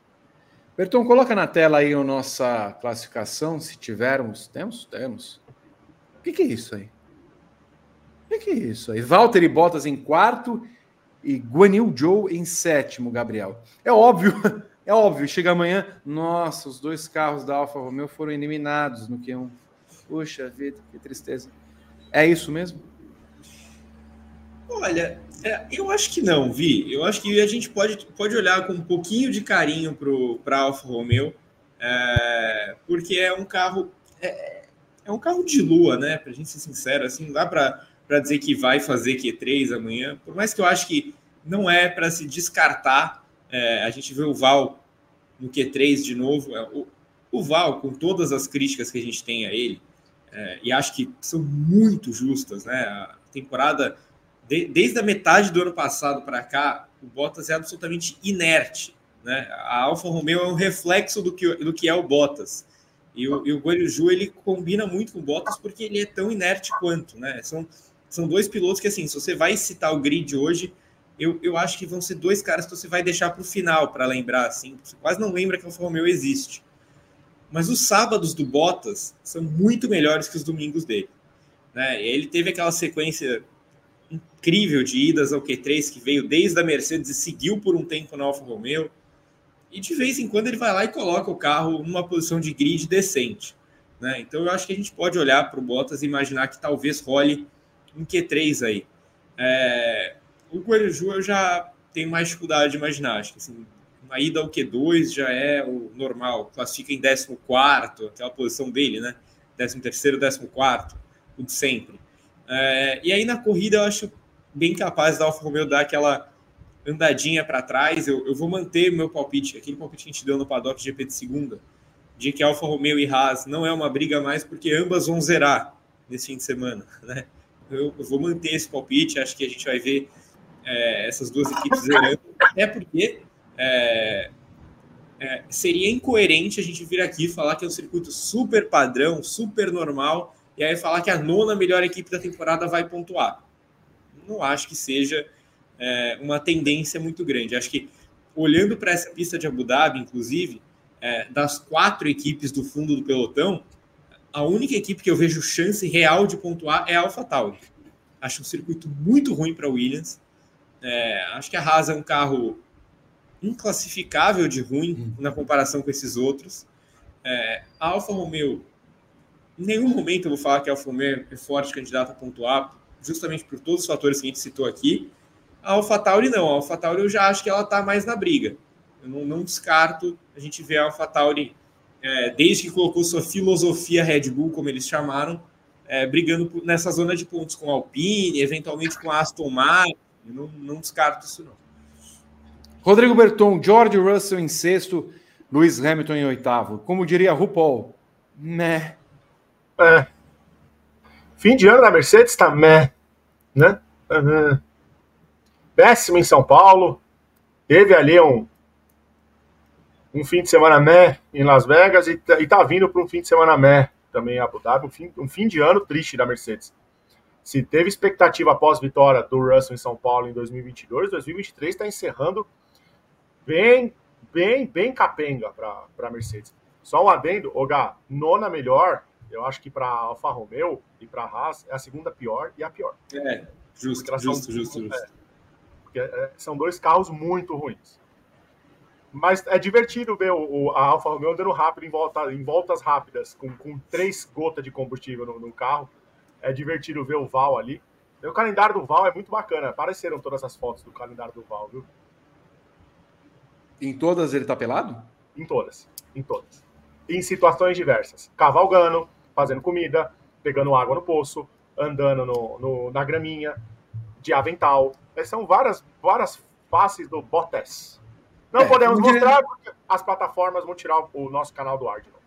Berton, 0.76 1.06
coloca 1.06 1.36
na 1.36 1.46
tela 1.46 1.78
aí 1.78 1.94
a 1.94 2.02
nossa 2.02 2.72
classificação, 2.80 3.60
se 3.60 3.78
tivermos. 3.78 4.48
Temos? 4.48 4.86
Temos. 4.86 5.40
O 6.18 6.22
que, 6.24 6.32
que 6.32 6.42
é 6.42 6.46
isso 6.46 6.74
aí? 6.74 6.90
O 8.24 8.28
que, 8.30 8.38
que 8.38 8.50
é 8.50 8.54
isso 8.54 8.90
aí? 8.90 9.00
Valtteri 9.00 9.48
Bottas 9.48 9.86
em 9.86 9.96
quarto 9.96 10.66
e 11.24 11.38
Guanil 11.38 11.92
Joe 11.96 12.36
em 12.36 12.44
sétimo, 12.44 13.10
Gabriel. 13.10 13.62
É 13.84 13.90
óbvio, 13.90 14.34
é 14.84 14.92
óbvio. 14.92 15.26
Chega 15.26 15.52
amanhã, 15.52 15.86
nossa, 16.04 16.68
os 16.68 16.78
dois 16.78 17.08
carros 17.08 17.44
da 17.44 17.56
Alfa 17.56 17.78
Romeo 17.78 18.06
foram 18.06 18.32
eliminados 18.32 19.08
no 19.08 19.18
Q1. 19.18 19.48
Puxa 20.08 20.48
vida, 20.48 20.76
que 20.92 20.98
tristeza. 20.98 21.50
É 22.12 22.26
isso 22.26 22.52
mesmo? 22.52 22.80
Olha, 24.68 25.20
é, 25.42 25.66
eu 25.72 25.90
acho 25.90 26.10
que 26.10 26.20
não, 26.20 26.52
Vi. 26.52 26.92
Eu 26.92 27.04
acho 27.04 27.22
que 27.22 27.40
a 27.40 27.46
gente 27.46 27.70
pode, 27.70 28.06
pode 28.16 28.36
olhar 28.36 28.66
com 28.66 28.74
um 28.74 28.80
pouquinho 28.80 29.30
de 29.30 29.40
carinho 29.40 29.96
para 30.44 30.58
a 30.58 30.60
Alfa 30.60 30.86
Romeo, 30.86 31.34
é, 31.80 32.76
porque 32.86 33.16
é 33.16 33.32
um 33.32 33.44
carro 33.44 33.90
é, 34.20 34.64
é, 35.04 35.12
um 35.12 35.18
carro 35.18 35.44
de 35.44 35.60
lua, 35.60 35.98
né? 35.98 36.16
Para 36.16 36.32
a 36.32 36.34
gente 36.34 36.48
ser 36.48 36.58
sincero, 36.58 37.04
assim, 37.04 37.30
dá 37.30 37.44
para 37.44 37.86
dizer 38.08 38.38
que 38.38 38.54
vai 38.54 38.80
fazer 38.80 39.16
Q3 39.16 39.74
amanhã. 39.74 40.18
Por 40.24 40.34
mais 40.34 40.52
que 40.52 40.60
eu 40.60 40.64
acho 40.64 40.86
que 40.86 41.14
não 41.44 41.68
é 41.68 41.88
para 41.88 42.10
se 42.10 42.26
descartar. 42.26 43.24
É, 43.50 43.84
a 43.84 43.90
gente 43.90 44.12
vê 44.14 44.22
o 44.22 44.34
Val 44.34 44.84
no 45.38 45.48
Q3 45.48 46.02
de 46.02 46.14
novo. 46.14 46.56
É, 46.56 46.62
o, 46.72 46.86
o 47.30 47.42
Val, 47.42 47.80
com 47.80 47.92
todas 47.92 48.32
as 48.32 48.46
críticas 48.46 48.90
que 48.90 48.98
a 48.98 49.02
gente 49.02 49.22
tem 49.24 49.46
a 49.46 49.52
ele, 49.52 49.80
é, 50.32 50.58
e 50.62 50.72
acho 50.72 50.94
que 50.94 51.10
são 51.20 51.42
muito 51.42 52.12
justas, 52.12 52.64
né? 52.64 52.80
A 52.82 53.16
temporada 53.32 53.96
de, 54.48 54.66
desde 54.66 54.98
a 54.98 55.02
metade 55.02 55.50
do 55.50 55.62
ano 55.62 55.72
passado 55.72 56.22
para 56.22 56.42
cá, 56.42 56.88
o 57.02 57.06
Bottas 57.06 57.48
é 57.50 57.54
absolutamente 57.54 58.18
inerte. 58.22 58.94
Né? 59.22 59.48
A 59.50 59.82
Alfa 59.82 60.08
Romeo 60.08 60.40
é 60.40 60.46
um 60.46 60.54
reflexo 60.54 61.22
do 61.22 61.32
que, 61.32 61.54
do 61.56 61.72
que 61.72 61.88
é 61.88 61.94
o 61.94 62.02
Bottas. 62.02 62.66
E 63.14 63.28
o, 63.28 63.36
o 63.36 63.58
Guanyu 63.58 64.10
ele 64.10 64.26
combina 64.44 64.86
muito 64.86 65.12
com 65.12 65.20
o 65.20 65.22
Bottas 65.22 65.56
porque 65.56 65.84
ele 65.84 66.00
é 66.00 66.06
tão 66.06 66.30
inerte 66.30 66.70
quanto. 66.78 67.18
Né? 67.18 67.40
São, 67.42 67.66
são 68.14 68.28
dois 68.28 68.46
pilotos 68.46 68.80
que, 68.80 68.86
assim, 68.86 69.08
se 69.08 69.14
você 69.14 69.34
vai 69.34 69.56
citar 69.56 69.92
o 69.92 69.98
grid 69.98 70.36
hoje, 70.36 70.72
eu, 71.18 71.38
eu 71.42 71.56
acho 71.56 71.76
que 71.76 71.84
vão 71.84 72.00
ser 72.00 72.14
dois 72.14 72.40
caras 72.40 72.64
que 72.64 72.70
você 72.70 72.86
vai 72.86 73.02
deixar 73.02 73.30
para 73.30 73.42
o 73.42 73.44
final 73.44 73.92
para 73.92 74.06
lembrar. 74.06 74.46
Assim, 74.46 74.78
você 74.82 74.94
quase 75.00 75.18
não 75.18 75.32
lembra 75.32 75.58
que 75.58 75.64
a 75.64 75.66
Alfa 75.66 75.82
Romeo 75.82 76.06
existe. 76.06 76.62
mas 77.50 77.68
os 77.68 77.80
sábados 77.80 78.32
do 78.32 78.44
Bottas 78.44 79.14
são 79.22 79.42
muito 79.42 79.88
melhores 79.88 80.28
que 80.28 80.36
os 80.36 80.44
domingos 80.44 80.84
dele. 80.84 81.08
Né? 81.74 82.00
Ele 82.02 82.28
teve 82.28 82.50
aquela 82.50 82.70
sequência 82.70 83.42
incrível 84.08 84.84
de 84.84 84.96
idas 84.96 85.32
ao 85.32 85.42
Q3 85.42 85.92
que 85.92 85.98
veio 85.98 86.28
desde 86.28 86.60
a 86.60 86.62
Mercedes 86.62 87.10
e 87.10 87.14
seguiu 87.14 87.60
por 87.60 87.74
um 87.74 87.84
tempo 87.84 88.16
na 88.16 88.24
Alfa 88.24 88.44
Romeo. 88.44 88.90
E 89.72 89.80
de 89.80 89.92
vez 89.94 90.20
em 90.20 90.28
quando 90.28 90.46
ele 90.46 90.56
vai 90.56 90.72
lá 90.72 90.84
e 90.84 90.88
coloca 90.88 91.28
o 91.30 91.36
carro 91.36 91.82
numa 91.82 92.06
posição 92.06 92.38
de 92.38 92.54
grid 92.54 92.86
decente. 92.86 93.56
Né? 94.00 94.20
Então 94.20 94.44
eu 94.44 94.50
acho 94.52 94.68
que 94.68 94.72
a 94.72 94.76
gente 94.76 94.92
pode 94.92 95.18
olhar 95.18 95.50
para 95.50 95.58
o 95.58 95.62
Bottas 95.62 96.02
e 96.02 96.06
imaginar 96.06 96.46
que 96.46 96.60
talvez 96.60 97.00
role 97.00 97.48
um 97.96 98.04
Q3 98.04 98.66
aí. 98.66 98.86
É... 99.38 100.16
O 100.50 100.58
Guarujá 100.60 101.06
eu 101.06 101.22
já 101.22 101.72
tenho 101.92 102.10
mais 102.10 102.28
dificuldade 102.28 102.72
de 102.72 102.78
imaginar. 102.78 103.18
Acho 103.18 103.32
que 103.32 103.38
assim, 103.38 103.66
uma 104.04 104.20
ida 104.20 104.40
ao 104.40 104.48
Q2 104.48 105.14
já 105.14 105.30
é 105.30 105.64
o 105.64 105.90
normal. 105.94 106.50
Classifica 106.54 106.92
em 106.92 107.00
14, 107.00 108.06
aquela 108.06 108.30
posição 108.30 108.70
dele, 108.70 109.00
né? 109.00 109.16
13, 109.56 109.80
14, 109.80 110.48
o 111.36 111.42
de 111.42 111.52
sempre. 111.52 111.98
É... 112.48 113.00
E 113.02 113.12
aí 113.12 113.24
na 113.24 113.36
corrida 113.36 113.78
eu 113.78 113.82
acho 113.82 114.12
bem 114.54 114.74
capaz 114.74 115.18
da 115.18 115.24
Alfa 115.24 115.42
Romeo 115.42 115.66
dar 115.66 115.80
aquela 115.80 116.32
andadinha 116.86 117.44
para 117.44 117.62
trás. 117.62 118.06
Eu, 118.06 118.26
eu 118.26 118.34
vou 118.34 118.48
manter 118.48 118.92
meu 118.92 119.08
palpite, 119.08 119.56
aquele 119.56 119.76
palpite 119.76 120.04
que 120.04 120.10
a 120.10 120.12
gente 120.12 120.24
deu 120.24 120.38
no 120.38 120.46
paddock 120.46 120.82
GP 120.82 121.06
de 121.06 121.14
segunda, 121.14 121.58
de 122.16 122.32
que 122.32 122.42
Alfa 122.42 122.66
Romeo 122.66 122.98
e 122.98 123.06
Haas 123.06 123.46
não 123.46 123.66
é 123.66 123.72
uma 123.72 123.88
briga 123.88 124.20
mais, 124.20 124.44
porque 124.44 124.72
ambas 124.72 125.06
vão 125.06 125.20
zerar 125.20 125.74
nesse 126.08 126.26
fim 126.26 126.36
de 126.36 126.42
semana. 126.42 126.86
Né? 127.02 127.26
Eu, 127.70 127.94
eu 127.98 128.04
vou 128.04 128.20
manter 128.20 128.54
esse 128.54 128.68
palpite, 128.68 129.18
acho 129.18 129.36
que 129.36 129.44
a 129.44 129.48
gente 129.48 129.64
vai 129.64 129.78
ver 129.78 130.08
é, 130.64 131.08
essas 131.08 131.30
duas 131.30 131.50
equipes 131.50 131.80
zerando, 131.80 132.20
até 132.40 132.66
porque 132.66 133.20
é, 133.56 134.30
é, 135.18 135.44
seria 135.48 135.90
incoerente 135.90 136.60
a 136.60 136.62
gente 136.62 136.84
vir 136.84 137.00
aqui 137.00 137.28
falar 137.28 137.56
que 137.56 137.64
é 137.64 137.68
um 137.68 137.70
circuito 137.70 138.12
super 138.12 138.68
padrão, 138.68 139.22
super 139.22 139.72
normal, 139.72 140.36
e 140.56 140.62
aí 140.62 140.76
falar 140.76 141.00
que 141.00 141.10
a 141.10 141.18
nona 141.18 141.54
melhor 141.54 141.82
equipe 141.82 142.10
da 142.10 142.18
temporada 142.18 142.66
vai 142.66 142.88
pontuar 142.88 143.44
não 144.26 144.42
acho 144.42 144.68
que 144.68 144.74
seja 144.74 145.26
é, 145.78 146.18
uma 146.20 146.38
tendência 146.40 146.98
muito 146.98 147.24
grande. 147.24 147.56
Acho 147.56 147.70
que, 147.70 147.88
olhando 148.34 148.76
para 148.76 148.92
essa 148.92 149.10
pista 149.10 149.38
de 149.38 149.46
Abu 149.46 149.64
Dhabi, 149.64 150.00
inclusive, 150.00 150.60
é, 151.00 151.26
das 151.30 151.58
quatro 151.58 152.08
equipes 152.08 152.50
do 152.50 152.64
fundo 152.64 152.96
do 152.96 153.02
pelotão, 153.02 153.62
a 154.34 154.42
única 154.42 154.74
equipe 154.74 155.00
que 155.00 155.08
eu 155.08 155.16
vejo 155.16 155.40
chance 155.40 155.86
real 155.88 156.26
de 156.26 156.36
pontuar 156.36 156.84
é 156.88 156.96
a 156.96 157.02
AlphaTauri. 157.02 157.56
Acho 158.20 158.42
um 158.42 158.44
circuito 158.44 158.88
muito 158.88 159.32
ruim 159.32 159.54
para 159.54 159.68
Williams. 159.68 160.20
É, 160.82 161.24
acho 161.34 161.48
que 161.48 161.56
a 161.56 161.62
Haas 161.62 161.88
é 161.88 161.94
um 161.94 162.02
carro 162.02 162.58
inclassificável 163.40 164.48
de 164.48 164.60
ruim 164.60 164.94
uhum. 164.94 165.14
na 165.20 165.30
comparação 165.30 165.82
com 165.82 165.88
esses 165.88 166.16
outros. 166.16 166.66
É, 167.22 167.62
a 167.78 167.90
Alfa 167.90 168.12
Romeo, 168.12 168.64
em 169.56 169.66
nenhum 169.66 169.88
momento 169.88 170.24
eu 170.24 170.30
vou 170.30 170.38
falar 170.38 170.62
que 170.62 170.68
a 170.68 170.72
Alfa 170.72 170.86
Romeo 170.86 171.24
é 171.30 171.36
forte 171.36 171.72
candidata 171.72 172.10
a 172.10 172.14
pontuar, 172.14 172.76
justamente 173.00 173.44
por 173.44 173.60
todos 173.60 173.82
os 173.82 173.86
fatores 173.86 174.20
que 174.20 174.26
a 174.26 174.30
gente 174.30 174.40
citou 174.40 174.66
aqui. 174.66 175.12
A 175.62 175.74
AlphaTauri 175.74 176.28
não, 176.28 176.48
a 176.48 176.54
AlphaTauri 176.54 177.02
eu 177.02 177.08
já 177.08 177.28
acho 177.28 177.44
que 177.44 177.48
ela 177.48 177.62
está 177.62 177.82
mais 177.82 178.04
na 178.04 178.16
briga. 178.16 178.56
Eu 179.00 179.08
não, 179.08 179.24
não, 179.24 179.44
descarto 179.44 180.18
a 180.36 180.40
gente 180.40 180.60
ver 180.60 180.78
a 180.78 180.84
AlphaTauri, 180.86 181.54
é, 182.04 182.30
desde 182.30 182.64
que 182.64 182.70
colocou 182.70 183.02
sua 183.02 183.22
filosofia 183.22 184.04
Red 184.04 184.28
Bull, 184.30 184.50
como 184.50 184.68
eles 184.68 184.86
chamaram, 184.86 185.40
é, 185.88 186.06
brigando 186.06 186.62
nessa 186.62 186.90
zona 186.90 187.16
de 187.16 187.24
pontos 187.24 187.54
com 187.54 187.70
a 187.70 187.72
Alpine, 187.72 188.42
eventualmente 188.42 189.00
com 189.00 189.10
a 189.10 189.20
Aston 189.20 189.48
Martin. 189.48 189.96
Não, 190.26 190.46
não 190.58 190.80
descarto 190.80 191.24
isso 191.24 191.42
não. 191.42 191.52
Rodrigo 192.82 193.14
Berton, 193.14 193.58
George 193.62 193.96
Russell 193.96 194.38
em 194.38 194.48
sexto, 194.48 195.10
Lewis 195.50 195.82
Hamilton 195.82 196.14
em 196.14 196.26
oitavo. 196.26 196.78
Como 196.78 197.06
diria 197.06 197.32
RuPaul, 197.32 197.94
né? 198.38 198.96
É. 199.78 200.06
Fim 201.38 201.56
de 201.56 201.66
ano 201.66 201.80
da 201.80 201.90
Mercedes 201.90 202.36
tá 202.36 202.54
meh, 202.54 202.92
né? 203.54 203.80
Uhum. 204.10 204.58
Péssimo 205.74 206.18
em 206.18 206.22
São 206.22 206.42
Paulo. 206.42 207.00
Teve 207.66 207.94
ali 207.94 208.20
um, 208.20 208.46
um 210.14 210.24
fim 210.24 210.42
de 210.42 210.48
semana 210.48 210.80
meh 210.80 211.18
em 211.32 211.42
Las 211.42 211.66
Vegas 211.66 212.06
e, 212.06 212.16
tá, 212.16 212.40
e 212.40 212.46
tá 212.46 212.62
vindo 212.62 212.88
para 212.88 213.02
um 213.02 213.08
fim 213.08 213.20
de 213.20 213.28
semana 213.28 213.56
meh 213.58 213.90
também 214.12 214.36
em 214.36 214.40
Abu 214.40 214.60
Dhabi. 214.60 214.86
Um 214.86 214.90
fim, 214.90 215.12
um 215.18 215.28
fim 215.28 215.48
de 215.48 215.60
ano 215.60 215.80
triste 215.80 216.16
da 216.16 216.24
Mercedes. 216.24 216.72
Se 217.42 217.62
teve 217.62 217.88
expectativa 217.88 218.52
após 218.52 218.80
vitória 218.80 219.22
do 219.22 219.38
Russell 219.38 219.74
em 219.74 219.78
São 219.78 219.96
Paulo 219.96 220.28
em 220.28 220.32
2022, 220.32 221.10
2023 221.10 221.74
está 221.74 221.86
encerrando 221.86 222.46
bem, 223.44 223.92
bem, 224.32 224.66
bem 224.66 224.92
capenga 224.92 225.50
para 225.50 226.08
a 226.08 226.10
Mercedes. 226.10 226.54
Só 226.82 227.04
um 227.04 227.08
adendo, 227.08 227.50
Oga, 227.54 227.96
nona 228.08 228.48
melhor 228.48 229.02
eu 229.34 229.44
acho 229.44 229.60
que 229.60 229.68
para 229.68 229.86
Alfa 229.88 230.30
Romeo 230.30 230.80
e 231.00 231.06
para 231.06 231.24
Haas 231.24 231.66
é 231.68 231.74
a 231.74 231.78
segunda 231.78 232.10
pior 232.10 232.52
e 232.56 232.62
a 232.62 232.70
pior. 232.70 232.94
É, 233.12 233.44
justo, 233.74 234.06
justo, 234.06 234.20
são, 234.20 234.52
justo, 234.52 234.80
justo. 234.82 235.12
É, 235.94 236.00
é, 236.00 236.32
são 236.36 236.56
dois 236.56 236.78
carros 236.78 237.10
muito 237.10 237.56
ruins. 237.56 238.00
Mas 239.14 239.46
é 239.46 239.60
divertido 239.60 240.16
ver 240.16 240.32
o, 240.32 240.64
o, 240.64 240.70
a 240.72 240.86
Alfa 240.86 241.08
Romeo 241.08 241.30
andando 241.30 241.52
rápido 241.52 241.86
em, 241.86 241.88
volta, 241.88 242.32
em 242.32 242.42
voltas 242.42 242.82
rápidas, 242.82 243.32
com, 243.32 243.48
com 243.56 243.78
três 243.88 244.28
gotas 244.34 244.64
de 244.64 244.72
combustível 244.72 245.24
no, 245.24 245.38
no 245.38 245.52
carro. 245.52 245.88
É 246.42 246.52
divertido 246.52 247.04
ver 247.04 247.14
o 247.14 247.24
Val 247.24 247.56
ali. 247.56 247.80
E 248.20 248.26
o 248.26 248.32
calendário 248.32 248.74
do 248.74 248.84
Val 248.84 249.06
é 249.06 249.14
muito 249.14 249.30
bacana. 249.30 249.68
Apareceram 249.68 250.18
todas 250.18 250.42
as 250.42 250.56
fotos 250.56 250.82
do 250.82 250.90
calendário 250.90 251.32
do 251.32 251.42
Val, 251.42 251.68
viu? 251.68 251.84
Em 253.80 253.96
todas 253.96 254.34
ele 254.34 254.44
tá 254.44 254.56
pelado? 254.56 255.00
Em 255.36 255.46
todas. 255.46 255.88
Em 256.12 256.22
todas. 256.22 256.64
Em 257.08 257.22
situações 257.22 257.76
diversas. 257.76 258.32
Cavalgando, 258.36 259.08
fazendo 259.32 259.60
comida, 259.60 260.12
pegando 260.42 260.74
água 260.74 260.96
no 260.96 261.02
poço, 261.02 261.48
andando 261.78 262.26
no, 262.26 262.58
no 262.58 262.90
na 262.90 263.04
graminha, 263.04 263.54
de 264.20 264.32
avental. 264.32 264.92
São 265.24 265.46
várias, 265.46 265.84
várias 266.02 266.44
faces 266.68 267.08
do 267.08 267.22
Bottas. 267.22 268.02
Não 268.54 268.60
é, 268.60 268.68
podemos 268.68 269.00
mostrar 269.00 269.18
diria... 269.18 269.42
porque 269.42 269.72
as 269.88 270.00
plataformas 270.00 270.64
vão 270.64 270.76
tirar 270.76 271.08
o 271.12 271.28
nosso 271.28 271.52
canal 271.52 271.76
do 271.76 271.88
ar 271.88 272.00
de 272.00 272.08
novo. 272.08 272.22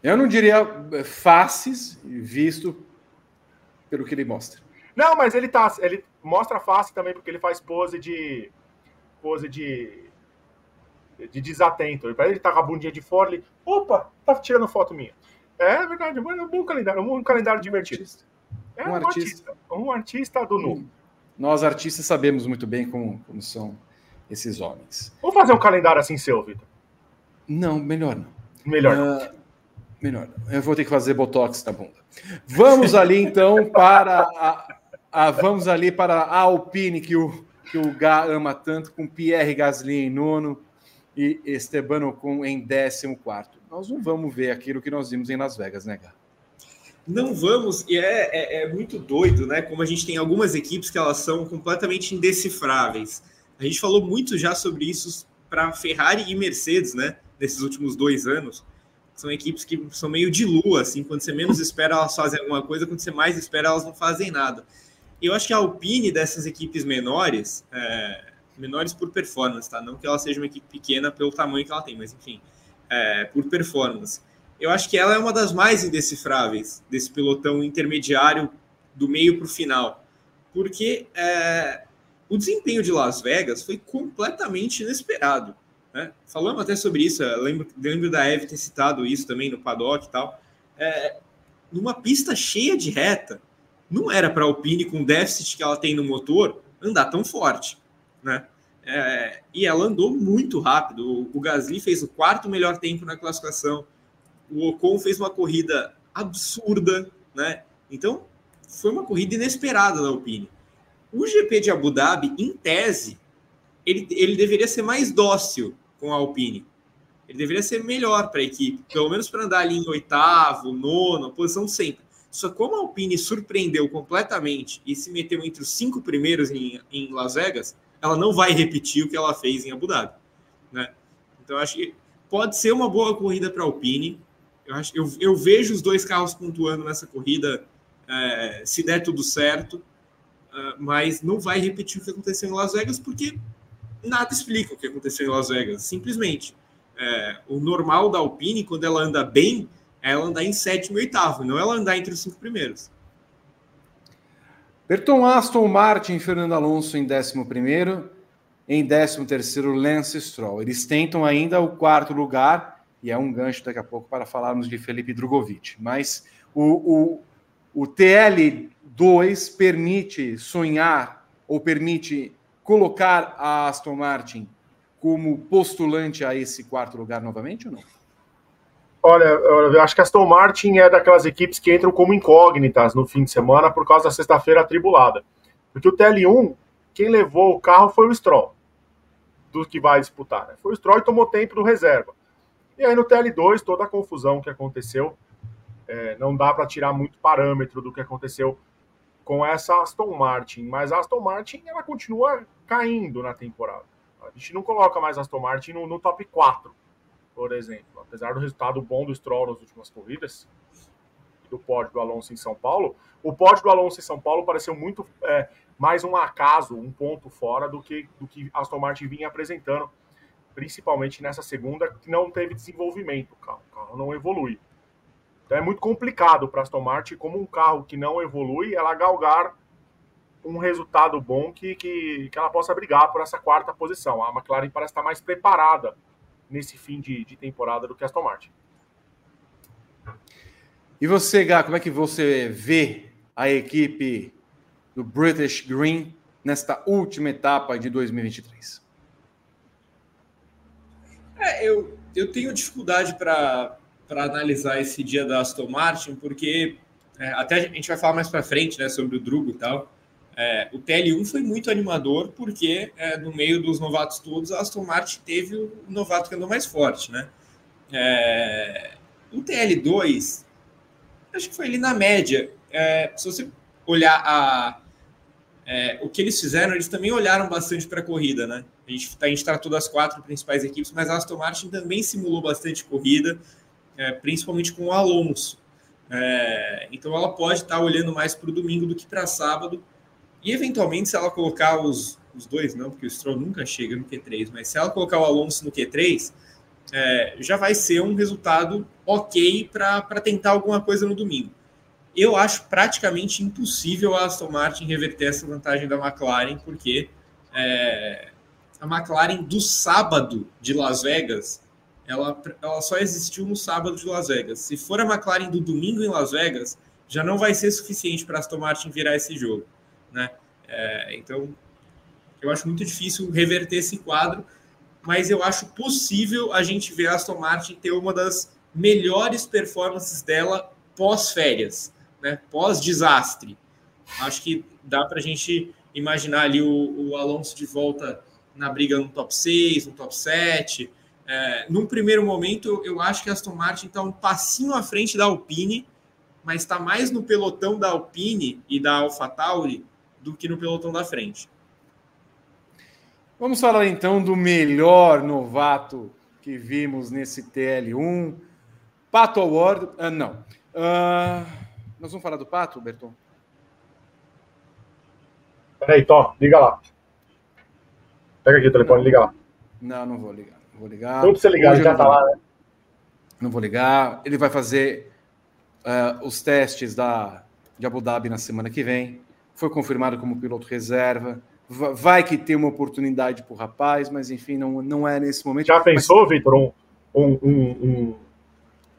Eu 0.00 0.16
não 0.16 0.28
diria 0.28 0.58
eh, 0.92 1.02
faces, 1.02 1.98
visto 2.04 2.86
pelo 3.90 4.04
que 4.04 4.14
ele 4.14 4.24
mostra. 4.24 4.60
Não, 4.94 5.16
mas 5.16 5.34
ele 5.34 5.48
tá. 5.48 5.74
Ele 5.80 6.04
mostra 6.22 6.58
a 6.58 6.60
face 6.60 6.94
também, 6.94 7.12
porque 7.12 7.28
ele 7.28 7.40
faz 7.40 7.60
pose 7.60 7.98
de. 7.98 8.48
pose 9.20 9.48
de. 9.48 10.04
de 11.18 11.40
desatento. 11.40 12.08
Ele 12.08 12.38
tá 12.38 12.52
com 12.52 12.60
a 12.60 12.62
bundinha 12.62 12.92
de 12.92 13.00
fora, 13.00 13.34
ele. 13.34 13.44
Opa, 13.64 14.08
tá 14.24 14.36
tirando 14.36 14.68
foto 14.68 14.94
minha. 14.94 15.12
É 15.58 15.84
verdade, 15.84 16.16
é 16.16 16.22
um 16.22 16.48
bom 16.48 16.64
calendário, 16.64 17.02
um 17.02 17.24
calendário 17.24 17.60
divertido. 17.60 18.04
É 18.76 18.86
um, 18.86 18.92
um 18.92 18.94
artista. 18.94 19.50
artista. 19.50 19.74
Um 19.74 19.90
artista 19.90 20.46
do 20.46 20.58
Nu. 20.60 20.88
Nós, 21.36 21.64
artistas, 21.64 22.06
sabemos 22.06 22.46
muito 22.46 22.68
bem 22.68 22.88
como, 22.88 23.18
como 23.26 23.42
são 23.42 23.76
esses 24.30 24.60
homens. 24.60 25.12
Vamos 25.20 25.34
fazer 25.34 25.52
um 25.52 25.58
calendário 25.58 26.00
assim 26.00 26.16
seu, 26.16 26.42
Vitor? 26.42 26.66
Não, 27.48 27.78
melhor 27.78 28.16
não. 28.16 28.26
Melhor 28.64 28.96
não. 28.96 29.18
Uh, 29.18 29.30
melhor 30.00 30.28
não. 30.28 30.52
Eu 30.52 30.62
vou 30.62 30.76
ter 30.76 30.84
que 30.84 30.90
fazer 30.90 31.14
botox 31.14 31.64
na 31.64 31.72
bunda. 31.72 32.00
Vamos 32.46 32.94
ali, 32.94 33.20
então, 33.20 33.66
para 33.70 34.20
a, 34.20 34.76
a, 35.10 35.30
vamos 35.30 35.66
ali 35.66 35.90
para 35.90 36.14
a 36.20 36.38
Alpine, 36.38 37.00
que 37.00 37.16
o, 37.16 37.44
que 37.70 37.78
o 37.78 37.92
Gá 37.94 38.24
ama 38.24 38.54
tanto, 38.54 38.92
com 38.92 39.06
Pierre 39.06 39.54
Gasly 39.54 40.06
em 40.06 40.10
nono 40.10 40.60
e 41.16 41.40
Esteban 41.44 42.06
Ocon 42.06 42.44
em 42.44 42.60
décimo 42.60 43.16
quarto 43.16 43.60
nós 43.70 43.88
não 43.88 44.02
vamos 44.02 44.34
ver 44.34 44.50
aquilo 44.50 44.82
que 44.82 44.90
nós 44.90 45.10
vimos 45.10 45.30
em 45.30 45.36
Las 45.36 45.56
Vegas, 45.56 45.84
né, 45.84 45.96
Gá? 45.96 46.12
Não 47.06 47.34
vamos, 47.34 47.84
e 47.88 47.96
é, 47.96 48.30
é, 48.32 48.62
é, 48.62 48.72
muito 48.72 48.98
doido, 48.98 49.46
né? 49.46 49.62
Como 49.62 49.80
a 49.80 49.86
gente 49.86 50.04
tem 50.04 50.16
algumas 50.16 50.54
equipes 50.54 50.90
que 50.90 50.98
elas 50.98 51.18
são 51.18 51.46
completamente 51.46 52.14
indecifráveis. 52.14 53.22
A 53.60 53.64
gente 53.64 53.78
falou 53.78 54.04
muito 54.04 54.36
já 54.36 54.54
sobre 54.54 54.86
isso 54.86 55.26
para 55.48 55.70
Ferrari 55.72 56.24
e 56.26 56.34
Mercedes, 56.34 56.94
né? 56.94 57.18
Nesses 57.38 57.60
últimos 57.60 57.94
dois 57.94 58.26
anos. 58.26 58.64
São 59.14 59.30
equipes 59.30 59.64
que 59.64 59.78
são 59.90 60.08
meio 60.08 60.30
de 60.30 60.46
lua, 60.46 60.80
assim, 60.80 61.04
quando 61.04 61.20
você 61.20 61.32
menos 61.32 61.60
espera, 61.60 61.94
elas 61.94 62.16
fazem 62.16 62.40
alguma 62.40 62.62
coisa, 62.62 62.86
quando 62.86 63.00
você 63.00 63.10
mais 63.10 63.36
espera, 63.36 63.68
elas 63.68 63.84
não 63.84 63.94
fazem 63.94 64.30
nada. 64.30 64.64
Eu 65.20 65.34
acho 65.34 65.46
que 65.46 65.52
a 65.52 65.58
Alpine 65.58 66.10
dessas 66.10 66.46
equipes 66.46 66.84
menores, 66.84 67.62
é, 67.70 68.32
menores 68.56 68.94
por 68.94 69.10
performance, 69.10 69.68
tá? 69.68 69.82
Não 69.82 69.96
que 69.96 70.06
ela 70.06 70.18
seja 70.18 70.40
uma 70.40 70.46
equipe 70.46 70.66
pequena 70.70 71.10
pelo 71.10 71.30
tamanho 71.30 71.66
que 71.66 71.70
ela 71.70 71.82
tem, 71.82 71.98
mas 71.98 72.14
enfim 72.14 72.40
é, 72.90 73.24
por 73.26 73.44
performance. 73.44 74.20
Eu 74.60 74.68
acho 74.70 74.90
que 74.90 74.98
ela 74.98 75.14
é 75.14 75.18
uma 75.18 75.32
das 75.32 75.52
mais 75.52 75.84
indecifráveis 75.84 76.82
desse 76.90 77.10
pelotão 77.10 77.62
intermediário 77.62 78.50
do 78.94 79.08
meio 79.08 79.38
para 79.38 79.46
o 79.46 79.48
final, 79.48 80.04
porque 80.52 81.06
é, 81.14 81.84
o 82.30 82.38
desempenho 82.38 82.82
de 82.82 82.92
Las 82.92 83.20
Vegas 83.20 83.62
foi 83.62 83.76
completamente 83.76 84.84
inesperado. 84.84 85.54
Né? 85.92 86.12
Falamos 86.26 86.62
até 86.62 86.76
sobre 86.76 87.04
isso, 87.04 87.24
lembro, 87.38 87.66
lembro 87.76 88.08
da 88.08 88.24
Eve 88.24 88.46
ter 88.46 88.56
citado 88.56 89.04
isso 89.04 89.26
também 89.26 89.50
no 89.50 89.58
paddock 89.58 90.06
e 90.06 90.10
tal. 90.10 90.40
É, 90.78 91.16
numa 91.72 91.92
pista 91.92 92.34
cheia 92.36 92.76
de 92.76 92.88
reta, 92.90 93.42
não 93.90 94.10
era 94.10 94.30
para 94.30 94.44
a 94.44 94.46
Alpine, 94.46 94.84
com 94.84 95.02
o 95.02 95.04
déficit 95.04 95.56
que 95.56 95.62
ela 95.64 95.76
tem 95.76 95.96
no 95.96 96.04
motor, 96.04 96.62
andar 96.80 97.06
tão 97.06 97.24
forte. 97.24 97.76
Né? 98.22 98.46
É, 98.84 99.40
e 99.52 99.66
ela 99.66 99.84
andou 99.84 100.12
muito 100.12 100.60
rápido. 100.60 101.28
O, 101.34 101.40
Gasly 101.40 101.80
fez 101.80 102.00
o 102.02 102.08
quarto 102.08 102.48
melhor 102.48 102.78
tempo 102.78 103.04
na 103.04 103.16
classificação. 103.16 103.84
o 104.48 104.68
Ocon 104.68 105.00
fez 105.00 105.18
uma 105.18 105.30
corrida 105.30 105.94
absurda, 106.14 107.10
né? 107.34 107.64
Então, 107.90 108.22
foi 108.68 108.92
uma 108.92 109.04
corrida 109.04 109.34
inesperada 109.34 110.00
da 110.00 110.08
Alpine. 110.08 110.48
O 111.12 111.26
GP 111.26 111.60
de 111.60 111.70
Abu 111.70 111.90
Dhabi, 111.90 112.32
em 112.38 112.52
tese, 112.52 113.18
ele, 113.84 114.06
ele 114.10 114.36
deveria 114.36 114.68
ser 114.68 114.82
mais 114.82 115.10
dócil 115.10 115.74
com 115.98 116.12
a 116.12 116.16
Alpine. 116.16 116.64
Ele 117.28 117.38
deveria 117.38 117.62
ser 117.62 117.82
melhor 117.84 118.30
para 118.30 118.40
a 118.40 118.44
equipe, 118.44 118.82
pelo 118.92 119.08
menos 119.08 119.28
para 119.28 119.44
andar 119.44 119.60
ali 119.60 119.76
em 119.76 119.88
oitavo, 119.88 120.72
nono, 120.72 121.30
posição 121.30 121.68
sempre. 121.68 122.04
Só 122.30 122.48
como 122.50 122.76
a 122.76 122.78
Alpine 122.78 123.18
surpreendeu 123.18 123.88
completamente 123.88 124.80
e 124.86 124.94
se 124.94 125.10
meteu 125.10 125.44
entre 125.44 125.62
os 125.62 125.70
cinco 125.70 126.00
primeiros 126.00 126.50
em, 126.50 126.80
em 126.92 127.12
Las 127.12 127.34
Vegas, 127.34 127.76
ela 128.00 128.16
não 128.16 128.32
vai 128.32 128.52
repetir 128.52 129.04
o 129.04 129.08
que 129.08 129.16
ela 129.16 129.34
fez 129.34 129.64
em 129.64 129.72
Abu 129.72 129.86
Dhabi. 129.86 130.12
Né? 130.72 130.92
Então, 131.42 131.56
acho 131.58 131.74
que 131.74 131.94
pode 132.28 132.56
ser 132.56 132.72
uma 132.72 132.88
boa 132.88 133.16
corrida 133.16 133.50
para 133.50 133.62
a 133.62 133.66
Alpine. 133.66 134.18
Eu, 134.66 134.74
acho, 134.76 134.92
eu, 134.96 135.12
eu 135.20 135.36
vejo 135.36 135.74
os 135.74 135.82
dois 135.82 136.04
carros 136.04 136.34
pontuando 136.34 136.84
nessa 136.84 137.06
corrida, 137.06 137.64
é, 138.08 138.62
se 138.64 138.82
der 138.84 139.00
tudo 139.00 139.22
certo, 139.22 139.82
mas 140.78 141.22
não 141.22 141.38
vai 141.38 141.60
repetir 141.60 142.00
o 142.00 142.04
que 142.04 142.10
aconteceu 142.10 142.48
em 142.48 142.52
Las 142.52 142.72
Vegas, 142.72 142.98
porque 142.98 143.38
nada 144.02 144.32
explica 144.32 144.74
o 144.74 144.76
que 144.76 144.86
aconteceu 144.86 145.26
em 145.26 145.30
Las 145.30 145.48
Vegas. 145.48 145.82
Simplesmente, 145.82 146.54
é, 146.98 147.38
o 147.48 147.58
normal 147.58 148.10
da 148.10 148.18
Alpine, 148.18 148.64
quando 148.64 148.84
ela 148.84 149.00
anda 149.02 149.24
bem, 149.24 149.68
é 150.02 150.12
ela 150.12 150.24
andar 150.24 150.44
em 150.44 150.52
sétimo 150.52 150.98
e 150.98 151.02
oitavo, 151.02 151.44
não 151.44 151.58
ela 151.58 151.74
andar 151.74 151.96
entre 151.96 152.12
os 152.12 152.20
cinco 152.20 152.38
primeiros. 152.38 152.90
Berton 154.88 155.24
Aston 155.24 155.68
Martin 155.68 156.18
Fernando 156.18 156.52
Alonso 156.52 156.96
em 156.96 157.04
décimo 157.04 157.46
primeiro, 157.46 158.10
em 158.68 158.84
décimo 158.84 159.24
terceiro 159.24 159.72
Lance 159.72 160.20
Stroll. 160.20 160.62
Eles 160.62 160.84
tentam 160.84 161.24
ainda 161.24 161.60
o 161.60 161.76
quarto 161.76 162.12
lugar, 162.12 162.84
e 163.02 163.10
é 163.10 163.16
um 163.16 163.32
gancho 163.32 163.64
daqui 163.64 163.78
a 163.78 163.84
pouco 163.84 164.08
para 164.08 164.26
falarmos 164.26 164.68
de 164.68 164.78
Felipe 164.78 165.14
Drogovic. 165.14 165.76
Mas 165.78 166.24
o, 166.54 166.62
o, 166.62 167.20
o 167.74 167.86
TL2 168.96 169.56
permite 169.56 170.38
sonhar 170.38 171.26
ou 171.46 171.60
permite 171.60 172.34
colocar 172.62 173.34
a 173.38 173.68
Aston 173.68 173.96
Martin 173.96 174.48
como 175.00 175.38
postulante 175.38 176.24
a 176.24 176.34
esse 176.34 176.64
quarto 176.64 176.96
lugar 176.96 177.22
novamente 177.22 177.66
ou 177.66 177.74
não? 177.74 177.82
Olha, 179.02 179.24
eu 179.24 179.80
acho 179.80 179.94
que 179.94 180.00
a 180.00 180.04
Aston 180.04 180.26
Martin 180.26 180.78
é 180.78 180.90
daquelas 180.90 181.24
equipes 181.24 181.58
que 181.58 181.74
entram 181.74 181.90
como 181.90 182.12
incógnitas 182.12 182.94
no 182.94 183.06
fim 183.06 183.24
de 183.24 183.30
semana 183.30 183.70
por 183.70 183.86
causa 183.86 184.04
da 184.04 184.10
sexta-feira 184.10 184.60
atribulada. 184.60 185.24
Porque 185.72 185.88
o 185.88 185.96
TL1, 185.96 186.54
quem 186.92 187.08
levou 187.08 187.56
o 187.56 187.60
carro 187.60 187.88
foi 187.88 188.08
o 188.08 188.14
Stroll, 188.14 188.54
do 189.50 189.64
que 189.64 189.80
vai 189.80 190.00
disputar. 190.00 190.48
Né? 190.48 190.54
Foi 190.62 190.72
o 190.72 190.76
Stroll 190.76 190.98
e 190.98 191.02
tomou 191.02 191.24
tempo 191.26 191.54
do 191.54 191.62
reserva. 191.62 192.12
E 192.76 192.84
aí 192.84 192.94
no 192.94 193.04
TL2, 193.04 193.62
toda 193.62 193.84
a 193.84 193.88
confusão 193.88 194.40
que 194.40 194.50
aconteceu, 194.50 195.16
é, 195.88 196.16
não 196.18 196.36
dá 196.36 196.52
para 196.52 196.66
tirar 196.66 196.92
muito 196.92 197.18
parâmetro 197.18 197.80
do 197.80 197.92
que 197.92 198.00
aconteceu 198.00 198.58
com 199.24 199.44
essa 199.44 199.80
Aston 199.82 200.16
Martin. 200.16 200.64
Mas 200.64 200.92
a 200.92 200.98
Aston 200.98 201.20
Martin, 201.20 201.62
ela 201.66 201.82
continua 201.82 202.46
caindo 202.66 203.22
na 203.22 203.34
temporada. 203.34 203.84
A 204.22 204.30
gente 204.38 204.54
não 204.54 204.62
coloca 204.62 205.00
mais 205.00 205.18
a 205.18 205.22
Aston 205.22 205.40
Martin 205.40 205.72
no, 205.72 205.86
no 205.86 205.98
top 205.98 206.24
4 206.24 206.74
por 207.40 207.52
exemplo, 207.52 208.02
apesar 208.02 208.34
do 208.34 208.40
resultado 208.40 208.82
bom 208.82 209.06
do 209.06 209.14
Stroll 209.14 209.46
nas 209.46 209.60
últimas 209.60 209.88
corridas, 209.88 210.46
do 211.48 211.58
pódio 211.58 211.92
do 211.94 211.98
Alonso 211.98 212.34
em 212.34 212.36
São 212.36 212.54
Paulo, 212.54 212.94
o 213.22 213.32
pódio 213.32 213.62
do 213.62 213.70
Alonso 213.70 213.98
em 213.98 214.02
São 214.02 214.20
Paulo 214.20 214.44
pareceu 214.44 214.74
muito 214.76 215.06
é, 215.22 215.48
mais 215.78 216.04
um 216.04 216.14
acaso, 216.14 216.76
um 216.76 216.92
ponto 216.92 217.30
fora 217.30 217.66
do 217.66 217.80
que 217.80 218.06
do 218.20 218.26
que 218.26 218.50
Aston 218.52 218.78
Martin 218.78 219.06
vinha 219.06 219.26
apresentando, 219.26 219.90
principalmente 220.54 221.22
nessa 221.22 221.40
segunda, 221.40 221.90
que 221.94 222.10
não 222.10 222.30
teve 222.30 222.54
desenvolvimento, 222.54 223.32
o 223.32 223.36
carro, 223.36 223.62
o 223.72 223.74
carro 223.74 223.96
não 223.96 224.14
evolui. 224.14 224.60
Então 225.50 225.58
é 225.58 225.60
muito 225.60 225.80
complicado 225.80 226.46
para 226.46 226.62
Aston 226.62 226.80
Martin, 226.80 227.16
como 227.16 227.36
um 227.36 227.44
carro 227.44 227.82
que 227.82 227.96
não 227.96 228.22
evolui, 228.22 228.72
ela 228.72 228.94
galgar 228.94 229.58
um 230.44 230.58
resultado 230.58 231.20
bom 231.20 231.52
que, 231.52 231.74
que, 231.74 232.28
que 232.30 232.38
ela 232.38 232.48
possa 232.48 232.72
brigar 232.72 233.10
por 233.10 233.20
essa 233.20 233.36
quarta 233.36 233.74
posição. 233.74 234.22
A 234.22 234.30
McLaren 234.30 234.70
parece 234.70 234.92
estar 234.92 235.02
mais 235.02 235.20
preparada 235.20 235.96
nesse 236.48 236.78
fim 236.78 237.00
de, 237.00 237.24
de 237.24 237.34
temporada 237.34 237.88
do 237.88 237.96
que 237.96 238.04
Aston 238.04 238.22
Martin. 238.22 238.52
E 241.00 241.08
você, 241.08 241.44
Gá, 241.44 241.64
como 241.64 241.76
é 241.76 241.80
que 241.80 241.90
você 241.90 242.48
vê 242.48 243.10
a 243.34 243.50
equipe 243.50 244.32
do 244.94 245.02
British 245.02 245.66
Green 245.66 246.14
nesta 246.44 246.80
última 246.86 247.30
etapa 247.30 247.76
de 247.76 247.90
2023? 247.90 248.80
É, 251.40 251.66
eu, 251.68 251.98
eu 252.14 252.30
tenho 252.30 252.54
dificuldade 252.54 253.18
para 253.18 253.79
analisar 254.16 254.80
esse 254.80 255.02
dia 255.02 255.24
da 255.24 255.40
Aston 255.40 255.68
Martin, 255.68 256.14
porque 256.14 256.76
é, 257.18 257.28
até 257.32 257.56
a 257.56 257.60
gente 257.60 257.88
vai 257.88 257.96
falar 257.96 258.14
mais 258.14 258.28
para 258.28 258.42
frente 258.42 258.78
né, 258.78 258.88
sobre 258.88 259.16
o 259.16 259.20
Drugo 259.20 259.50
e 259.50 259.54
tal. 259.54 259.92
É, 260.36 260.68
o 260.72 260.78
TL1 260.78 261.26
foi 261.26 261.42
muito 261.42 261.70
animador 261.70 262.28
porque 262.28 262.92
é, 262.96 263.18
no 263.18 263.34
meio 263.34 263.62
dos 263.62 263.78
novatos 263.78 264.20
todos, 264.20 264.50
a 264.50 264.60
Aston 264.60 264.84
Martin 264.84 265.20
teve 265.24 265.54
o 265.54 265.70
novato 265.88 266.28
que 266.28 266.34
andou 266.34 266.48
mais 266.48 266.64
forte, 266.64 267.12
né? 267.12 267.28
É, 267.92 268.92
o 269.32 269.42
TL2, 269.42 270.44
acho 271.34 271.50
que 271.50 271.54
foi 271.54 271.66
ali 271.66 271.78
na 271.78 271.92
média. 271.92 272.50
É, 272.70 273.12
se 273.16 273.30
você 273.30 273.48
olhar 273.86 274.22
a, 274.24 274.80
é, 275.66 275.98
o 276.02 276.08
que 276.08 276.22
eles 276.22 276.40
fizeram, 276.40 276.72
eles 276.72 276.88
também 276.88 277.12
olharam 277.12 277.48
bastante 277.48 277.86
para 277.86 278.00
a 278.00 278.02
corrida, 278.02 278.46
né? 278.46 278.64
A 278.88 278.90
gente, 278.90 279.16
a 279.20 279.26
gente 279.26 279.44
tratou 279.44 279.70
das 279.70 279.88
quatro 279.88 280.22
principais 280.22 280.64
equipes, 280.64 280.90
mas 280.90 281.08
a 281.08 281.16
Aston 281.16 281.36
Martin 281.36 281.68
também 281.68 282.02
simulou 282.02 282.40
bastante 282.40 282.84
corrida, 282.84 283.38
é, 284.00 284.12
principalmente 284.12 284.72
com 284.72 284.86
o 284.86 284.92
Alonso. 284.92 285.58
então 286.90 287.14
ela 287.14 287.32
pode 287.32 287.60
estar 287.60 287.78
olhando 287.80 288.12
mais 288.12 288.34
para 288.34 288.48
o 288.48 288.52
domingo 288.52 288.86
do 288.86 288.94
que 288.94 289.06
para 289.06 289.26
sábado, 289.26 289.82
e 290.42 290.52
eventualmente, 290.52 291.10
se 291.10 291.16
ela 291.16 291.30
colocar 291.30 291.78
os, 291.78 292.18
os 292.34 292.46
dois, 292.46 292.74
não, 292.74 292.90
porque 292.90 293.06
o 293.06 293.10
Stroll 293.10 293.38
nunca 293.38 293.64
chega 293.66 293.94
no 293.94 294.04
Q3, 294.04 294.48
mas 294.52 294.68
se 294.68 294.78
ela 294.78 294.90
colocar 294.90 295.18
o 295.18 295.24
Alonso 295.24 295.64
no 295.64 295.70
Q3, 295.70 296.32
é, 296.92 297.36
já 297.38 297.56
vai 297.56 297.74
ser 297.74 298.00
um 298.00 298.14
resultado 298.14 298.86
ok 299.04 299.68
para 299.70 300.20
tentar 300.20 300.50
alguma 300.52 300.80
coisa 300.80 301.06
no 301.06 301.14
domingo. 301.14 301.50
Eu 302.16 302.36
acho 302.36 302.64
praticamente 302.68 303.42
impossível 303.42 304.14
a 304.14 304.24
Aston 304.24 304.50
Martin 304.50 304.86
reverter 304.86 305.26
essa 305.26 305.46
vantagem 305.46 305.86
da 305.86 305.96
McLaren, 305.96 306.56
porque 306.58 307.10
é, 307.54 308.30
a 308.80 308.86
McLaren 308.86 309.42
do 309.42 309.60
sábado 309.60 310.48
de 310.60 310.72
Las 310.72 311.02
Vegas, 311.02 311.62
ela, 312.10 312.40
ela 312.60 312.82
só 312.82 312.98
existiu 312.98 313.46
no 313.46 313.56
sábado 313.56 313.96
de 313.96 314.06
Las 314.06 314.28
Vegas. 314.28 314.58
Se 314.58 314.76
for 314.76 315.00
a 315.00 315.04
McLaren 315.04 315.50
do 315.50 315.60
domingo 315.60 316.02
em 316.02 316.08
Las 316.08 316.32
Vegas, 316.32 316.76
já 317.08 317.24
não 317.24 317.38
vai 317.38 317.54
ser 317.54 317.70
suficiente 317.70 318.24
para 318.24 318.36
a 318.36 318.40
Aston 318.40 318.58
Martin 318.58 318.90
virar 318.90 319.16
esse 319.16 319.36
jogo 319.36 319.64
né? 320.12 320.30
É, 320.68 321.16
então, 321.16 321.54
eu 322.40 322.50
acho 322.50 322.66
muito 322.66 322.84
difícil 322.84 323.30
reverter 323.30 323.76
esse 323.76 323.98
quadro, 323.98 324.44
mas 325.02 325.30
eu 325.30 325.42
acho 325.42 325.66
possível 325.66 326.52
a 326.52 326.62
gente 326.62 326.92
ver 326.92 327.08
a 327.08 327.14
Aston 327.14 327.38
Martin 327.38 327.74
ter 327.74 327.90
uma 327.92 328.12
das 328.12 328.52
melhores 328.74 329.46
performances 329.46 330.22
dela 330.22 330.72
pós-férias, 330.96 331.92
né? 332.22 332.40
pós-desastre. 332.50 333.56
Acho 334.20 334.42
que 334.42 334.64
dá 334.82 335.04
para 335.04 335.18
a 335.18 335.22
gente 335.22 335.74
imaginar 335.94 336.42
ali 336.42 336.60
o, 336.60 337.10
o, 337.10 337.16
Alonso 337.16 337.56
de 337.56 337.66
volta 337.66 338.22
na 338.54 338.68
briga 338.68 338.98
no 338.98 339.08
top 339.08 339.34
6, 339.34 339.86
no 339.86 339.92
top 339.92 340.14
7. 340.14 340.90
É, 341.32 341.66
num 341.70 341.86
primeiro 341.86 342.26
momento, 342.26 342.82
eu 342.84 343.00
acho 343.00 343.22
que 343.22 343.30
a 343.30 343.32
Aston 343.32 343.54
Martin 343.54 343.86
está 343.86 344.02
um 344.02 344.10
passinho 344.10 344.74
à 344.74 344.82
frente 344.82 345.16
da 345.16 345.26
Alpine, 345.26 345.86
mas 346.42 346.62
está 346.62 346.80
mais 346.80 347.12
no 347.12 347.22
pelotão 347.22 347.78
da 347.78 347.90
Alpine 347.90 348.60
e 348.68 348.80
da 348.80 348.94
AlphaTauri 348.94 349.86
do 350.20 350.34
que 350.34 350.48
no 350.48 350.58
pelotão 350.58 350.90
da 350.90 351.04
frente. 351.04 351.48
Vamos 353.38 353.60
falar 353.60 353.86
então 353.86 354.20
do 354.20 354.34
melhor 354.34 355.22
novato 355.22 356.10
que 356.42 356.58
vimos 356.58 357.12
nesse 357.12 357.48
TL1. 357.48 358.34
Pato 359.08 359.40
Award. 359.40 359.84
Uh, 359.84 360.10
não. 360.10 360.32
Uh, 360.74 361.46
nós 362.00 362.10
vamos 362.10 362.24
falar 362.24 362.38
do 362.38 362.46
Pato, 362.46 362.80
Berton? 362.80 363.14
Peraí, 365.78 366.04
Tom, 366.04 366.34
liga 366.40 366.58
lá. 366.58 366.80
Pega 368.42 368.58
aqui 368.58 368.66
o 368.66 368.72
telefone, 368.72 369.04
liga 369.04 369.20
lá. 369.20 369.34
Não, 369.80 370.04
não 370.04 370.18
vou 370.18 370.32
ligar. 370.32 370.59
Vou 370.80 370.88
ligar. 370.88 371.22
Não 371.22 371.32
precisa 371.32 371.52
ligar, 371.52 371.74
Hoje 371.74 371.82
já 371.82 371.94
tá 371.94 372.08
lá, 372.08 372.24
né? 372.24 372.38
Não 373.38 373.50
vou 373.50 373.60
ligar. 373.60 374.22
Ele 374.24 374.38
vai 374.38 374.48
fazer 374.48 375.12
uh, 375.84 376.26
os 376.26 376.40
testes 376.40 376.94
da, 376.94 377.42
de 377.78 377.86
Abu 377.86 378.00
Dhabi 378.00 378.30
na 378.30 378.38
semana 378.38 378.70
que 378.70 378.82
vem 378.82 379.20
foi 379.54 379.68
confirmado 379.68 380.16
como 380.16 380.40
piloto 380.40 380.66
reserva. 380.66 381.38
Vai 381.68 382.24
que 382.24 382.38
tem 382.38 382.56
uma 382.56 382.68
oportunidade 382.68 383.42
para 383.42 383.52
o 383.52 383.56
rapaz, 383.56 384.08
mas 384.08 384.30
enfim, 384.30 384.56
não, 384.56 384.80
não 384.80 385.06
é 385.06 385.20
nesse 385.20 385.46
momento. 385.46 385.66
Já 385.66 385.80
pensou, 385.80 386.22
mas... 386.22 386.30
Vitor, 386.30 386.54
um, 386.54 386.72
um, 387.14 387.38
um, 387.42 388.14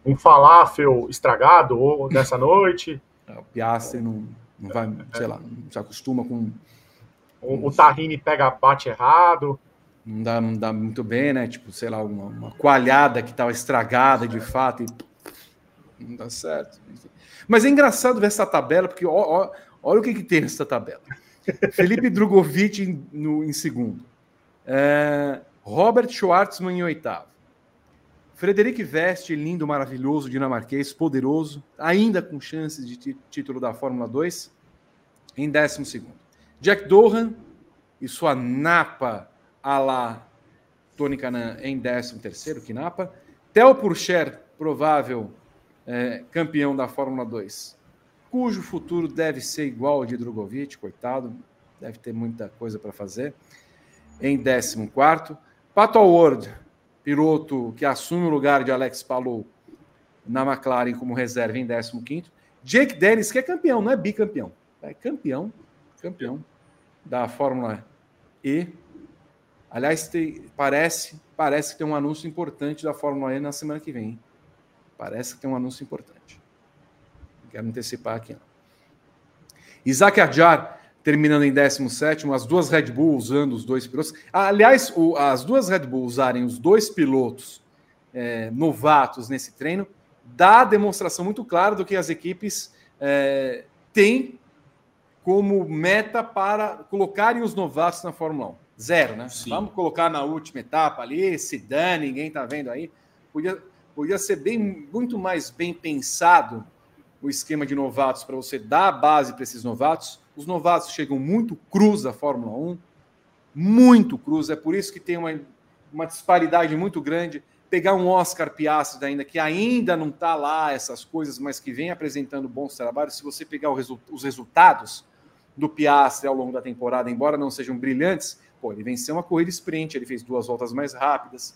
um, 0.06 0.16
falafel 0.16 1.08
estragado 1.10 1.80
ou 1.80 2.08
nessa 2.12 2.38
noite? 2.40 3.02
É, 3.28 3.34
o 3.34 3.44
Piastri 3.44 4.02
não, 4.02 4.24
não 4.60 4.70
vai, 4.70 4.88
sei 5.14 5.26
lá, 5.26 5.40
não 5.40 5.72
se 5.72 5.80
acostuma 5.80 6.24
com. 6.24 6.52
O, 7.42 7.68
o 7.68 7.72
Tahini 7.72 8.20
pega, 8.20 8.52
bate 8.52 8.88
errado. 8.88 9.60
Não 10.06 10.24
dá, 10.24 10.42
não 10.42 10.54
dá 10.54 10.74
muito 10.74 11.04
bem, 11.04 11.32
né? 11.34 11.48
Tipo, 11.48 11.72
sei 11.72 11.90
lá, 11.90 12.04
uma, 12.04 12.26
uma 12.26 12.52
coalhada 12.52 13.22
que 13.22 13.32
estava 13.32 13.52
estragada 13.52 14.28
de 14.28 14.40
fato 14.40 14.84
e 14.84 16.04
Não 16.04 16.16
dá 16.16 16.30
certo. 16.30 16.80
Mas 17.48 17.66
é 17.66 17.70
engraçado 17.70 18.20
ver 18.20 18.28
essa 18.28 18.46
tabela, 18.46 18.88
porque 18.88 19.06
ó, 19.06 19.12
ó, 19.12 19.52
olha 19.84 20.00
o 20.00 20.04
que, 20.04 20.14
que 20.14 20.24
tem 20.24 20.42
nessa 20.42 20.66
tabela. 20.66 21.02
Felipe 21.74 22.10
Drogovic 22.10 22.82
em, 22.82 23.08
no, 23.12 23.44
em 23.44 23.54
segundo. 23.54 24.04
É, 24.66 25.42
Robert 25.62 26.10
Schwartzman 26.10 26.78
em 26.78 26.84
oitavo. 26.84 27.32
Frederic 28.36 28.84
Veste, 28.84 29.36
lindo, 29.36 29.68
maravilhoso, 29.68 30.28
dinamarquês, 30.28 30.92
poderoso, 30.92 31.64
ainda 31.78 32.24
com 32.24 32.42
chances 32.42 32.88
de 32.88 33.16
título 33.30 33.60
da 33.60 33.72
Fórmula 33.72 34.08
2, 34.08 34.52
em 35.38 35.48
décimo 35.48 35.86
segundo. 35.86 36.16
Jack 36.60 36.88
Dohan 36.88 37.36
e 38.00 38.08
sua 38.08 38.34
napa 38.34 39.31
a 39.62 39.80
la 39.80 40.28
Tony 40.96 41.18
Canan 41.18 41.58
em 41.62 41.78
décimo 41.78 42.20
terceiro, 42.20 42.62
que 42.62 42.74
napa. 42.74 43.12
Theo 43.54 43.76
Purcher, 43.76 44.40
provável 44.58 45.32
é, 45.86 46.24
campeão 46.32 46.76
da 46.76 46.88
Fórmula 46.88 47.26
2, 47.26 47.78
cujo 48.30 48.62
futuro 48.62 49.08
deve 49.08 49.42
ser 49.42 49.66
igual 49.66 49.96
ao 49.96 50.06
de 50.06 50.16
Drogovic, 50.16 50.78
coitado, 50.78 51.36
deve 51.80 51.98
ter 51.98 52.14
muita 52.14 52.50
coisa 52.58 52.80
para 52.80 52.92
fazer, 52.92 53.34
em 54.22 54.42
14. 54.42 54.88
Pato 55.74 55.98
Award, 55.98 56.54
piloto 57.04 57.74
que 57.76 57.86
assume 57.86 58.26
o 58.26 58.30
lugar 58.30 58.64
de 58.64 58.72
Alex 58.72 59.02
Palou 59.04 59.46
na 60.26 60.44
McLaren 60.44 60.94
como 60.94 61.14
reserva 61.14 61.58
em 61.58 61.68
15. 61.68 62.26
Jake 62.64 62.96
Dennis, 62.96 63.32
que 63.32 63.40
é 63.40 63.42
campeão, 63.42 63.82
não 63.82 63.92
é 63.92 63.98
bicampeão, 63.98 64.52
é 64.82 64.94
campeão, 64.94 65.52
campeão 66.02 66.44
da 67.04 67.28
Fórmula 67.28 67.84
E. 68.44 68.68
Aliás, 69.72 70.08
tem, 70.10 70.44
parece, 70.56 71.20
parece 71.36 71.72
que 71.72 71.78
tem 71.78 71.88
um 71.88 71.96
anúncio 71.96 72.28
importante 72.28 72.84
da 72.84 72.94
Fórmula 72.94 73.34
E 73.34 73.40
na 73.40 73.54
semana 73.54 73.80
que 73.80 73.92
vem. 73.92 74.20
Parece 74.98 75.34
que 75.34 75.42
tem 75.42 75.50
um 75.50 75.56
anúncio 75.56 75.84
importante. 75.84 76.42
Quero 77.50 77.68
antecipar 77.68 78.16
aqui. 78.18 78.36
Isaac 79.86 80.20
Adjar 80.20 80.80
terminando 81.04 81.44
em 81.44 81.52
17, 81.52 82.30
as 82.32 82.46
duas 82.46 82.70
Red 82.70 82.92
Bull 82.92 83.16
usando 83.16 83.54
os 83.54 83.66
dois 83.66 83.88
pilotos. 83.88 84.14
Aliás, 84.32 84.94
o, 84.96 85.16
as 85.16 85.44
duas 85.44 85.68
Red 85.70 85.80
Bull 85.80 86.04
usarem 86.04 86.44
os 86.44 86.60
dois 86.60 86.90
pilotos 86.90 87.64
é, 88.14 88.52
novatos 88.52 89.30
nesse 89.30 89.54
treino 89.54 89.88
dá 90.24 90.64
demonstração 90.64 91.26
muito 91.26 91.44
clara 91.44 91.76
do 91.76 91.86
que 91.86 91.96
as 91.96 92.10
equipes 92.10 92.74
é, 93.00 93.66
têm 93.94 94.40
como 95.24 95.68
meta 95.68 96.24
para 96.24 96.84
colocarem 96.90 97.42
os 97.42 97.54
novatos 97.54 98.04
na 98.04 98.12
Fórmula 98.12 98.50
1. 98.50 98.56
Zero, 98.82 99.16
né? 99.16 99.30
Sim. 99.30 99.50
Vamos 99.52 99.74
colocar 99.74 100.10
na 100.10 100.24
última 100.24 100.62
etapa 100.62 101.02
ali, 101.02 101.38
se 101.38 101.58
dá, 101.58 101.98
ninguém 101.98 102.28
está 102.28 102.46
vendo 102.46 102.70
aí. 102.70 102.90
Podia, 103.32 103.62
Podia 103.96 104.18
ser 104.18 104.38
bem, 104.38 104.88
muito 104.92 105.18
mais 105.18 105.50
bem 105.50 105.74
pensado 105.74 106.66
o 107.22 107.30
esquema 107.30 107.66
de 107.66 107.76
novatos 107.76 108.24
para 108.24 108.36
você 108.36 108.58
dar 108.58 108.88
a 108.88 108.92
base 108.92 109.34
para 109.34 109.44
esses 109.44 109.64
novatos. 109.64 110.20
Os 110.36 110.46
novatos 110.46 110.92
chegam 110.92 111.20
muito 111.20 111.56
cruz 111.70 112.04
da 112.04 112.14
Fórmula 112.14 112.58
1, 112.72 112.78
muito 113.54 114.18
cruz. 114.18 114.50
É 114.50 114.56
por 114.56 114.74
isso 114.74 114.94
que 114.94 115.00
tem 115.00 115.18
uma, 115.18 115.40
uma 115.92 116.06
disparidade 116.06 116.76
muito 116.76 117.02
grande. 117.02 117.44
Pegar 117.70 117.94
um 117.94 118.08
Oscar 118.08 118.50
Piastri 118.52 119.06
ainda, 119.06 119.26
que 119.26 119.38
ainda 119.38 119.96
não 119.98 120.10
está 120.10 120.36
lá, 120.36 120.72
essas 120.72 121.04
coisas, 121.04 121.38
mas 121.38 121.60
que 121.60 121.72
vem 121.72 121.92
apresentando 121.92 122.48
bons 122.48 122.76
trabalhos. 122.76 123.18
Se 123.18 123.24
você 123.24 123.46
pegar 123.46 123.74
resu 123.76 124.00
os 124.10 124.24
resultados 124.24 125.06
do 125.56 125.68
Piastri 125.68 126.28
ao 126.28 126.34
longo 126.34 126.54
da 126.54 126.62
temporada, 126.62 127.10
embora 127.10 127.38
não 127.38 127.52
sejam 127.52 127.78
brilhantes, 127.78 128.40
pô, 128.62 128.72
ele 128.72 128.84
venceu 128.84 129.16
uma 129.16 129.24
corrida 129.24 129.50
sprint, 129.50 129.98
ele 129.98 130.06
fez 130.06 130.22
duas 130.22 130.48
voltas 130.48 130.72
mais 130.72 130.94
rápidas, 130.94 131.56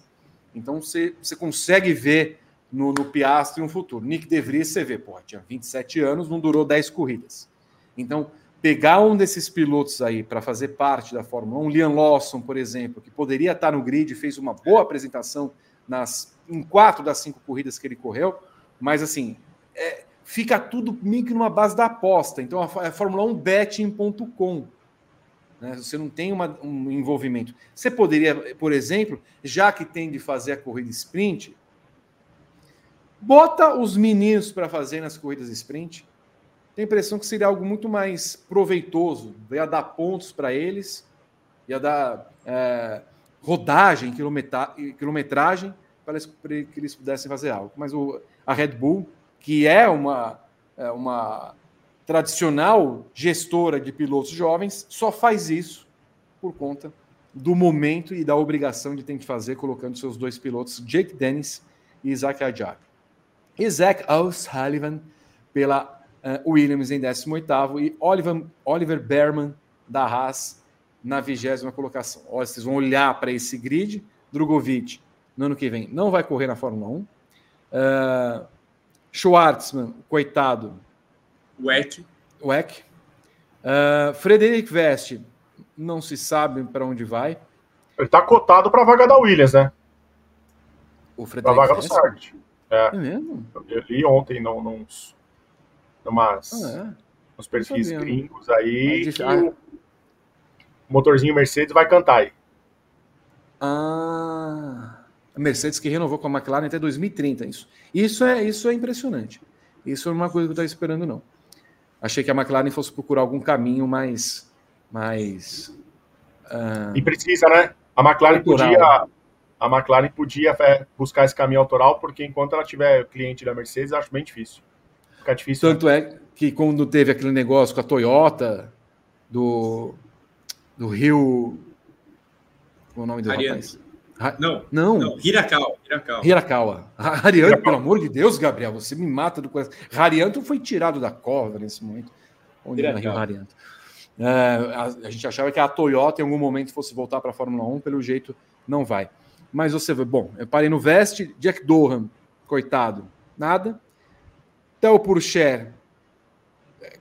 então 0.53 0.82
você, 0.82 1.14
você 1.22 1.36
consegue 1.36 1.93
ver 1.93 2.39
no, 2.72 2.93
no 2.93 3.06
Piastri 3.06 3.62
um 3.62 3.70
futuro. 3.70 4.03
Nick 4.03 4.28
De 4.28 4.41
Vries, 4.41 4.70
você 4.70 4.84
vê, 4.84 4.97
pô, 4.97 5.20
tinha 5.26 5.43
27 5.47 5.99
anos, 6.01 6.30
não 6.30 6.39
durou 6.39 6.66
10 6.66 6.89
corridas. 6.89 7.47
Então, 7.97 8.32
pegar 8.62 8.99
um 9.01 9.16
desses 9.16 9.47
pilotos 9.49 10.01
aí 10.01 10.24
para 10.24 10.41
fazer 10.41 10.70
parte 10.70 11.14
da 11.14 11.24
Fórmula 11.24 11.64
1, 11.66 11.70
Liam 11.70 11.93
Lawson, 11.93 12.41
por 12.41 12.58
exemplo, 12.58 13.01
que 13.01 13.12
poderia 13.12 13.51
estar 13.51 13.72
no 13.72 13.82
grid, 13.82 14.14
fez 14.16 14.38
uma 14.38 14.53
boa 14.53 14.82
apresentação 14.82 15.51
nas, 15.88 16.36
em 16.49 16.64
quatro 16.64 17.03
das 17.03 17.20
cinco 17.20 17.39
corridas 17.45 17.78
que 17.78 17.86
ele 17.86 17.95
correu, 17.95 18.36
mas 18.80 19.03
assim, 19.03 19.38
é, 19.76 20.03
fica 20.24 20.60
tudo 20.60 20.97
meio 21.01 21.24
que 21.24 21.34
numa 21.34 21.49
base 21.49 21.76
da 21.76 21.86
aposta. 21.86 22.41
Então, 22.41 22.62
a, 22.62 22.66
a 22.66 22.91
Fórmula 22.91 23.24
1 23.24 23.34
betting.com 23.36 24.68
né? 25.66 25.76
Você 25.76 25.97
não 25.97 26.09
tem 26.09 26.32
uma, 26.32 26.57
um 26.61 26.91
envolvimento. 26.91 27.55
Você 27.74 27.89
poderia, 27.89 28.55
por 28.55 28.72
exemplo, 28.72 29.20
já 29.43 29.72
que 29.72 29.84
tem 29.84 30.11
de 30.11 30.20
fazer 30.20 30.51
a 30.51 30.57
corrida 30.57 30.89
sprint, 30.91 31.55
bota 33.20 33.74
os 33.74 33.97
meninos 33.97 34.51
para 34.51 34.70
fazer 34.70 35.01
nas 35.01 35.18
corridas 35.18 35.49
sprint. 35.49 36.07
Tem 36.76 36.84
a 36.84 36.86
impressão 36.86 37.18
que 37.18 37.26
seria 37.26 37.47
algo 37.47 37.66
muito 37.66 37.89
mais 37.89 38.36
proveitoso, 38.36 39.34
ia 39.49 39.66
dar 39.66 39.82
pontos 39.82 40.32
para 40.32 40.53
eles, 40.53 41.07
ia 41.68 41.80
dar 41.80 42.32
é, 42.45 43.01
rodagem, 43.41 44.13
quilometragem, 44.13 45.74
para 46.05 46.20
que 46.20 46.68
eles 46.78 46.93
pudessem 46.93 47.28
fazer 47.28 47.49
algo. 47.49 47.72
Mas 47.76 47.93
o, 47.93 48.22
a 48.45 48.53
Red 48.53 48.68
Bull, 48.68 49.09
que 49.39 49.66
é 49.66 49.88
uma, 49.88 50.39
é 50.78 50.91
uma 50.91 51.55
tradicional 52.06 53.06
gestora 53.14 53.80
de 53.80 53.91
pilotos 53.91 54.30
jovens 54.30 54.86
só 54.89 55.12
faz 55.12 55.49
isso 55.49 55.88
por 56.39 56.53
conta 56.53 56.93
do 57.34 57.53
momento 57.53 58.16
e 58.16 58.24
da 58.24 58.36
obrigação 58.36 58.95
de 58.95 59.03
ter 59.03 59.18
que 59.18 59.26
fazer, 59.26 59.56
colocando 59.56 59.97
seus 59.97 60.16
dois 60.16 60.38
pilotos, 60.38 60.82
Jake 60.86 61.14
Dennis 61.14 61.62
e 62.03 62.12
Isaac 62.12 62.43
Adjar. 62.43 62.78
Isaac 63.58 64.06
O'Sullivan 64.10 65.01
pela 65.53 66.01
uh, 66.24 66.51
Williams 66.51 66.91
em 66.91 66.99
18º 66.99 67.82
e 67.82 67.95
Oliver, 67.99 68.43
Oliver 68.64 69.01
Berman 69.01 69.53
da 69.88 70.06
Haas 70.06 70.64
na 71.03 71.20
vigésima 71.20 71.72
colocação. 71.72 72.24
Vocês 72.32 72.64
vão 72.66 72.76
olhar 72.76 73.20
para 73.20 73.32
esse 73.32 73.58
grid, 73.58 74.03
Drogovic 74.32 74.99
no 75.36 75.45
ano 75.45 75.56
que 75.56 75.70
vem 75.70 75.88
não 75.91 76.10
vai 76.10 76.24
correr 76.24 76.47
na 76.47 76.56
Fórmula 76.56 76.89
1. 76.89 76.95
Uh, 76.95 77.08
eh, 77.74 78.41
Schwartzman, 79.12 79.93
coitado, 80.10 80.80
Weck. 81.62 82.06
Weck. 82.43 82.84
Uh, 83.64 84.14
Frederic 84.14 84.72
Veste, 84.72 85.26
não 85.76 86.01
se 86.01 86.16
sabe 86.16 86.64
para 86.64 86.86
onde 86.86 87.03
vai. 87.03 87.38
Ele 87.97 88.06
está 88.06 88.22
cotado 88.22 88.70
para 88.70 88.82
a 88.82 88.86
vaga 88.86 89.08
da 89.08 89.18
Williams, 89.18 89.53
né? 89.53 89.72
O 91.18 91.26
Frederic 91.26 91.58
vaga 91.58 91.74
Veste? 91.74 91.89
do 91.89 91.93
Sargent. 91.95 92.34
É. 92.70 92.88
é 92.88 92.91
mesmo? 92.91 93.45
Eu 93.68 93.82
li 93.89 94.06
ontem 94.06 94.41
num, 94.41 94.62
nos, 94.62 95.16
numas, 96.03 96.53
ah, 96.53 96.93
é. 96.93 97.03
nos 97.38 97.47
perfis 97.47 97.91
gringos 97.91 98.49
aí 98.49 99.12
que 99.12 99.24
ah. 99.24 99.36
o 99.36 99.56
motorzinho 100.89 101.34
Mercedes 101.34 101.74
vai 101.74 101.88
cantar 101.88 102.18
aí. 102.18 102.34
Ah, 103.60 104.99
a 105.36 105.39
Mercedes 105.39 105.80
que 105.80 105.89
renovou 105.89 106.20
com 106.20 106.28
a 106.28 106.32
McLaren 106.32 106.68
até 106.68 106.78
2030. 106.78 107.45
Isso, 107.45 107.70
isso, 107.93 108.24
é, 108.24 108.43
isso 108.43 108.68
é 108.68 108.74
impressionante. 108.74 109.41
Isso 109.86 110.10
não 110.10 110.16
é 110.16 110.22
uma 110.24 110.30
coisa 110.30 110.47
que 110.47 110.51
eu 110.51 110.53
estava 110.53 110.66
esperando, 110.66 111.06
não 111.06 111.22
achei 112.06 112.24
que 112.24 112.32
a 112.32 112.34
McLaren 112.34 112.70
fosse 112.72 112.91
procurar 112.91 113.22
algum 113.22 113.39
caminho 113.39 113.88
mais. 113.88 114.51
mais 114.91 115.70
uh, 116.45 116.95
e 116.95 117.01
precisa, 117.01 117.47
né? 117.47 117.74
A 117.95 118.01
McLaren 118.01 118.41
podia. 118.41 119.08
A 119.58 119.68
McLaren 119.68 120.10
podia 120.10 120.56
é, 120.60 120.86
buscar 120.97 121.24
esse 121.24 121.34
caminho 121.34 121.62
autoral, 121.62 121.99
porque 121.99 122.26
enquanto 122.26 122.53
ela 122.53 122.64
tiver 122.64 123.06
cliente 123.06 123.45
da 123.45 123.56
Mercedes, 123.56 123.93
acho 123.93 124.12
bem 124.12 124.24
difícil. 124.24 124.62
Fica 125.18 125.34
difícil. 125.34 125.70
Tanto 125.70 125.86
né? 125.86 125.97
é 125.97 126.20
que 126.36 126.51
quando 126.51 126.86
teve 126.86 127.12
aquele 127.12 127.32
negócio 127.32 127.74
com 127.74 127.82
a 127.82 127.84
Toyota, 127.84 128.72
do, 129.30 129.95
do 130.78 130.88
Rio. 130.88 131.58
Qual 132.93 133.01
é 133.01 133.03
o 133.03 133.06
nome 133.06 133.22
do 133.22 133.32
Ariane. 133.32 133.47
rapaz? 133.49 133.80
Não, 134.39 134.66
não. 134.72 134.97
não 134.97 135.18
Hirakawa. 135.20 135.76
Hirakawa. 135.86 136.26
Hirakawa. 136.26 136.91
Harianto, 136.97 137.61
pelo 137.61 137.76
amor 137.76 137.99
de 137.99 138.07
Deus, 138.07 138.38
Gabriel, 138.38 138.72
você 138.72 138.95
me 138.95 139.05
mata 139.05 139.41
do 139.41 139.49
coração. 139.49 139.74
Harianto 139.93 140.41
foi 140.41 140.59
tirado 140.59 140.99
da 140.99 141.11
cova 141.11 141.59
nesse 141.59 141.84
momento. 141.84 142.11
Onde 142.63 142.86
Harianto? 142.86 143.55
É, 144.18 144.26
a, 144.26 144.84
a, 144.84 145.09
gente 145.09 145.28
achava 145.28 145.51
que 145.51 145.59
a 145.59 145.68
Toyota 145.68 146.22
em 146.22 146.26
algum 146.26 146.38
momento 146.38 146.74
fosse 146.74 146.95
voltar 146.95 147.20
para 147.20 147.32
a 147.32 147.34
Fórmula 147.34 147.68
1, 147.76 147.82
pelo 147.82 148.01
jeito 148.01 148.34
não 148.66 148.86
vai. 148.86 149.09
Mas 149.51 149.74
você 149.74 149.93
vê, 149.93 150.05
bom, 150.05 150.34
eu 150.38 150.47
parei 150.47 150.70
no 150.70 150.80
Veste, 150.80 151.36
Jack 151.38 151.66
Dohan, 151.66 152.09
coitado, 152.47 153.07
nada. 153.38 153.80
Theo 154.80 154.99
Purcher, 154.99 155.74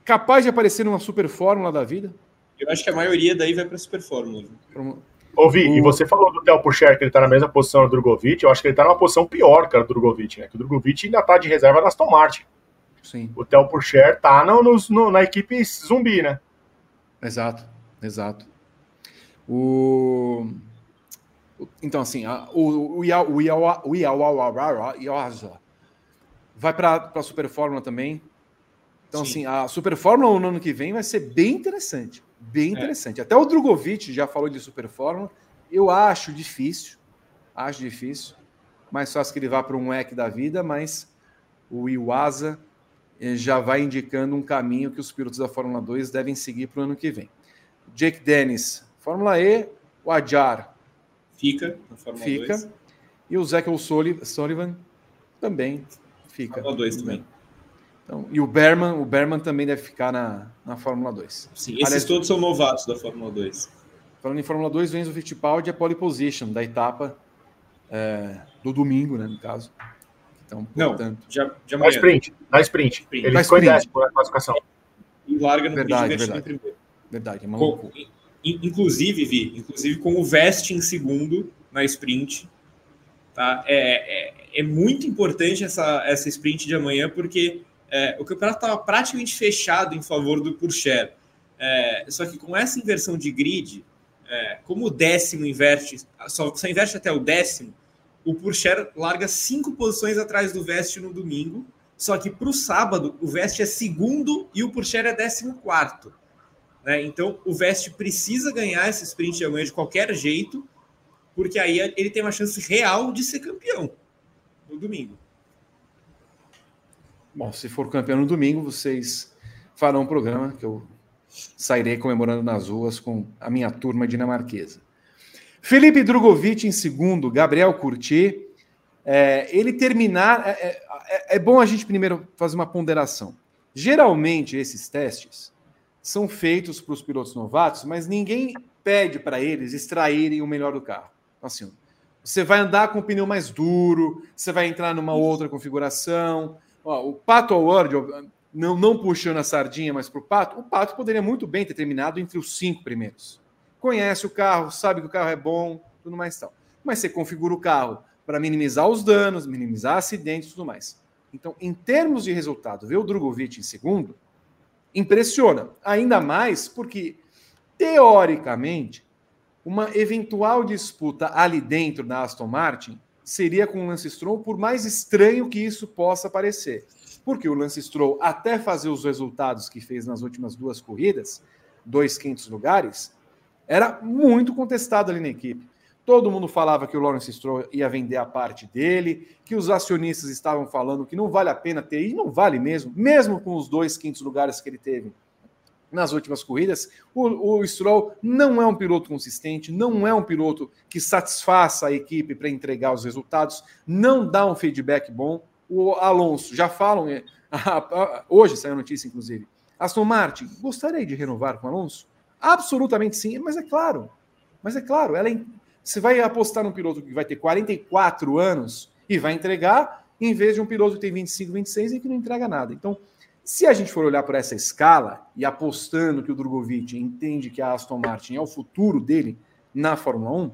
capaz 0.03 0.43
de 0.43 0.49
aparecer 0.49 0.83
numa 0.83 0.99
super 0.99 1.27
fórmula 1.29 1.71
da 1.71 1.83
vida. 1.83 2.13
Eu 2.59 2.69
acho 2.69 2.83
que 2.83 2.89
a 2.89 2.95
maioria 2.95 3.35
daí 3.35 3.53
vai 3.53 3.65
para 3.65 3.75
a 3.75 3.79
super 3.79 4.01
fórmula. 4.01 4.43
Ouvi, 5.35 5.67
o... 5.69 5.77
e 5.77 5.81
você 5.81 6.05
falou 6.05 6.31
do 6.31 6.41
Theo 6.41 6.61
Pucher, 6.61 6.97
que 6.97 7.03
ele 7.03 7.11
tá 7.11 7.21
na 7.21 7.27
mesma 7.27 7.49
posição 7.49 7.83
do 7.83 7.89
Drogovic, 7.89 8.43
eu 8.43 8.49
acho 8.49 8.61
que 8.61 8.67
ele 8.69 8.75
tá 8.75 8.83
numa 8.83 8.97
posição 8.97 9.25
pior, 9.25 9.67
cara, 9.69 9.83
do 9.83 9.87
Drogovic, 9.87 10.39
né? 10.39 10.47
Que 10.47 10.55
o 10.55 10.59
Drogovic 10.59 11.05
ainda 11.05 11.21
tá 11.21 11.37
de 11.37 11.47
reserva 11.47 11.81
da 11.81 11.87
Aston 11.87 12.09
Martin. 12.09 12.43
Sim. 13.03 13.31
O 13.35 13.45
Theo 13.45 13.67
Pucher 13.67 14.19
tá 14.19 14.43
no, 14.43 14.61
no, 14.89 15.11
na 15.11 15.23
equipe 15.23 15.63
zumbi, 15.63 16.21
né? 16.21 16.39
Exato, 17.21 17.63
exato. 18.01 18.45
O... 19.47 20.47
Então, 21.81 22.01
assim, 22.01 22.25
o 22.53 23.03
Iawaza, 23.03 23.81
vai 26.55 26.73
para 26.73 27.11
a 27.13 27.21
Super 27.21 27.47
Fórmula 27.47 27.81
também. 27.81 28.21
Então, 29.07 29.23
Sim. 29.23 29.45
assim, 29.45 29.45
a 29.45 29.67
Super 29.67 29.95
Fórmula 29.95 30.39
no 30.39 30.47
ano 30.47 30.59
que 30.59 30.73
vem 30.73 30.91
vai 30.91 31.03
ser 31.03 31.19
bem 31.19 31.53
interessante. 31.53 32.23
Bem 32.39 32.69
é. 32.69 32.71
interessante. 32.71 33.19
É. 33.19 33.23
Até 33.23 33.35
o 33.35 33.45
Drogovic 33.45 34.11
já 34.13 34.27
falou 34.27 34.49
de 34.49 34.59
Super 34.59 34.87
Fórmula. 34.87 35.31
Eu 35.71 35.89
acho 35.89 36.31
difícil. 36.31 36.97
Acho 37.55 37.79
difícil. 37.79 38.35
Mais 38.91 39.11
fácil 39.11 39.33
que 39.33 39.39
ele 39.39 39.49
vá 39.49 39.63
para 39.63 39.75
um 39.75 39.89
WEC 39.89 40.13
da 40.13 40.29
vida, 40.29 40.61
mas 40.63 41.13
o 41.69 41.89
Iwasa 41.89 42.59
eh, 43.19 43.35
já 43.35 43.59
vai 43.59 43.81
indicando 43.81 44.35
um 44.35 44.41
caminho 44.41 44.91
que 44.91 44.99
os 44.99 45.11
pilotos 45.11 45.39
da 45.39 45.47
Fórmula 45.47 45.81
2 45.81 46.11
devem 46.11 46.35
seguir 46.35 46.67
para 46.67 46.81
o 46.81 46.83
ano 46.83 46.95
que 46.95 47.11
vem. 47.11 47.29
Jake 47.93 48.19
Dennis, 48.19 48.85
Fórmula 48.99 49.39
E, 49.39 49.69
o 50.03 50.11
Adjar 50.11 50.75
fica 51.37 51.77
na 51.89 51.97
Fórmula 51.97 52.25
fica, 52.25 52.57
2. 52.57 52.69
E 53.29 53.37
o 53.37 53.43
Zach 53.43 53.67
Sullivan 54.23 54.75
também 55.39 55.85
fica. 56.29 56.55
Fórmula 56.55 56.75
2 56.77 56.97
também. 56.97 57.25
Então, 58.05 58.27
e 58.31 58.39
o 58.39 58.45
Berman, 58.45 58.93
o 58.93 59.05
Berman 59.05 59.39
também 59.39 59.65
deve 59.65 59.81
ficar 59.81 60.13
na, 60.13 60.47
na 60.63 60.77
Fórmula 60.77 61.11
2. 61.11 61.49
Sim, 61.53 61.73
esses 61.73 61.85
Aliás, 61.85 62.05
todos 62.05 62.27
são 62.27 62.39
novatos 62.39 62.85
da 62.85 62.95
Fórmula 62.95 63.31
2. 63.31 63.69
Falando 64.21 64.39
em 64.39 64.43
Fórmula 64.43 64.69
2, 64.69 64.93
o 64.93 64.97
Enzo 64.97 65.11
Fittipaldi 65.11 65.69
é 65.69 65.73
pole 65.73 65.95
position 65.95 66.49
da 66.49 66.63
etapa 66.63 67.17
é, 67.89 68.39
do 68.63 68.71
domingo, 68.71 69.17
né, 69.17 69.25
no 69.25 69.39
caso. 69.39 69.71
Então, 70.45 70.65
portanto... 70.65 71.17
Não, 71.19 71.31
já, 71.31 71.51
já 71.65 71.77
na 71.77 71.89
sprint, 71.89 72.33
na 72.51 72.61
sprint. 72.61 73.01
sprint. 73.01 73.25
Ele 73.25 73.33
na 73.33 73.43
ficou 73.43 73.57
sprint. 73.57 73.87
em 73.87 74.13
classificação. 74.13 74.55
E 75.27 75.37
larga 75.39 75.69
no 75.69 75.75
verdade, 75.75 76.15
verdade. 76.15 76.41
primeiro. 76.43 76.77
Verdade, 77.09 77.45
é 77.45 77.47
com, 77.47 77.91
Inclusive, 78.43 79.25
Vi, 79.25 79.57
inclusive 79.57 79.99
com 79.99 80.15
o 80.19 80.23
Vest 80.23 80.69
em 80.69 80.81
segundo 80.81 81.51
na 81.71 81.83
sprint. 81.83 82.47
Tá? 83.33 83.63
É, 83.65 84.29
é, 84.29 84.59
é 84.59 84.63
muito 84.63 85.07
importante 85.07 85.63
essa, 85.63 86.03
essa 86.05 86.29
sprint 86.29 86.67
de 86.67 86.75
amanhã, 86.75 87.09
porque 87.09 87.61
é, 87.95 88.17
o 88.19 88.25
campeonato 88.25 88.57
estava 88.57 88.77
praticamente 88.77 89.33
fechado 89.37 89.95
em 89.95 90.01
favor 90.01 90.41
do 90.41 90.53
Purcher. 90.55 91.13
É, 91.57 92.05
só 92.09 92.25
que 92.25 92.37
com 92.37 92.53
essa 92.53 92.77
inversão 92.77 93.17
de 93.17 93.31
grid, 93.31 93.85
é, 94.27 94.59
como 94.65 94.87
o 94.87 94.89
décimo 94.89 95.45
inverte, 95.45 96.01
só, 96.27 96.53
só 96.53 96.67
inverte 96.67 96.97
até 96.97 97.09
o 97.09 97.19
décimo, 97.19 97.73
o 98.25 98.35
Purcher 98.35 98.91
larga 98.97 99.29
cinco 99.29 99.71
posições 99.71 100.17
atrás 100.17 100.51
do 100.51 100.61
Vest 100.61 100.97
no 100.97 101.13
domingo. 101.13 101.65
Só 101.95 102.17
que 102.17 102.29
para 102.29 102.49
o 102.49 102.53
sábado, 102.53 103.15
o 103.21 103.27
Vest 103.27 103.61
é 103.61 103.65
segundo 103.65 104.49
e 104.53 104.61
o 104.61 104.71
Purcher 104.71 105.05
é 105.05 105.13
décimo 105.13 105.53
quarto. 105.53 106.13
Né? 106.83 107.01
Então, 107.01 107.39
o 107.45 107.53
Vest 107.53 107.91
precisa 107.91 108.51
ganhar 108.51 108.89
esse 108.89 109.05
sprint 109.05 109.37
de 109.37 109.45
amanhã 109.45 109.63
de 109.63 109.71
qualquer 109.71 110.13
jeito, 110.13 110.67
porque 111.33 111.57
aí 111.57 111.79
ele 111.95 112.09
tem 112.09 112.21
uma 112.21 112.31
chance 112.33 112.59
real 112.59 113.13
de 113.13 113.23
ser 113.23 113.39
campeão 113.39 113.89
no 114.69 114.77
domingo. 114.77 115.17
Bom, 117.35 117.51
se 117.51 117.67
for 117.67 117.89
campeão 117.89 118.19
no 118.19 118.25
domingo, 118.25 118.61
vocês 118.61 119.35
farão 119.75 120.03
um 120.03 120.05
programa 120.05 120.53
que 120.53 120.63
eu 120.65 120.81
sairei 121.27 121.97
comemorando 121.97 122.41
nas 122.41 122.69
ruas 122.69 122.97
com 122.97 123.25
a 123.41 123.49
minha 123.49 123.69
turma 123.69 124.07
dinamarquesa. 124.07 124.79
Felipe 125.61 126.01
Drogovic 126.01 126.65
em 126.65 126.71
segundo, 126.71 127.29
Gabriel 127.29 127.73
Curti. 127.73 128.41
É, 129.03 129.49
ele 129.51 129.73
terminar. 129.73 130.47
É, 130.47 130.51
é, 130.51 130.81
é, 131.09 131.35
é 131.35 131.39
bom 131.39 131.59
a 131.59 131.65
gente 131.65 131.85
primeiro 131.85 132.25
fazer 132.37 132.55
uma 132.55 132.65
ponderação. 132.65 133.35
Geralmente, 133.73 134.55
esses 134.55 134.87
testes 134.87 135.51
são 136.01 136.29
feitos 136.29 136.79
para 136.79 136.93
os 136.93 137.01
pilotos 137.01 137.35
novatos, 137.35 137.83
mas 137.83 138.07
ninguém 138.07 138.53
pede 138.81 139.19
para 139.19 139.41
eles 139.41 139.73
extraírem 139.73 140.41
o 140.41 140.47
melhor 140.47 140.71
do 140.71 140.79
carro. 140.79 141.09
Então, 141.37 141.47
assim, 141.47 141.69
você 142.23 142.45
vai 142.45 142.59
andar 142.59 142.93
com 142.93 142.99
o 142.99 143.03
pneu 143.03 143.27
mais 143.27 143.49
duro, 143.49 144.23
você 144.33 144.53
vai 144.53 144.67
entrar 144.67 144.95
numa 144.95 145.13
outra 145.13 145.49
configuração, 145.49 146.57
Ó, 146.85 147.09
o 147.09 147.13
Pato 147.13 147.55
Award, 147.55 147.95
não, 148.53 148.77
não 148.77 148.99
puxando 148.99 149.37
a 149.37 149.43
sardinha, 149.43 149.91
mas 149.91 150.07
para 150.07 150.19
o 150.19 150.23
Pato, 150.23 150.59
o 150.59 150.63
Pato 150.63 150.95
poderia 150.95 151.21
muito 151.21 151.47
bem 151.47 151.65
ter 151.65 151.73
terminado 151.73 152.19
entre 152.19 152.37
os 152.37 152.55
cinco 152.57 152.83
primeiros. 152.83 153.41
Conhece 153.79 154.27
o 154.27 154.29
carro, 154.29 154.71
sabe 154.71 155.01
que 155.01 155.07
o 155.07 155.09
carro 155.09 155.29
é 155.29 155.35
bom, 155.35 155.83
tudo 156.03 156.15
mais 156.15 156.39
tal. 156.39 156.53
Mas 156.83 156.99
você 156.99 157.09
configura 157.09 157.55
o 157.55 157.59
carro 157.59 158.03
para 158.23 158.39
minimizar 158.39 158.87
os 158.87 159.03
danos, 159.03 159.47
minimizar 159.47 159.97
acidentes 159.97 160.49
e 160.49 160.51
tudo 160.51 160.65
mais. 160.65 161.01
Então, 161.33 161.55
em 161.59 161.73
termos 161.73 162.23
de 162.23 162.31
resultado, 162.31 162.87
ver 162.87 162.97
o 162.97 163.03
Drogovic 163.03 163.59
em 163.59 163.63
segundo 163.63 164.15
impressiona. 164.93 165.69
Ainda 165.83 166.21
mais 166.21 166.67
porque, 166.67 167.17
teoricamente, 167.77 169.03
uma 169.65 169.89
eventual 169.97 170.63
disputa 170.63 171.31
ali 171.33 171.59
dentro 171.59 172.05
da 172.05 172.21
Aston 172.21 172.47
Martin 172.47 172.99
seria 173.25 173.65
com 173.65 173.83
o 173.83 173.87
Lance 173.87 174.09
Stroll, 174.09 174.39
por 174.39 174.55
mais 174.55 174.85
estranho 174.85 175.49
que 175.49 175.59
isso 175.59 175.87
possa 175.87 176.29
parecer. 176.29 176.85
Porque 177.25 177.49
o 177.49 177.55
Lance 177.55 177.81
Stroll, 177.81 178.19
até 178.21 178.59
fazer 178.59 178.87
os 178.87 179.03
resultados 179.03 179.67
que 179.67 179.81
fez 179.81 180.05
nas 180.05 180.21
últimas 180.21 180.55
duas 180.55 180.79
corridas, 180.79 181.41
dois 181.83 182.19
quintos 182.19 182.47
lugares, 182.47 183.11
era 183.67 183.99
muito 183.99 184.53
contestado 184.53 185.11
ali 185.11 185.19
na 185.19 185.29
equipe. 185.29 185.67
Todo 186.05 186.29
mundo 186.29 186.47
falava 186.47 186.85
que 186.85 186.95
o 186.95 186.99
Lawrence 186.99 187.33
Stroll 187.33 187.67
ia 187.73 187.89
vender 187.89 188.17
a 188.17 188.25
parte 188.27 188.69
dele, 188.71 189.27
que 189.43 189.55
os 189.55 189.71
acionistas 189.71 190.29
estavam 190.29 190.67
falando 190.67 191.03
que 191.03 191.15
não 191.15 191.29
vale 191.29 191.49
a 191.49 191.55
pena 191.55 191.81
ter, 191.81 192.07
e 192.07 192.13
não 192.13 192.31
vale 192.31 192.59
mesmo, 192.59 192.93
mesmo 192.95 193.41
com 193.41 193.55
os 193.55 193.67
dois 193.67 193.97
quintos 193.97 194.21
lugares 194.21 194.61
que 194.61 194.69
ele 194.69 194.77
teve 194.77 195.11
nas 195.95 196.11
últimas 196.11 196.43
corridas. 196.43 196.89
O, 197.13 197.57
o 197.57 197.67
Stroll 197.67 198.13
não 198.21 198.61
é 198.61 198.67
um 198.67 198.75
piloto 198.75 199.09
consistente, 199.09 199.71
não 199.71 200.05
é 200.05 200.13
um 200.13 200.21
piloto 200.21 200.69
que 200.89 200.99
satisfaça 200.99 201.87
a 201.87 201.91
equipe 201.91 202.35
para 202.35 202.49
entregar 202.49 202.93
os 202.93 203.03
resultados, 203.03 203.63
não 203.87 204.29
dá 204.29 204.45
um 204.45 204.55
feedback 204.55 205.11
bom. 205.11 205.43
O 205.67 205.93
Alonso, 205.93 206.55
já 206.55 206.69
falam, 206.69 207.09
é, 207.09 207.23
hoje 208.29 208.55
saiu 208.55 208.73
a 208.73 208.77
notícia, 208.77 209.07
inclusive. 209.07 209.47
Aston 209.79 210.05
Martin, 210.05 210.49
gostaria 210.61 211.05
de 211.05 211.15
renovar 211.15 211.57
com 211.59 211.67
o 211.67 211.69
Alonso? 211.69 212.07
Absolutamente 212.39 213.15
sim, 213.15 213.39
mas 213.39 213.57
é 213.57 213.63
claro. 213.63 214.09
Mas 214.61 214.75
é 214.75 214.81
claro, 214.81 215.15
ela 215.15 215.29
é, 215.29 215.41
você 215.83 215.99
vai 215.99 216.19
apostar 216.19 216.63
num 216.63 216.71
piloto 216.71 217.01
que 217.01 217.13
vai 217.13 217.25
ter 217.25 217.35
44 217.35 218.39
anos 218.39 218.91
e 219.07 219.17
vai 219.19 219.33
entregar, 219.33 220.05
em 220.19 220.33
vez 220.33 220.55
de 220.55 220.61
um 220.61 220.65
piloto 220.65 220.95
que 220.95 221.01
tem 221.01 221.11
25, 221.11 221.51
26 221.51 221.93
e 221.93 221.99
que 221.99 222.07
não 222.07 222.15
entrega 222.15 222.47
nada. 222.47 222.73
Então, 222.73 222.97
se 223.45 223.67
a 223.67 223.73
gente 223.73 223.91
for 223.91 224.03
olhar 224.03 224.23
por 224.23 224.33
essa 224.33 224.55
escala 224.55 225.29
e 225.35 225.45
apostando 225.45 226.23
que 226.23 226.31
o 226.31 226.35
Drogovic 226.35 226.97
entende 226.97 227.51
que 227.51 227.61
a 227.61 227.73
Aston 227.73 228.01
Martin 228.03 228.35
é 228.35 228.41
o 228.41 228.47
futuro 228.47 228.99
dele 228.99 229.37
na 229.71 229.95
Fórmula 229.95 230.31
1, 230.31 230.51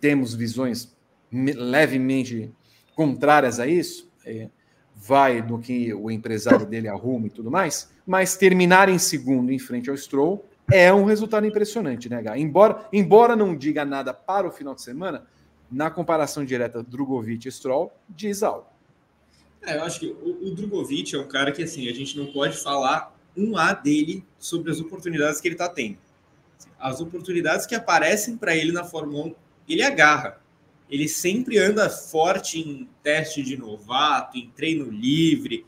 temos 0.00 0.32
visões 0.32 0.94
levemente 1.32 2.52
contrárias 2.94 3.58
a 3.58 3.66
isso, 3.66 4.08
é, 4.24 4.48
vai 4.94 5.42
no 5.42 5.58
que 5.58 5.92
o 5.92 6.08
empresário 6.08 6.64
dele 6.64 6.86
arruma 6.86 7.26
e 7.26 7.30
tudo 7.30 7.50
mais, 7.50 7.90
mas 8.06 8.36
terminar 8.36 8.88
em 8.88 8.98
segundo 8.98 9.50
em 9.50 9.58
frente 9.58 9.90
ao 9.90 9.96
Stroll 9.96 10.44
é 10.70 10.94
um 10.94 11.04
resultado 11.04 11.44
impressionante, 11.44 12.08
né, 12.08 12.22
Gá? 12.22 12.38
Embora, 12.38 12.86
embora 12.92 13.34
não 13.34 13.56
diga 13.56 13.84
nada 13.84 14.14
para 14.14 14.46
o 14.46 14.52
final 14.52 14.76
de 14.76 14.82
semana, 14.82 15.26
na 15.68 15.90
comparação 15.90 16.44
direta 16.44 16.80
Drogovic 16.80 17.48
e 17.48 17.50
Stroll, 17.50 17.92
diz 18.08 18.44
algo. 18.44 18.71
É, 19.64 19.76
eu 19.76 19.84
acho 19.84 20.00
que 20.00 20.06
o, 20.06 20.48
o 20.48 20.54
Drogovic 20.54 21.14
é 21.14 21.18
um 21.18 21.28
cara 21.28 21.52
que, 21.52 21.62
assim, 21.62 21.88
a 21.88 21.94
gente 21.94 22.18
não 22.18 22.26
pode 22.32 22.56
falar 22.56 23.16
um 23.36 23.56
A 23.56 23.72
dele 23.72 24.24
sobre 24.38 24.70
as 24.70 24.80
oportunidades 24.80 25.40
que 25.40 25.48
ele 25.48 25.54
está 25.54 25.68
tendo. 25.68 25.98
As 26.78 27.00
oportunidades 27.00 27.64
que 27.64 27.74
aparecem 27.74 28.36
para 28.36 28.56
ele 28.56 28.72
na 28.72 28.84
Fórmula 28.84 29.26
1, 29.26 29.34
ele 29.68 29.82
agarra. 29.82 30.40
Ele 30.90 31.08
sempre 31.08 31.58
anda 31.58 31.88
forte 31.88 32.58
em 32.58 32.88
teste 33.02 33.42
de 33.42 33.56
novato, 33.56 34.36
em 34.36 34.50
treino 34.50 34.90
livre. 34.90 35.64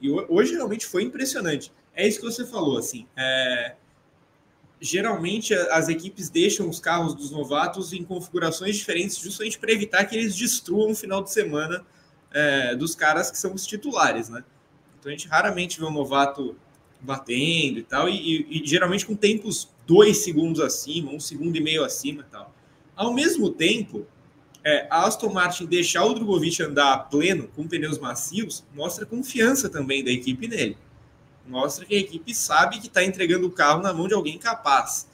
E 0.00 0.08
hoje 0.10 0.54
realmente 0.54 0.86
foi 0.86 1.02
impressionante. 1.02 1.72
É 1.94 2.06
isso 2.06 2.20
que 2.20 2.24
você 2.24 2.46
falou, 2.46 2.78
assim. 2.78 3.06
É... 3.16 3.74
Geralmente 4.80 5.54
as 5.54 5.88
equipes 5.88 6.28
deixam 6.28 6.68
os 6.68 6.78
carros 6.78 7.14
dos 7.14 7.30
novatos 7.30 7.92
em 7.92 8.04
configurações 8.04 8.76
diferentes, 8.76 9.18
justamente 9.18 9.58
para 9.58 9.72
evitar 9.72 10.04
que 10.04 10.14
eles 10.14 10.36
destruam 10.36 10.90
o 10.90 10.94
final 10.94 11.22
de 11.22 11.32
semana 11.32 11.84
é, 12.36 12.76
dos 12.76 12.94
caras 12.94 13.30
que 13.30 13.38
são 13.38 13.54
os 13.54 13.66
titulares, 13.66 14.28
né? 14.28 14.44
Então 15.00 15.08
a 15.08 15.16
gente 15.16 15.26
raramente 15.26 15.80
vê 15.80 15.86
um 15.86 15.90
novato 15.90 16.54
batendo 17.00 17.78
e 17.78 17.82
tal, 17.82 18.10
e, 18.10 18.14
e, 18.14 18.62
e, 18.62 18.66
geralmente 18.66 19.06
com 19.06 19.16
tempos 19.16 19.70
dois 19.86 20.18
segundos 20.18 20.60
acima, 20.60 21.10
um 21.12 21.20
segundo 21.20 21.56
e 21.56 21.60
meio 21.60 21.82
acima 21.82 22.20
e 22.20 22.30
tal. 22.30 22.54
Ao 22.94 23.12
mesmo 23.12 23.48
tempo, 23.48 24.06
é, 24.62 24.86
a 24.90 25.06
Aston 25.06 25.32
Martin 25.32 25.64
deixar 25.64 26.04
o 26.04 26.12
Drogovic 26.12 26.62
andar 26.62 27.08
pleno 27.08 27.48
com 27.56 27.66
pneus 27.66 27.98
macios 27.98 28.64
mostra 28.74 29.06
confiança 29.06 29.70
também 29.70 30.04
da 30.04 30.10
equipe 30.10 30.46
nele. 30.46 30.76
Mostra 31.46 31.86
que 31.86 31.94
a 31.94 31.98
equipe 31.98 32.34
sabe 32.34 32.80
que 32.80 32.88
está 32.88 33.02
entregando 33.02 33.46
o 33.46 33.50
carro 33.50 33.80
na 33.80 33.94
mão 33.94 34.08
de 34.08 34.14
alguém 34.14 34.36
capaz. 34.36 35.08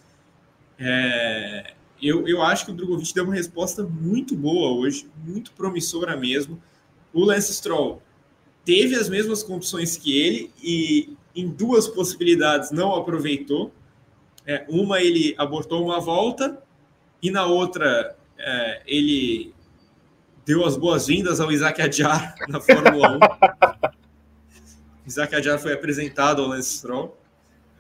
É, 0.77 1.75
eu, 2.01 2.27
eu 2.27 2.43
acho 2.43 2.65
que 2.65 2.73
o 2.73 2.75
Drogovic 2.75 3.15
deu 3.15 3.25
uma 3.25 3.35
resposta 3.35 3.85
muito 3.85 4.35
boa 4.35 4.71
hoje, 4.73 5.09
muito 5.25 5.53
promissora 5.53 6.17
mesmo. 6.17 6.61
O 7.13 7.25
Lance 7.25 7.53
Stroll 7.55 8.03
teve 8.65 8.95
as 8.95 9.09
mesmas 9.09 9.43
condições 9.43 9.97
que 9.97 10.19
ele 10.19 10.51
e 10.63 11.17
em 11.35 11.49
duas 11.49 11.89
possibilidades 11.89 12.71
não 12.71 12.95
aproveitou. 12.95 13.73
É, 14.47 14.65
uma 14.69 15.01
ele 15.01 15.35
abortou 15.39 15.85
uma 15.85 16.01
volta 16.01 16.63
e 17.23 17.31
na 17.31 17.47
outra 17.47 18.17
é, 18.39 18.83
ele 18.87 19.55
deu 20.45 20.65
as 20.65 20.77
boas-vindas 20.77 21.41
ao 21.41 21.53
Isaac 21.53 21.81
Adjar 21.81 22.35
na 22.49 22.61
Fórmula 22.61 23.19
1. 23.87 23.93
Isaac 25.07 25.35
Adjar 25.35 25.59
foi 25.59 25.73
apresentado 25.73 26.43
ao 26.43 26.49
Lance 26.49 26.79
Stroll. 26.79 27.17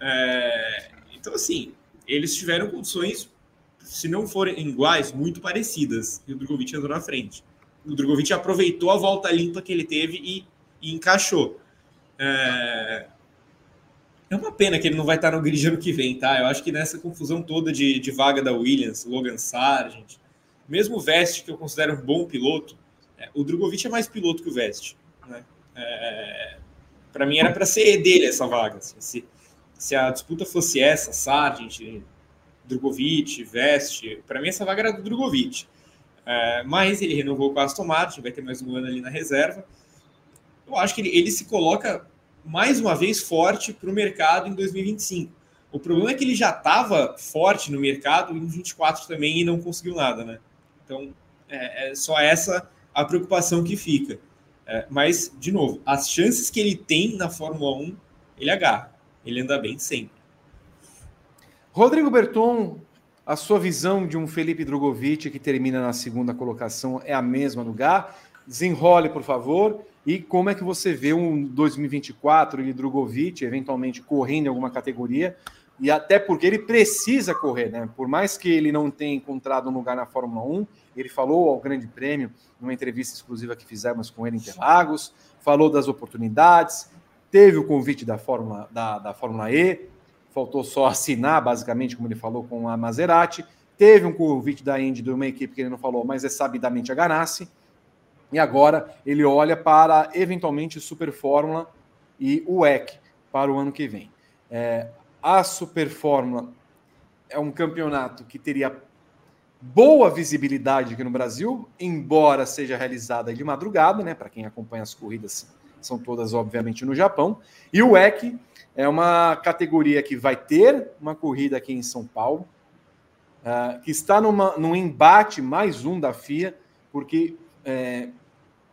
É, 0.00 0.90
então, 1.14 1.34
assim, 1.34 1.72
eles 2.06 2.34
tiveram 2.34 2.70
condições, 2.70 3.30
se 3.78 4.08
não 4.08 4.26
forem 4.26 4.58
iguais, 4.58 5.12
muito 5.12 5.40
parecidas. 5.40 6.22
E 6.26 6.32
o 6.32 6.36
Drogovic 6.36 6.74
andou 6.76 6.88
na 6.88 7.00
frente. 7.00 7.44
O 7.86 7.94
Drogovic 7.94 8.32
aproveitou 8.32 8.90
a 8.90 8.96
volta 8.96 9.30
limpa 9.30 9.60
que 9.60 9.72
ele 9.72 9.84
teve 9.84 10.20
e, 10.22 10.46
e 10.80 10.94
encaixou. 10.94 11.60
É, 12.18 13.06
é 14.30 14.36
uma 14.36 14.52
pena 14.52 14.78
que 14.78 14.88
ele 14.88 14.96
não 14.96 15.04
vai 15.04 15.16
estar 15.16 15.32
no 15.32 15.42
grid 15.42 15.66
ano 15.66 15.76
que 15.76 15.92
vem, 15.92 16.18
tá? 16.18 16.38
Eu 16.38 16.46
acho 16.46 16.62
que 16.62 16.72
nessa 16.72 16.98
confusão 16.98 17.42
toda 17.42 17.72
de, 17.72 17.98
de 17.98 18.10
vaga 18.10 18.40
da 18.40 18.52
Williams, 18.52 19.04
Logan 19.04 19.36
Sargent, 19.36 20.16
mesmo 20.68 20.96
o 20.96 21.00
Vest, 21.00 21.44
que 21.44 21.50
eu 21.50 21.58
considero 21.58 21.94
um 21.94 22.00
bom 22.00 22.24
piloto, 22.24 22.76
é, 23.18 23.28
o 23.34 23.44
Drogovic 23.44 23.86
é 23.86 23.90
mais 23.90 24.08
piloto 24.08 24.42
que 24.42 24.48
o 24.48 24.52
Vest. 24.52 24.96
Né? 25.28 25.44
É, 25.76 26.56
para 27.12 27.26
mim 27.26 27.38
era 27.38 27.52
para 27.52 27.66
ser 27.66 27.98
dele 27.98 28.26
essa 28.26 28.46
vaga. 28.46 28.78
Assim, 28.78 28.96
se, 28.98 29.24
se 29.74 29.94
a 29.94 30.10
disputa 30.10 30.46
fosse 30.46 30.80
essa, 30.80 31.12
Sargent, 31.12 32.02
Drogovic, 32.64 33.44
Vest, 33.44 34.02
para 34.26 34.40
mim 34.40 34.48
essa 34.48 34.64
vaga 34.64 34.80
era 34.80 34.92
do 34.92 35.02
Drogovic. 35.02 35.66
É, 36.24 36.62
mas 36.62 37.02
ele 37.02 37.14
renovou 37.14 37.52
com 37.52 37.60
a 37.60 37.64
Aston 37.64 37.84
Martin, 37.84 38.20
vai 38.20 38.30
ter 38.30 38.42
mais 38.42 38.62
um 38.62 38.76
ano 38.76 38.86
ali 38.86 39.00
na 39.00 39.10
reserva. 39.10 39.64
Eu 40.66 40.76
acho 40.76 40.94
que 40.94 41.00
ele, 41.00 41.16
ele 41.16 41.30
se 41.30 41.44
coloca 41.46 42.06
mais 42.44 42.80
uma 42.80 42.94
vez 42.94 43.20
forte 43.20 43.72
para 43.72 43.90
o 43.90 43.92
mercado 43.92 44.48
em 44.48 44.54
2025. 44.54 45.32
O 45.72 45.78
problema 45.78 46.10
é 46.10 46.14
que 46.14 46.24
ele 46.24 46.34
já 46.34 46.50
estava 46.50 47.16
forte 47.18 47.72
no 47.72 47.80
mercado 47.80 48.36
em 48.36 48.46
24 48.46 49.06
também 49.06 49.40
e 49.40 49.44
não 49.44 49.60
conseguiu 49.60 49.94
nada, 49.94 50.24
né? 50.24 50.38
Então 50.84 51.12
é, 51.48 51.90
é 51.90 51.94
só 51.94 52.18
essa 52.20 52.68
a 52.94 53.04
preocupação 53.04 53.64
que 53.64 53.76
fica. 53.76 54.18
É, 54.66 54.86
mas, 54.88 55.34
de 55.38 55.50
novo, 55.50 55.80
as 55.84 56.08
chances 56.08 56.50
que 56.50 56.60
ele 56.60 56.76
tem 56.76 57.16
na 57.16 57.28
Fórmula 57.28 57.76
1, 57.76 57.96
ele 58.38 58.50
agarra. 58.50 58.92
Ele 59.24 59.40
anda 59.40 59.58
bem 59.58 59.78
sempre. 59.78 60.22
Rodrigo 61.72 62.10
Berton, 62.10 62.80
a 63.24 63.36
sua 63.36 63.58
visão 63.58 64.06
de 64.06 64.16
um 64.16 64.26
Felipe 64.26 64.64
Drogovic 64.64 65.30
que 65.30 65.38
termina 65.38 65.80
na 65.80 65.92
segunda 65.92 66.34
colocação 66.34 67.00
é 67.04 67.14
a 67.14 67.22
mesma 67.22 67.62
no 67.62 67.72
GAR? 67.72 68.16
Desenrole, 68.46 69.08
por 69.08 69.22
favor. 69.22 69.82
E 70.04 70.18
como 70.18 70.50
é 70.50 70.54
que 70.54 70.64
você 70.64 70.92
vê 70.92 71.12
um 71.12 71.44
2024 71.44 72.64
de 72.64 72.72
Drogovic, 72.72 73.44
eventualmente 73.44 74.02
correndo 74.02 74.46
em 74.46 74.48
alguma 74.48 74.70
categoria? 74.70 75.36
E 75.78 75.90
até 75.90 76.18
porque 76.18 76.46
ele 76.46 76.58
precisa 76.58 77.32
correr, 77.34 77.70
né? 77.70 77.88
Por 77.96 78.08
mais 78.08 78.36
que 78.36 78.50
ele 78.50 78.72
não 78.72 78.90
tenha 78.90 79.14
encontrado 79.14 79.70
um 79.70 79.72
lugar 79.72 79.94
na 79.94 80.04
Fórmula 80.04 80.44
1, 80.44 80.66
ele 80.96 81.08
falou 81.08 81.48
ao 81.48 81.60
Grande 81.60 81.86
Prêmio, 81.86 82.32
numa 82.60 82.72
entrevista 82.72 83.14
exclusiva 83.14 83.54
que 83.54 83.64
fizemos 83.64 84.10
com 84.10 84.26
ele 84.26 84.36
em 84.36 84.40
Interlagos, 84.40 85.14
falou 85.40 85.70
das 85.70 85.86
oportunidades, 85.86 86.90
teve 87.30 87.56
o 87.56 87.66
convite 87.66 88.04
da 88.04 88.18
Fórmula, 88.18 88.68
da, 88.72 88.98
da 88.98 89.14
Fórmula 89.14 89.50
E, 89.50 89.88
faltou 90.32 90.64
só 90.64 90.86
assinar, 90.86 91.42
basicamente, 91.42 91.96
como 91.96 92.08
ele 92.08 92.14
falou 92.14 92.44
com 92.44 92.68
a 92.68 92.76
Maserati. 92.76 93.44
Teve 93.76 94.06
um 94.06 94.12
convite 94.12 94.64
da 94.64 94.80
Indy 94.80 95.02
de 95.02 95.10
uma 95.10 95.26
equipe 95.26 95.54
que 95.54 95.60
ele 95.60 95.70
não 95.70 95.78
falou, 95.78 96.04
mas 96.04 96.24
é 96.24 96.28
sabidamente 96.28 96.90
a 96.90 96.94
Ganassi. 96.94 97.48
E 98.32 98.38
agora 98.38 98.94
ele 99.04 99.24
olha 99.24 99.56
para, 99.56 100.10
eventualmente, 100.14 100.80
Super 100.80 101.12
Fórmula 101.12 101.70
e 102.18 102.42
o 102.46 102.60
WEC 102.60 102.98
para 103.30 103.52
o 103.52 103.58
ano 103.58 103.72
que 103.72 103.86
vem. 103.86 104.10
É, 104.50 104.88
a 105.22 105.44
Super 105.44 105.88
Fórmula 105.88 106.48
é 107.28 107.38
um 107.38 107.50
campeonato 107.50 108.24
que 108.24 108.38
teria 108.38 108.74
boa 109.60 110.10
visibilidade 110.10 110.94
aqui 110.94 111.04
no 111.04 111.10
Brasil, 111.10 111.68
embora 111.78 112.44
seja 112.46 112.76
realizada 112.76 113.32
de 113.32 113.44
madrugada, 113.44 114.02
né? 114.02 114.14
Para 114.14 114.28
quem 114.28 114.44
acompanha 114.44 114.82
as 114.82 114.94
corridas, 114.94 115.46
são 115.80 115.98
todas, 115.98 116.34
obviamente, 116.34 116.84
no 116.84 116.94
Japão. 116.94 117.38
E 117.72 117.82
o 117.82 117.92
WEC 117.92 118.38
é 118.74 118.88
uma 118.88 119.36
categoria 119.36 120.02
que 120.02 120.16
vai 120.16 120.36
ter 120.36 120.90
uma 121.00 121.14
corrida 121.14 121.56
aqui 121.56 121.72
em 121.72 121.82
São 121.82 122.06
Paulo, 122.06 122.48
uh, 123.42 123.80
que 123.82 123.90
está 123.90 124.20
numa, 124.20 124.56
num 124.56 124.74
embate 124.74 125.42
mais 125.42 125.84
um 125.84 126.00
da 126.00 126.12
FIA, 126.12 126.56
porque 126.90 127.36
é, 127.64 128.08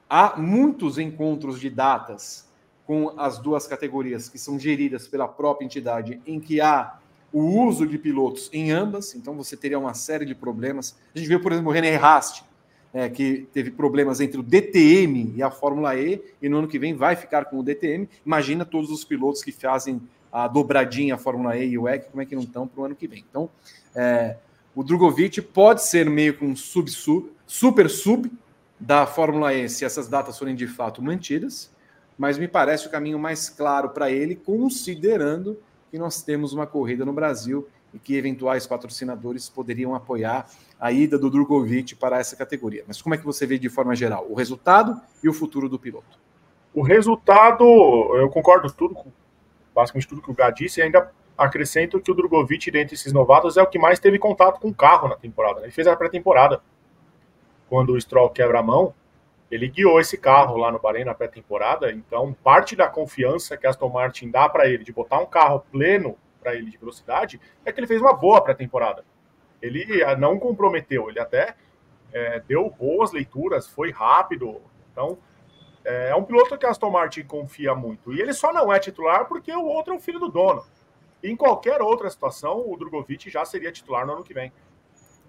há 0.10 0.36
muitos 0.38 0.98
encontros 0.98 1.60
de 1.60 1.70
datas 1.70 2.50
com 2.86 3.14
as 3.18 3.38
duas 3.38 3.68
categorias 3.68 4.28
que 4.28 4.38
são 4.38 4.58
geridas 4.58 5.08
pela 5.08 5.28
própria 5.28 5.66
entidade, 5.66 6.20
em 6.26 6.40
que 6.40 6.60
há 6.60 6.98
o 7.32 7.42
uso 7.42 7.86
de 7.86 7.98
pilotos 7.98 8.50
em 8.52 8.72
ambas, 8.72 9.14
então 9.14 9.36
você 9.36 9.56
teria 9.56 9.78
uma 9.78 9.94
série 9.94 10.26
de 10.26 10.34
problemas. 10.34 10.98
A 11.14 11.20
gente 11.20 11.28
viu, 11.28 11.40
por 11.40 11.52
exemplo, 11.52 11.70
o 11.70 11.74
René 11.74 11.96
Rast, 11.96 12.44
é, 12.94 13.08
que 13.10 13.48
teve 13.54 13.72
problemas 13.72 14.20
entre 14.20 14.40
o 14.40 14.44
DTM 14.44 15.34
e 15.36 15.44
a 15.44 15.52
Fórmula 15.52 15.96
E, 15.96 16.22
e 16.42 16.50
no 16.50 16.58
ano 16.58 16.68
que 16.68 16.80
vem 16.80 16.94
vai 16.94 17.16
ficar 17.16 17.46
com 17.46 17.60
o 17.60 17.64
DTM. 17.64 18.10
Imagina 18.26 18.66
todos 18.66 18.90
os 18.90 19.04
pilotos 19.04 19.44
que 19.44 19.52
fazem 19.52 20.02
a 20.32 20.48
dobradinha 20.48 21.16
a 21.16 21.18
Fórmula 21.18 21.58
E 21.58 21.70
e 21.70 21.78
o 21.78 21.88
EC, 21.88 22.10
como 22.10 22.22
é 22.22 22.26
que 22.26 22.36
não 22.36 22.44
estão 22.44 22.68
para 22.68 22.82
o 22.82 22.86
ano 22.86 22.96
que 22.96 23.08
vem. 23.08 23.24
Então, 23.30 23.50
é, 23.96 24.38
o 24.76 24.84
Drogovic 24.84 25.42
pode 25.42 25.84
ser 25.84 26.10
meio 26.10 26.36
que 26.36 26.46
um 26.46 26.56
sub, 26.56 26.90
sub, 26.90 27.32
super 27.46 27.90
sub 27.90 28.32
da 28.80 29.06
Fórmula 29.06 29.54
E 29.54 29.68
se 29.70 29.86
essas 29.86 30.08
datas 30.08 30.38
forem 30.38 30.56
de 30.56 30.68
fato 30.68 31.02
mantidas, 31.02 31.72
mas 32.18 32.38
me 32.38 32.48
parece 32.48 32.88
o 32.88 32.90
caminho 32.90 33.18
mais 33.18 33.50
claro 33.50 33.90
para 33.90 34.12
ele, 34.12 34.36
considerando 34.36 35.58
que 35.90 35.98
nós 35.98 36.22
temos 36.22 36.54
uma 36.54 36.68
corrida 36.68 37.04
no 37.04 37.14
Brasil 37.14 37.68
e 37.94 37.98
que 37.98 38.16
eventuais 38.16 38.68
patrocinadores 38.68 39.50
poderiam 39.50 39.96
apoiar 39.96 40.50
a 40.80 40.92
ida 40.92 41.20
do 41.20 41.30
Drogovic 41.30 41.96
para 41.96 42.20
essa 42.20 42.36
categoria. 42.36 42.84
Mas 42.88 43.02
como 43.02 43.14
é 43.14 43.18
que 43.18 43.26
você 43.26 43.46
vê 43.46 43.60
de 43.60 43.70
forma 43.70 43.96
geral 43.96 44.26
o 44.30 44.34
resultado 44.34 45.00
e 45.22 45.28
o 45.28 45.34
futuro 45.34 45.68
do 45.68 45.78
piloto? 45.78 46.18
O 46.74 46.82
resultado, 46.82 47.64
eu 48.16 48.30
concordo 48.30 48.72
tudo, 48.72 48.96
basicamente 49.76 50.08
tudo 50.08 50.22
que 50.22 50.32
o 50.32 50.34
Gá 50.34 50.50
disse, 50.52 50.80
e 50.80 50.84
ainda 50.84 51.12
acrescento 51.38 52.00
que 52.00 52.12
o 52.12 52.14
Drogovic, 52.14 52.70
dentre 52.72 52.96
esses 52.96 53.12
novatos, 53.12 53.58
é 53.58 53.62
o 53.62 53.68
que 53.68 53.80
mais 53.80 54.00
teve 54.00 54.20
contato 54.20 54.60
com 54.60 54.70
o 54.70 54.74
carro 54.74 55.08
na 55.08 55.16
temporada. 55.16 55.62
Ele 55.62 55.72
fez 55.72 55.88
a 55.88 55.96
pré-temporada. 55.96 56.62
Quando 57.68 57.94
o 57.94 58.02
Stroll 58.02 58.30
quebra 58.30 58.60
a 58.60 58.64
mão, 58.64 58.94
ele 59.50 59.68
guiou 59.68 60.00
esse 60.00 60.18
carro 60.18 60.58
lá 60.58 60.72
no 60.72 60.80
Bahrein 60.80 61.06
na 61.06 61.14
pré-temporada, 61.14 61.92
então 61.92 62.36
parte 62.44 62.76
da 62.76 62.88
confiança 62.88 63.58
que 63.58 63.66
a 63.66 63.72
Aston 63.72 63.90
Martin 63.90 64.30
dá 64.30 64.48
para 64.48 64.68
ele 64.68 64.84
de 64.84 64.94
botar 64.94 65.20
um 65.20 65.26
carro 65.26 65.64
pleno 65.72 66.16
para 66.40 66.56
ele 66.56 66.70
de 66.70 66.78
velocidade 66.78 67.40
é 67.66 67.72
que 67.72 67.80
ele 67.80 67.88
fez 67.88 68.00
uma 68.00 68.14
boa 68.14 68.42
pré-temporada. 68.42 69.04
Ele 69.62 70.04
ah, 70.04 70.16
não 70.16 70.40
comprometeu, 70.40 71.10
ele 71.10 71.20
até 71.20 71.56
é, 72.12 72.40
deu 72.42 72.70
boas 72.70 73.12
leituras, 73.12 73.68
foi 73.68 73.92
rápido. 73.92 74.62
Então 74.92 75.18
é, 75.84 76.10
é 76.10 76.16
um 76.16 76.24
piloto 76.24 76.58
que 76.58 76.66
a 76.66 76.70
Aston 76.70 76.90
Martin 76.90 77.24
confia 77.24 77.76
muito. 77.76 78.14
E 78.14 78.22
ele 78.22 78.34
só 78.34 78.54
não 78.54 78.72
é 78.72 78.80
titular 78.80 79.26
porque 79.26 79.52
o 79.52 79.66
outro 79.66 79.94
é 79.94 79.98
o 79.98 80.00
filho 80.00 80.20
do 80.20 80.30
dono. 80.30 80.64
Em 81.24 81.36
qualquer 81.36 81.82
outra 81.82 82.10
situação, 82.10 82.64
o 82.66 82.78
Drogovic 82.78 83.30
já 83.30 83.44
seria 83.44 83.72
titular 83.72 84.06
no 84.06 84.14
ano 84.14 84.24
que 84.24 84.34
vem 84.34 84.52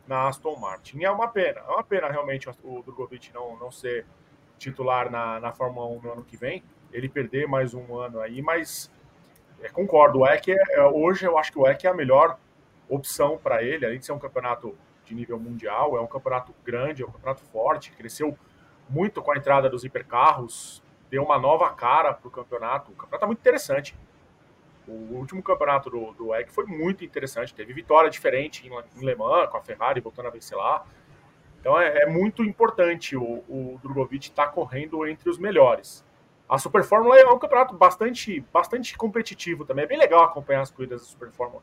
na 0.06 0.28
Aston 0.28 0.56
Martin. 0.56 0.98
E 0.98 1.04
é 1.04 1.10
uma 1.10 1.28
pena, 1.28 1.60
é 1.60 1.70
uma 1.70 1.82
pena 1.82 2.08
realmente 2.08 2.48
o 2.62 2.82
Drogovic 2.82 3.32
não, 3.32 3.56
não 3.56 3.70
ser 3.70 4.06
titular 4.58 5.10
na, 5.10 5.40
na 5.40 5.52
Fórmula 5.52 5.86
1 5.86 6.00
no 6.00 6.12
ano 6.12 6.24
que 6.24 6.36
vem, 6.36 6.62
ele 6.92 7.08
perder 7.08 7.48
mais 7.48 7.72
um 7.72 7.96
ano 7.96 8.20
aí, 8.20 8.42
mas 8.42 8.90
é, 9.60 9.68
concordo, 9.68 10.20
o 10.20 10.26
EC 10.26 10.50
é, 10.50 10.56
é, 10.74 10.82
hoje 10.82 11.24
eu 11.24 11.38
acho 11.38 11.50
que 11.50 11.58
o 11.58 11.66
EC 11.66 11.84
é 11.84 11.88
a 11.88 11.94
melhor 11.94 12.38
opção 12.90 13.38
para 13.38 13.62
ele, 13.62 13.86
além 13.86 13.98
de 13.98 14.04
ser 14.04 14.12
um 14.12 14.18
campeonato 14.18 14.76
de 15.04 15.14
nível 15.14 15.38
mundial, 15.38 15.96
é 15.96 16.00
um 16.00 16.06
campeonato 16.06 16.54
grande, 16.64 17.02
é 17.02 17.06
um 17.06 17.10
campeonato 17.10 17.42
forte, 17.44 17.92
cresceu 17.92 18.36
muito 18.88 19.22
com 19.22 19.32
a 19.32 19.36
entrada 19.36 19.70
dos 19.70 19.84
hipercarros, 19.84 20.82
deu 21.08 21.22
uma 21.22 21.38
nova 21.38 21.70
cara 21.70 22.12
para 22.12 22.28
o 22.28 22.30
campeonato, 22.30 22.92
o 22.92 22.94
campeonato 22.94 23.24
é 23.24 23.26
muito 23.26 23.40
interessante. 23.40 23.96
O 24.86 25.14
último 25.14 25.42
campeonato 25.42 25.88
do, 25.88 26.12
do 26.12 26.34
EC 26.34 26.50
foi 26.50 26.66
muito 26.66 27.04
interessante. 27.04 27.54
Teve 27.54 27.72
vitória 27.72 28.10
diferente 28.10 28.66
em, 28.66 28.72
em 28.72 29.06
Le 29.06 29.14
Mans, 29.14 29.48
com 29.48 29.56
a 29.56 29.60
Ferrari 29.60 30.00
voltando 30.00 30.26
a 30.26 30.30
vencer 30.30 30.58
lá. 30.58 30.84
Então 31.60 31.78
é, 31.78 32.02
é 32.02 32.06
muito 32.06 32.42
importante 32.42 33.16
o, 33.16 33.22
o 33.22 33.78
Drogovic 33.82 34.28
estar 34.28 34.46
tá 34.46 34.52
correndo 34.52 35.06
entre 35.06 35.28
os 35.28 35.38
melhores. 35.38 36.04
A 36.48 36.58
Super 36.58 36.82
Fórmula 36.82 37.16
é 37.16 37.26
um 37.26 37.38
campeonato 37.38 37.76
bastante, 37.76 38.40
bastante 38.52 38.96
competitivo 38.96 39.64
também. 39.64 39.84
É 39.84 39.86
bem 39.88 39.98
legal 39.98 40.24
acompanhar 40.24 40.62
as 40.62 40.70
corridas 40.70 41.02
da 41.02 41.06
Super 41.06 41.30
Fórmula. 41.30 41.62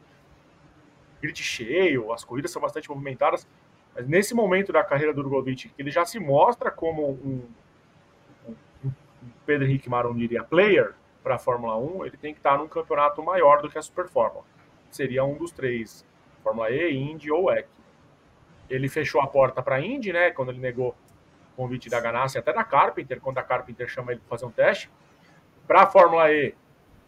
Grid 1.21 1.41
cheio, 1.41 2.11
as 2.11 2.23
corridas 2.23 2.51
são 2.51 2.61
bastante 2.61 2.89
movimentadas. 2.89 3.47
Mas 3.95 4.07
nesse 4.07 4.33
momento 4.33 4.71
da 4.71 4.83
carreira 4.83 5.13
do 5.13 5.21
Drogovic, 5.21 5.71
ele 5.77 5.89
já 5.91 6.05
se 6.05 6.19
mostra 6.19 6.69
como 6.69 7.11
um, 7.11 7.43
um, 8.45 8.51
um 8.85 8.91
Pedro 9.45 9.65
Henrique 9.65 9.89
Maroniri 9.89 10.37
a 10.37 10.43
player, 10.43 10.93
para 11.27 11.35
a 11.35 11.39
Fórmula 11.39 11.77
1, 11.77 12.05
ele 12.05 12.15
tem 12.15 12.33
que 12.33 12.39
estar 12.39 12.57
num 12.57 12.69
campeonato 12.69 13.21
maior 13.21 13.61
do 13.61 13.69
que 13.69 13.77
a 13.77 13.81
Super 13.81 14.07
Fórmula. 14.07 14.45
Seria 14.89 15.25
um 15.25 15.35
dos 15.35 15.51
três, 15.51 16.05
Fórmula 16.41 16.71
E, 16.71 16.95
Indy 16.95 17.29
ou 17.29 17.47
WEC. 17.47 17.67
Ele 18.69 18.87
fechou 18.87 19.19
a 19.19 19.27
porta 19.27 19.61
para 19.61 19.75
a 19.75 19.81
Indy, 19.81 20.13
né, 20.13 20.31
quando 20.31 20.51
ele 20.51 20.59
negou 20.59 20.95
o 21.53 21.55
convite 21.57 21.89
da 21.89 21.99
Ganassi, 21.99 22.37
até 22.37 22.53
da 22.53 22.63
Carpenter, 22.63 23.19
quando 23.19 23.39
a 23.39 23.43
Carpenter 23.43 23.89
chama 23.89 24.13
ele 24.13 24.21
para 24.21 24.29
fazer 24.29 24.45
um 24.45 24.51
teste. 24.51 24.89
Para 25.67 25.81
a 25.81 25.85
Fórmula 25.85 26.31
E, 26.31 26.55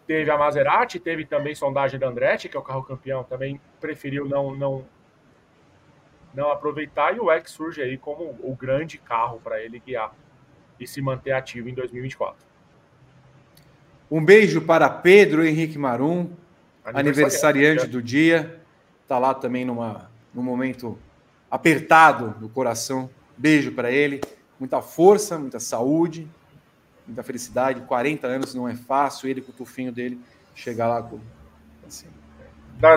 teve 0.06 0.30
a 0.30 0.38
Maserati, 0.38 1.00
teve 1.00 1.26
também 1.26 1.56
sondagem 1.56 1.98
da 1.98 2.08
Andretti, 2.08 2.50
que 2.50 2.58
é 2.58 2.60
o 2.60 2.64
carro 2.64 2.84
campeão, 2.84 3.24
também 3.24 3.62
preferiu 3.80 4.28
não, 4.28 4.56
não, 4.56 4.86
não 6.34 6.52
aproveitar 6.52 7.16
e 7.16 7.20
o 7.20 7.32
X 7.32 7.52
surge 7.52 7.82
aí 7.82 7.98
como 7.98 8.38
o 8.42 8.56
grande 8.56 8.98
carro 8.98 9.40
para 9.44 9.62
ele 9.62 9.82
guiar 9.86 10.14
e 10.80 10.88
se 10.88 11.02
manter 11.02 11.32
ativo 11.32 11.70
em 11.70 11.74
2024. 11.74 12.48
Um 14.10 14.24
beijo 14.24 14.62
para 14.62 14.90
Pedro 14.90 15.46
Henrique 15.46 15.78
Marum, 15.78 16.32
aniversariante, 16.84 17.00
aniversariante 17.00 17.88
do 17.88 18.02
dia. 18.02 18.60
Está 19.04 19.20
lá 19.20 19.34
também 19.34 19.66
numa, 19.66 20.10
num 20.34 20.42
momento 20.42 20.98
apertado 21.50 22.32
do 22.40 22.50
coração. 22.50 23.10
Beijo 23.38 23.72
para 23.72 23.92
ele. 23.92 24.22
Muita 24.60 24.82
força, 24.82 25.38
muita 25.38 25.60
saúde, 25.60 26.28
muita 27.06 27.24
felicidade. 27.24 27.82
40 27.82 28.28
anos 28.28 28.56
não 28.56 28.68
é 28.68 28.76
fácil. 28.76 29.30
Ele 29.30 29.42
com 29.42 29.52
o 29.52 29.56
tufinho 29.56 29.92
dele 29.92 30.20
chegar 30.56 30.88
lá 30.88 31.04
com. 31.04 31.20
Assim. 31.88 32.08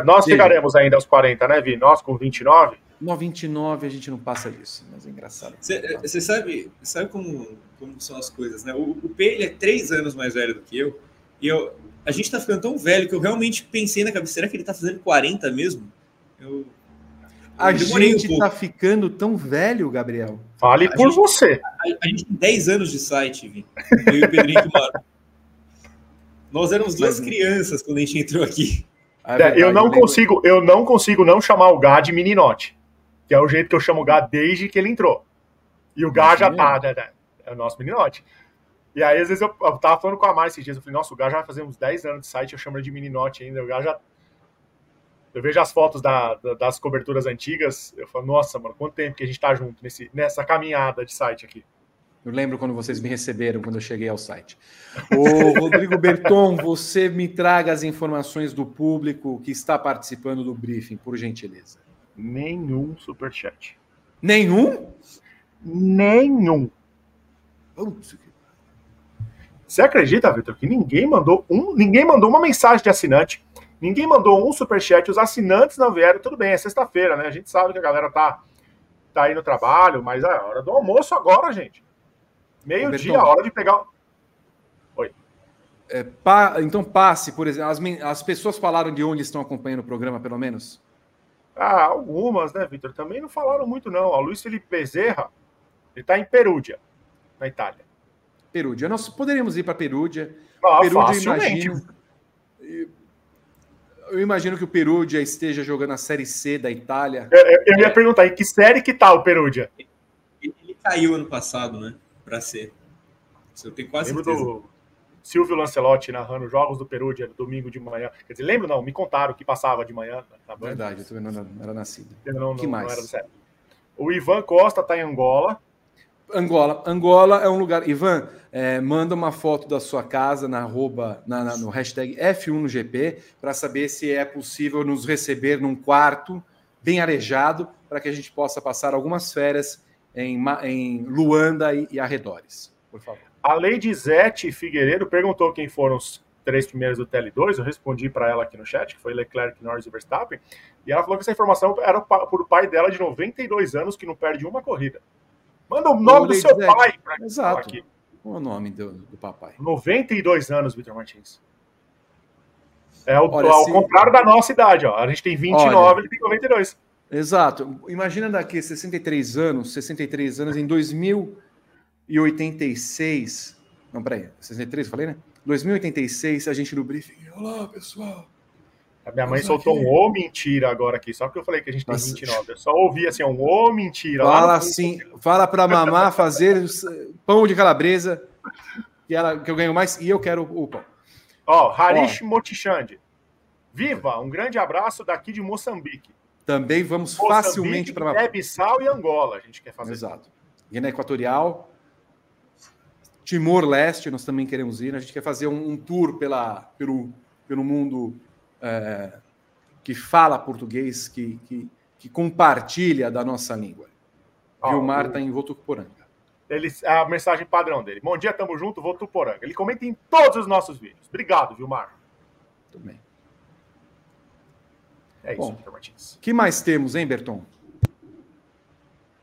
Nós 0.04 0.24
chegaremos 0.24 0.74
ainda 0.76 0.96
aos 0.96 1.04
40, 1.04 1.48
né, 1.48 1.60
Vi? 1.60 1.76
Nós 1.76 2.00
com 2.00 2.16
29? 2.16 2.76
No 3.00 3.16
29 3.16 3.86
a 3.86 3.90
gente 3.90 4.10
não 4.10 4.18
passa 4.18 4.50
disso, 4.50 4.86
mas 4.92 5.06
é 5.06 5.10
engraçado. 5.10 5.56
Você 5.60 6.20
sabe, 6.20 6.70
sabe 6.82 7.08
como, 7.08 7.58
como 7.78 8.00
são 8.00 8.16
as 8.16 8.30
coisas, 8.30 8.64
né? 8.64 8.72
O, 8.74 8.90
o 8.90 9.08
P 9.08 9.24
ele 9.24 9.44
é 9.44 9.48
três 9.48 9.90
anos 9.90 10.14
mais 10.14 10.34
velho 10.34 10.54
do 10.54 10.60
que 10.60 10.78
eu, 10.78 11.00
e 11.40 11.48
eu, 11.48 11.74
a 12.06 12.12
gente 12.12 12.30
tá 12.30 12.38
ficando 12.38 12.60
tão 12.60 12.78
velho 12.78 13.08
que 13.08 13.14
eu 13.14 13.20
realmente 13.20 13.64
pensei 13.64 14.04
na 14.04 14.12
cabeça, 14.12 14.34
será 14.34 14.46
que 14.46 14.56
ele 14.56 14.62
tá 14.62 14.72
fazendo 14.72 15.00
40 15.00 15.50
mesmo? 15.50 15.92
Eu, 16.40 16.64
a 17.58 17.72
gente 17.72 18.32
um 18.32 18.38
tá 18.38 18.50
ficando 18.50 19.10
tão 19.10 19.36
velho, 19.36 19.90
Gabriel. 19.90 20.40
Fale 20.58 20.86
a 20.86 20.90
por 20.90 21.08
gente, 21.08 21.16
você. 21.16 21.60
A, 21.62 22.04
a, 22.04 22.08
gente 22.08 22.24
tem 22.24 22.36
10 22.36 22.68
anos 22.68 22.90
de 22.90 22.98
site, 22.98 23.48
Vi. 23.48 23.66
Eu 24.06 24.14
e 24.14 24.24
o 24.24 24.30
Pedrinho 24.30 24.60
Nós 26.50 26.72
éramos 26.72 26.94
duas 26.94 27.20
crianças 27.20 27.82
quando 27.82 27.98
a 27.98 28.00
gente 28.00 28.18
entrou 28.18 28.42
aqui. 28.42 28.84
É 29.24 29.36
verdade, 29.36 29.60
eu 29.60 29.72
não 29.72 29.86
eu 29.86 29.92
consigo, 29.92 30.40
eu 30.44 30.60
não 30.60 30.84
consigo 30.84 31.24
não 31.24 31.40
chamar 31.40 31.70
o 31.70 31.78
Gá 31.78 32.00
de 32.00 32.12
meninote 32.12 32.76
que 33.32 33.34
é 33.34 33.40
o 33.40 33.48
jeito 33.48 33.70
que 33.70 33.74
eu 33.74 33.80
chamo 33.80 34.02
o 34.02 34.04
Gá 34.04 34.20
desde 34.20 34.68
que 34.68 34.78
ele 34.78 34.90
entrou. 34.90 35.24
E 35.96 36.04
o 36.04 36.12
Gá 36.12 36.36
já 36.36 36.54
tá, 36.54 36.78
né, 36.78 36.92
né, 36.94 37.10
é 37.46 37.52
o 37.52 37.56
nosso 37.56 37.78
meninote. 37.78 38.22
E 38.94 39.02
aí, 39.02 39.22
às 39.22 39.28
vezes, 39.28 39.40
eu, 39.40 39.48
eu 39.58 39.78
tava 39.78 39.98
falando 39.98 40.18
com 40.18 40.26
a 40.26 40.34
Mari 40.34 40.48
esses 40.48 40.62
dias, 40.62 40.76
eu 40.76 40.82
falei, 40.82 40.92
nossa, 40.92 41.14
o 41.14 41.16
Gá 41.16 41.30
já 41.30 41.38
vai 41.38 41.46
fazer 41.46 41.62
uns 41.62 41.78
10 41.78 42.04
anos 42.04 42.20
de 42.20 42.26
site, 42.26 42.52
eu 42.52 42.58
chamo 42.58 42.76
ele 42.76 42.84
de 42.84 42.90
meninote 42.90 43.42
ainda, 43.42 43.64
o 43.64 43.66
Gá 43.66 43.80
já... 43.80 43.98
Eu 45.32 45.40
vejo 45.40 45.58
as 45.58 45.72
fotos 45.72 46.02
da, 46.02 46.34
da, 46.34 46.52
das 46.52 46.78
coberturas 46.78 47.24
antigas, 47.24 47.94
eu 47.96 48.06
falo, 48.06 48.26
nossa, 48.26 48.58
mano, 48.58 48.74
quanto 48.74 48.92
tempo 48.92 49.16
que 49.16 49.24
a 49.24 49.26
gente 49.26 49.40
tá 49.40 49.54
junto 49.54 49.82
nesse, 49.82 50.10
nessa 50.12 50.44
caminhada 50.44 51.02
de 51.02 51.14
site 51.14 51.46
aqui. 51.46 51.64
Eu 52.24 52.32
lembro 52.32 52.56
quando 52.58 52.74
vocês 52.74 53.00
me 53.00 53.08
receberam, 53.08 53.60
quando 53.60 53.76
eu 53.76 53.80
cheguei 53.80 54.08
ao 54.08 54.18
site. 54.18 54.56
Ô, 55.16 55.58
Rodrigo 55.58 55.98
Berton, 55.98 56.56
você 56.56 57.08
me 57.08 57.28
traga 57.28 57.72
as 57.72 57.82
informações 57.82 58.52
do 58.52 58.64
público 58.64 59.40
que 59.42 59.50
está 59.50 59.78
participando 59.78 60.44
do 60.44 60.54
briefing, 60.54 60.96
por 60.96 61.16
gentileza 61.16 61.78
nenhum 62.16 62.96
superchat. 62.96 63.78
Nenhum? 64.20 64.92
Nenhum. 65.62 66.70
Putz. 67.74 68.16
Você 69.66 69.80
acredita, 69.80 70.32
Vitor, 70.32 70.54
que 70.54 70.66
ninguém 70.66 71.06
mandou 71.06 71.46
um, 71.48 71.74
ninguém 71.74 72.04
mandou 72.04 72.28
uma 72.28 72.40
mensagem 72.40 72.82
de 72.82 72.90
assinante, 72.90 73.44
ninguém 73.80 74.06
mandou 74.06 74.46
um 74.46 74.52
superchat, 74.52 75.10
os 75.10 75.16
assinantes 75.16 75.78
não 75.78 75.90
vieram, 75.90 76.20
tudo 76.20 76.36
bem, 76.36 76.52
é 76.52 76.58
sexta-feira, 76.58 77.16
né? 77.16 77.26
A 77.26 77.30
gente 77.30 77.48
sabe 77.48 77.72
que 77.72 77.78
a 77.78 77.82
galera 77.82 78.10
tá, 78.10 78.42
tá 79.14 79.24
aí 79.24 79.34
no 79.34 79.42
trabalho, 79.42 80.02
mas 80.02 80.22
é 80.22 80.26
hora 80.26 80.62
do 80.62 80.70
almoço 80.70 81.14
agora, 81.14 81.50
gente. 81.52 81.82
Meio-dia, 82.64 83.22
hora 83.22 83.42
de 83.42 83.50
pegar. 83.50 83.84
Oi. 84.96 85.10
É, 85.88 86.04
pa... 86.04 86.56
Então 86.60 86.84
passe, 86.84 87.32
por 87.32 87.46
exemplo, 87.46 87.70
as, 87.70 88.02
as 88.02 88.22
pessoas 88.22 88.58
falaram 88.58 88.92
de 88.92 89.02
onde 89.02 89.22
estão 89.22 89.40
acompanhando 89.40 89.80
o 89.80 89.84
programa, 89.84 90.20
pelo 90.20 90.38
menos? 90.38 90.80
Ah, 91.56 91.84
algumas, 91.84 92.52
né, 92.52 92.66
Vitor? 92.66 92.92
Também 92.92 93.20
não 93.20 93.28
falaram 93.28 93.66
muito, 93.66 93.90
não. 93.90 94.06
O 94.06 94.20
Luiz 94.20 94.42
Felipe 94.42 94.66
Bezerra, 94.70 95.28
ele 95.94 96.02
está 96.02 96.18
em 96.18 96.24
Perúdia, 96.24 96.78
na 97.38 97.46
Itália. 97.46 97.84
Perúdia. 98.52 98.88
Nós 98.88 99.08
poderíamos 99.08 99.56
ir 99.56 99.62
para 99.62 99.74
Perúdia. 99.74 100.34
Ah, 100.64 100.80
Perúdia, 100.80 101.20
imagino. 101.20 101.82
Eu 104.10 104.20
imagino 104.20 104.58
que 104.58 104.64
o 104.64 104.68
Perúdia 104.68 105.20
esteja 105.20 105.62
jogando 105.62 105.92
a 105.92 105.96
Série 105.96 106.26
C 106.26 106.58
da 106.58 106.70
Itália. 106.70 107.28
Eu, 107.30 107.62
eu 107.66 107.78
ia 107.78 107.90
perguntar, 107.90 108.26
em 108.26 108.34
que 108.34 108.44
série 108.44 108.82
que 108.82 108.92
tá 108.92 109.12
o 109.12 109.22
Perúdia? 109.22 109.70
Ele 110.42 110.76
caiu 110.82 111.14
ano 111.14 111.26
passado, 111.26 111.80
né? 111.80 111.94
Para 112.32 112.40
ser. 112.40 112.72
Eu 113.62 113.70
tenho 113.72 113.90
quase 113.90 114.08
Lembro 114.08 114.24
certeza. 114.24 114.42
Do 114.42 114.64
Silvio 115.22 115.54
Lancelotti 115.54 116.10
narrando 116.10 116.48
jogos 116.48 116.78
do 116.78 116.86
Peru 116.86 117.12
de 117.12 117.26
domingo 117.26 117.70
de 117.70 117.78
manhã. 117.78 118.10
Quer 118.26 118.32
dizer, 118.32 118.42
lembro 118.42 118.66
não, 118.66 118.80
me 118.80 118.90
contaram 118.90 119.34
que 119.34 119.44
passava 119.44 119.84
de 119.84 119.92
manhã. 119.92 120.24
Tá 120.46 120.54
Verdade, 120.54 121.02
eu 121.02 121.06
também 121.06 121.30
não 121.30 121.46
era 121.62 121.74
nascido. 121.74 122.16
Eu 122.24 122.32
não, 122.32 122.56
que 122.56 122.62
não, 122.62 122.70
mais? 122.70 122.86
Não 122.86 122.92
era 122.94 123.02
certo. 123.02 123.28
O 123.98 124.10
Ivan 124.10 124.40
Costa 124.40 124.80
está 124.80 124.96
em 124.96 125.02
Angola. 125.02 125.60
Angola. 126.32 126.82
Angola 126.86 127.42
é 127.42 127.50
um 127.50 127.58
lugar. 127.58 127.86
Ivan, 127.86 128.26
é, 128.50 128.80
manda 128.80 129.14
uma 129.14 129.30
foto 129.30 129.68
da 129.68 129.78
sua 129.78 130.02
casa 130.02 130.48
na 130.48 130.60
arroba, 130.60 131.22
na, 131.26 131.44
na, 131.44 131.56
no 131.58 131.68
hashtag 131.68 132.16
F1GP 132.16 133.18
para 133.42 133.52
saber 133.52 133.90
se 133.90 134.10
é 134.10 134.24
possível 134.24 134.82
nos 134.82 135.04
receber 135.04 135.60
num 135.60 135.76
quarto 135.76 136.42
bem 136.82 136.98
arejado 136.98 137.68
para 137.90 138.00
que 138.00 138.08
a 138.08 138.12
gente 138.12 138.32
possa 138.32 138.58
passar 138.58 138.94
algumas 138.94 139.34
férias 139.34 139.84
em, 140.14 140.42
em 140.62 141.02
Luanda 141.02 141.74
e, 141.74 141.88
e 141.90 142.00
arredores. 142.00 142.74
Por 142.90 143.00
favor. 143.00 143.20
A 143.42 143.54
Lady 143.54 143.92
Zete 143.92 144.52
Figueiredo 144.52 145.06
perguntou 145.06 145.52
quem 145.52 145.68
foram 145.68 145.96
os 145.96 146.22
três 146.44 146.66
primeiros 146.66 146.98
do 146.98 147.06
TL2, 147.06 147.58
eu 147.58 147.64
respondi 147.64 148.08
para 148.08 148.28
ela 148.28 148.42
aqui 148.42 148.56
no 148.56 148.66
chat, 148.66 148.94
que 148.94 149.00
foi 149.00 149.14
Leclerc, 149.14 149.62
Norris 149.62 149.86
e 149.86 149.90
Verstappen, 149.90 150.40
e 150.86 150.92
ela 150.92 151.02
falou 151.02 151.16
que 151.16 151.22
essa 151.22 151.30
informação 151.30 151.76
era 151.80 152.00
por 152.00 152.46
pai 152.48 152.66
dela 152.66 152.90
de 152.90 152.98
92 152.98 153.74
anos 153.74 153.96
que 153.96 154.06
não 154.06 154.14
perde 154.14 154.46
uma 154.46 154.60
corrida. 154.60 155.00
Manda 155.68 155.90
o 155.90 155.98
nome 155.98 156.28
do 156.28 156.34
seu 156.34 156.54
Zete. 156.54 156.66
pai 156.66 156.94
para 157.02 157.24
Exato. 157.24 157.60
aqui. 157.60 157.84
Qual 158.22 158.34
é 158.34 158.38
o 158.38 158.40
nome 158.40 158.70
do, 158.70 158.92
do 158.92 159.16
papai? 159.16 159.54
92 159.58 160.50
anos, 160.50 160.74
Vitor 160.74 160.94
Martins. 160.94 161.40
É 163.06 163.18
o, 163.18 163.28
Olha, 163.28 163.50
ao 163.50 163.64
se... 163.64 163.72
contrário 163.72 164.12
da 164.12 164.22
nossa 164.22 164.52
idade, 164.52 164.86
ó. 164.86 164.96
A 164.96 165.06
gente 165.08 165.22
tem 165.22 165.36
29, 165.36 165.74
Olha, 165.74 165.98
ele 166.00 166.08
tem 166.08 166.20
92. 166.20 166.78
Exato. 167.12 167.78
Imagina 167.88 168.30
daqui 168.30 168.62
63 168.62 169.36
anos, 169.36 169.74
63 169.74 170.40
anos 170.40 170.56
em 170.56 170.66
2000 170.66 171.36
e 172.08 172.18
86. 172.18 173.60
Não, 173.92 174.02
peraí, 174.02 174.30
63, 174.40 174.88
falei, 174.88 175.06
né? 175.08 175.16
2086, 175.44 176.48
a 176.48 176.54
gente 176.54 176.74
no 176.74 176.82
briefing. 176.82 177.28
Olá, 177.36 177.68
pessoal. 177.68 178.26
A 179.04 179.12
minha 179.12 179.26
mãe 179.26 179.42
soltou 179.42 179.76
aqui. 179.76 179.84
um 179.84 179.88
ô 179.88 180.10
mentira 180.10 180.70
agora 180.70 180.96
aqui, 180.96 181.12
só 181.12 181.26
porque 181.26 181.40
eu 181.40 181.44
falei 181.44 181.60
que 181.60 181.68
a 181.68 181.72
gente 181.72 181.84
tem 181.84 181.92
Nossa. 181.92 182.06
29. 182.06 182.52
Eu 182.52 182.56
só 182.56 182.70
ouvi 182.72 183.06
assim, 183.06 183.22
um 183.24 183.42
ô 183.42 183.70
mentira. 183.72 184.24
Fala 184.24 184.54
assim, 184.54 185.00
fala 185.20 185.46
pra 185.46 185.68
mamá 185.68 186.10
fazer 186.10 186.64
pão 187.26 187.46
de 187.46 187.54
calabresa, 187.54 188.22
que, 189.06 189.14
ela, 189.14 189.38
que 189.38 189.50
eu 189.50 189.56
ganho 189.56 189.74
mais, 189.74 190.00
e 190.00 190.08
eu 190.08 190.18
quero 190.18 190.42
o 190.42 190.66
pão. 190.66 190.84
Ó, 191.46 191.74
Harish 191.76 192.22
Motichande. 192.22 192.98
Viva! 193.74 194.18
Um 194.20 194.30
grande 194.30 194.58
abraço 194.58 195.04
daqui 195.04 195.32
de 195.32 195.42
Moçambique. 195.42 196.10
Também 196.44 196.82
vamos 196.82 197.16
Moçambique, 197.16 197.34
facilmente 197.34 197.92
para. 197.92 198.12
Guiné-Bissau 198.12 198.82
e 198.82 198.88
Angola, 198.88 199.36
a 199.36 199.40
gente 199.40 199.62
quer 199.62 199.72
fazer. 199.72 199.92
Exato. 199.92 200.28
Guiné 200.70 200.88
Equatorial, 200.88 201.70
Timor-Leste, 203.24 204.10
nós 204.10 204.24
também 204.24 204.46
queremos 204.46 204.80
ir. 204.80 204.94
A 204.94 204.98
gente 204.98 205.12
quer 205.12 205.22
fazer 205.22 205.46
um, 205.46 205.70
um 205.70 205.76
tour 205.76 206.18
pela, 206.18 206.62
pelo, 206.78 207.12
pelo 207.46 207.62
mundo 207.62 208.14
é, 208.60 209.12
que 209.84 209.94
fala 209.94 210.38
português, 210.38 211.08
que, 211.08 211.38
que, 211.46 211.68
que, 211.98 212.08
compartilha 212.08 213.10
da 213.10 213.24
nossa 213.24 213.54
língua. 213.54 213.88
Oh, 214.60 214.70
Vilmar 214.70 215.06
está 215.06 215.18
o... 215.18 215.22
em 215.22 215.30
Votuporanga. 215.30 216.02
Ele, 216.48 216.68
a 216.84 217.08
mensagem 217.08 217.46
padrão 217.46 217.82
dele. 217.82 218.00
Bom 218.00 218.16
dia, 218.16 218.32
tamo 218.32 218.56
junto, 218.56 218.82
Votuporanga. 218.82 219.40
Ele 219.42 219.54
comenta 219.54 219.84
em 219.84 219.94
todos 220.08 220.38
os 220.38 220.46
nossos 220.46 220.78
vídeos. 220.78 221.06
Obrigado, 221.08 221.54
Vilmar. 221.56 221.96
Muito 222.72 222.86
bem. 222.86 223.00
É 225.24 225.32
isso, 225.32 225.40
Bom, 225.40 225.58
Martins. 225.70 226.18
que 226.20 226.32
mais 226.32 226.62
temos, 226.62 226.94
hein, 226.94 227.06
Berton? 227.06 227.42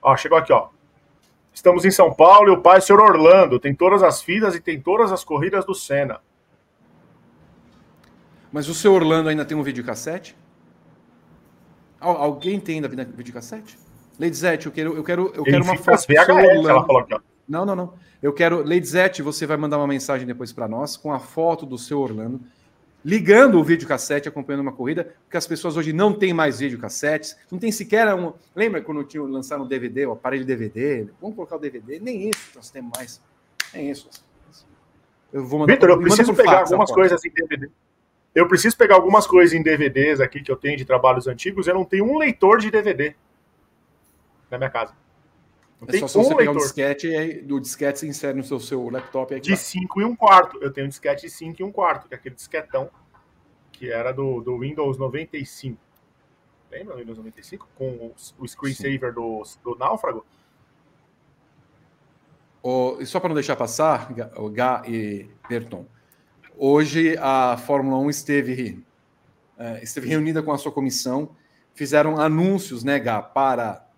Ó, 0.01 0.15
chegou 0.15 0.37
aqui, 0.37 0.53
ó. 0.53 0.69
Estamos 1.53 1.83
em 1.83 1.91
São 1.91 2.13
Paulo 2.13 2.49
e 2.49 2.51
o 2.51 2.61
pai 2.61 2.79
o 2.79 2.81
senhor 2.81 3.01
Orlando. 3.01 3.59
Tem 3.59 3.75
todas 3.75 4.01
as 4.01 4.21
filas 4.21 4.55
e 4.55 4.61
tem 4.61 4.79
todas 4.79 5.11
as 5.11 5.23
corridas 5.23 5.65
do 5.65 5.75
Senna. 5.75 6.21
Mas 8.51 8.69
o 8.69 8.73
seu 8.73 8.93
Orlando 8.93 9.29
ainda 9.29 9.43
tem 9.43 9.57
um 9.57 9.63
videocassete? 9.63 10.35
Alguém 11.99 12.59
tem 12.59 12.75
ainda 12.75 12.87
videocassete? 12.87 13.77
Lady 14.17 14.35
Zete, 14.35 14.65
eu 14.65 14.71
quero, 14.71 14.95
eu 14.95 15.03
quero, 15.03 15.31
eu 15.35 15.43
quero 15.43 15.63
uma 15.63 15.77
foto 15.77 16.07
do 16.07 16.25
seu 16.25 16.35
Orlando. 16.35 16.69
Ela 16.69 16.85
falou 16.85 17.01
aqui, 17.01 17.13
ó. 17.13 17.19
Não, 17.47 17.65
não, 17.65 17.75
não. 17.75 17.93
Eu 18.21 18.33
quero. 18.33 18.63
Lady 18.63 18.85
Zete, 18.85 19.21
você 19.21 19.45
vai 19.45 19.57
mandar 19.57 19.77
uma 19.77 19.87
mensagem 19.87 20.25
depois 20.25 20.53
para 20.53 20.67
nós 20.67 20.95
com 20.95 21.11
a 21.11 21.19
foto 21.19 21.65
do 21.65 21.77
seu 21.77 21.99
Orlando 21.99 22.39
ligando 23.03 23.59
o 23.59 23.63
videocassete, 23.63 24.27
acompanhando 24.27 24.61
uma 24.61 24.71
corrida, 24.71 25.15
porque 25.23 25.37
as 25.37 25.47
pessoas 25.47 25.77
hoje 25.77 25.93
não 25.93 26.13
têm 26.13 26.33
mais 26.33 26.59
videocassetes, 26.59 27.37
não 27.51 27.59
tem 27.59 27.71
sequer 27.71 28.13
um. 28.13 28.33
Lembra 28.55 28.81
quando 28.81 29.03
tinha 29.03 29.23
lançado 29.23 29.63
um 29.63 29.67
DVD, 29.67 30.05
o 30.05 30.11
aparelho 30.11 30.45
DVD? 30.45 31.07
Vamos 31.21 31.35
colocar 31.35 31.55
o 31.55 31.59
DVD? 31.59 31.99
Nem 31.99 32.29
isso 32.29 32.51
nós 32.55 32.69
temos 32.69 32.91
mais. 32.95 33.21
Nem 33.73 33.89
isso. 33.89 34.09
Eu 35.31 35.45
vou 35.45 35.59
mandar. 35.59 35.73
Vitor, 35.73 35.89
eu 35.89 35.99
preciso 35.99 36.33
pegar 36.33 36.61
algumas 36.61 36.91
coisas 36.91 37.23
em 37.23 37.31
DVD. 37.31 37.69
Eu 38.33 38.47
preciso 38.47 38.77
pegar 38.77 38.95
algumas 38.95 39.25
coisas 39.25 39.53
em 39.53 39.63
DVDs 39.63 40.21
aqui 40.21 40.41
que 40.41 40.51
eu 40.51 40.55
tenho 40.55 40.77
de 40.77 40.85
trabalhos 40.85 41.27
antigos. 41.27 41.67
Eu 41.67 41.73
não 41.73 41.85
tenho 41.85 42.05
um 42.05 42.17
leitor 42.17 42.59
de 42.59 42.69
DVD. 42.69 43.15
na 44.49 44.57
minha 44.57 44.69
casa. 44.69 44.93
É 45.87 45.97
só 45.97 46.07
se 46.07 46.17
um 46.17 46.23
você 46.23 46.35
pegar 46.35 46.51
um 46.51 46.57
disquete 46.57 47.07
e 47.07 47.41
do 47.41 47.59
disquete 47.59 47.99
você 47.99 48.07
insere 48.07 48.37
no 48.37 48.43
seu, 48.43 48.59
seu 48.59 48.89
laptop. 48.89 49.33
Aí 49.33 49.39
de 49.39 49.55
5 49.55 50.01
e 50.01 50.03
um 50.03 50.15
quarto. 50.15 50.61
Eu 50.61 50.71
tenho 50.71 50.85
um 50.85 50.89
disquete 50.89 51.21
de 51.21 51.29
5 51.29 51.61
e 51.61 51.63
um 51.63 51.71
quarto, 51.71 52.07
que 52.07 52.13
é 52.13 52.17
aquele 52.17 52.35
disquetão 52.35 52.89
que 53.71 53.89
era 53.89 54.11
do, 54.11 54.41
do 54.41 54.59
Windows 54.59 54.97
95. 54.97 55.79
Lembra 56.69 56.95
do 56.95 56.99
Windows 56.99 57.17
95? 57.17 57.67
Com 57.75 58.13
o, 58.37 58.47
screensaver 58.47 59.13
do, 59.13 59.41
do 59.63 59.75
Náufrago? 59.75 60.25
Oh, 62.61 62.97
e 62.99 63.05
só 63.05 63.19
para 63.21 63.29
não 63.29 63.35
deixar 63.35 63.55
passar, 63.55 64.11
o 64.35 64.49
Gá 64.49 64.83
e 64.85 65.29
Berton, 65.47 65.85
hoje 66.57 67.17
a 67.17 67.55
Fórmula 67.55 67.97
1 67.99 68.09
esteve, 68.09 68.83
uh, 69.57 69.81
esteve 69.81 70.09
reunida 70.09 70.43
com 70.43 70.51
a 70.51 70.57
sua 70.57 70.73
comissão, 70.73 71.33
fizeram 71.73 72.19
anúncios, 72.19 72.83
né, 72.83 72.99
Gá, 72.99 73.21
para 73.21 73.81
é, 73.81 73.88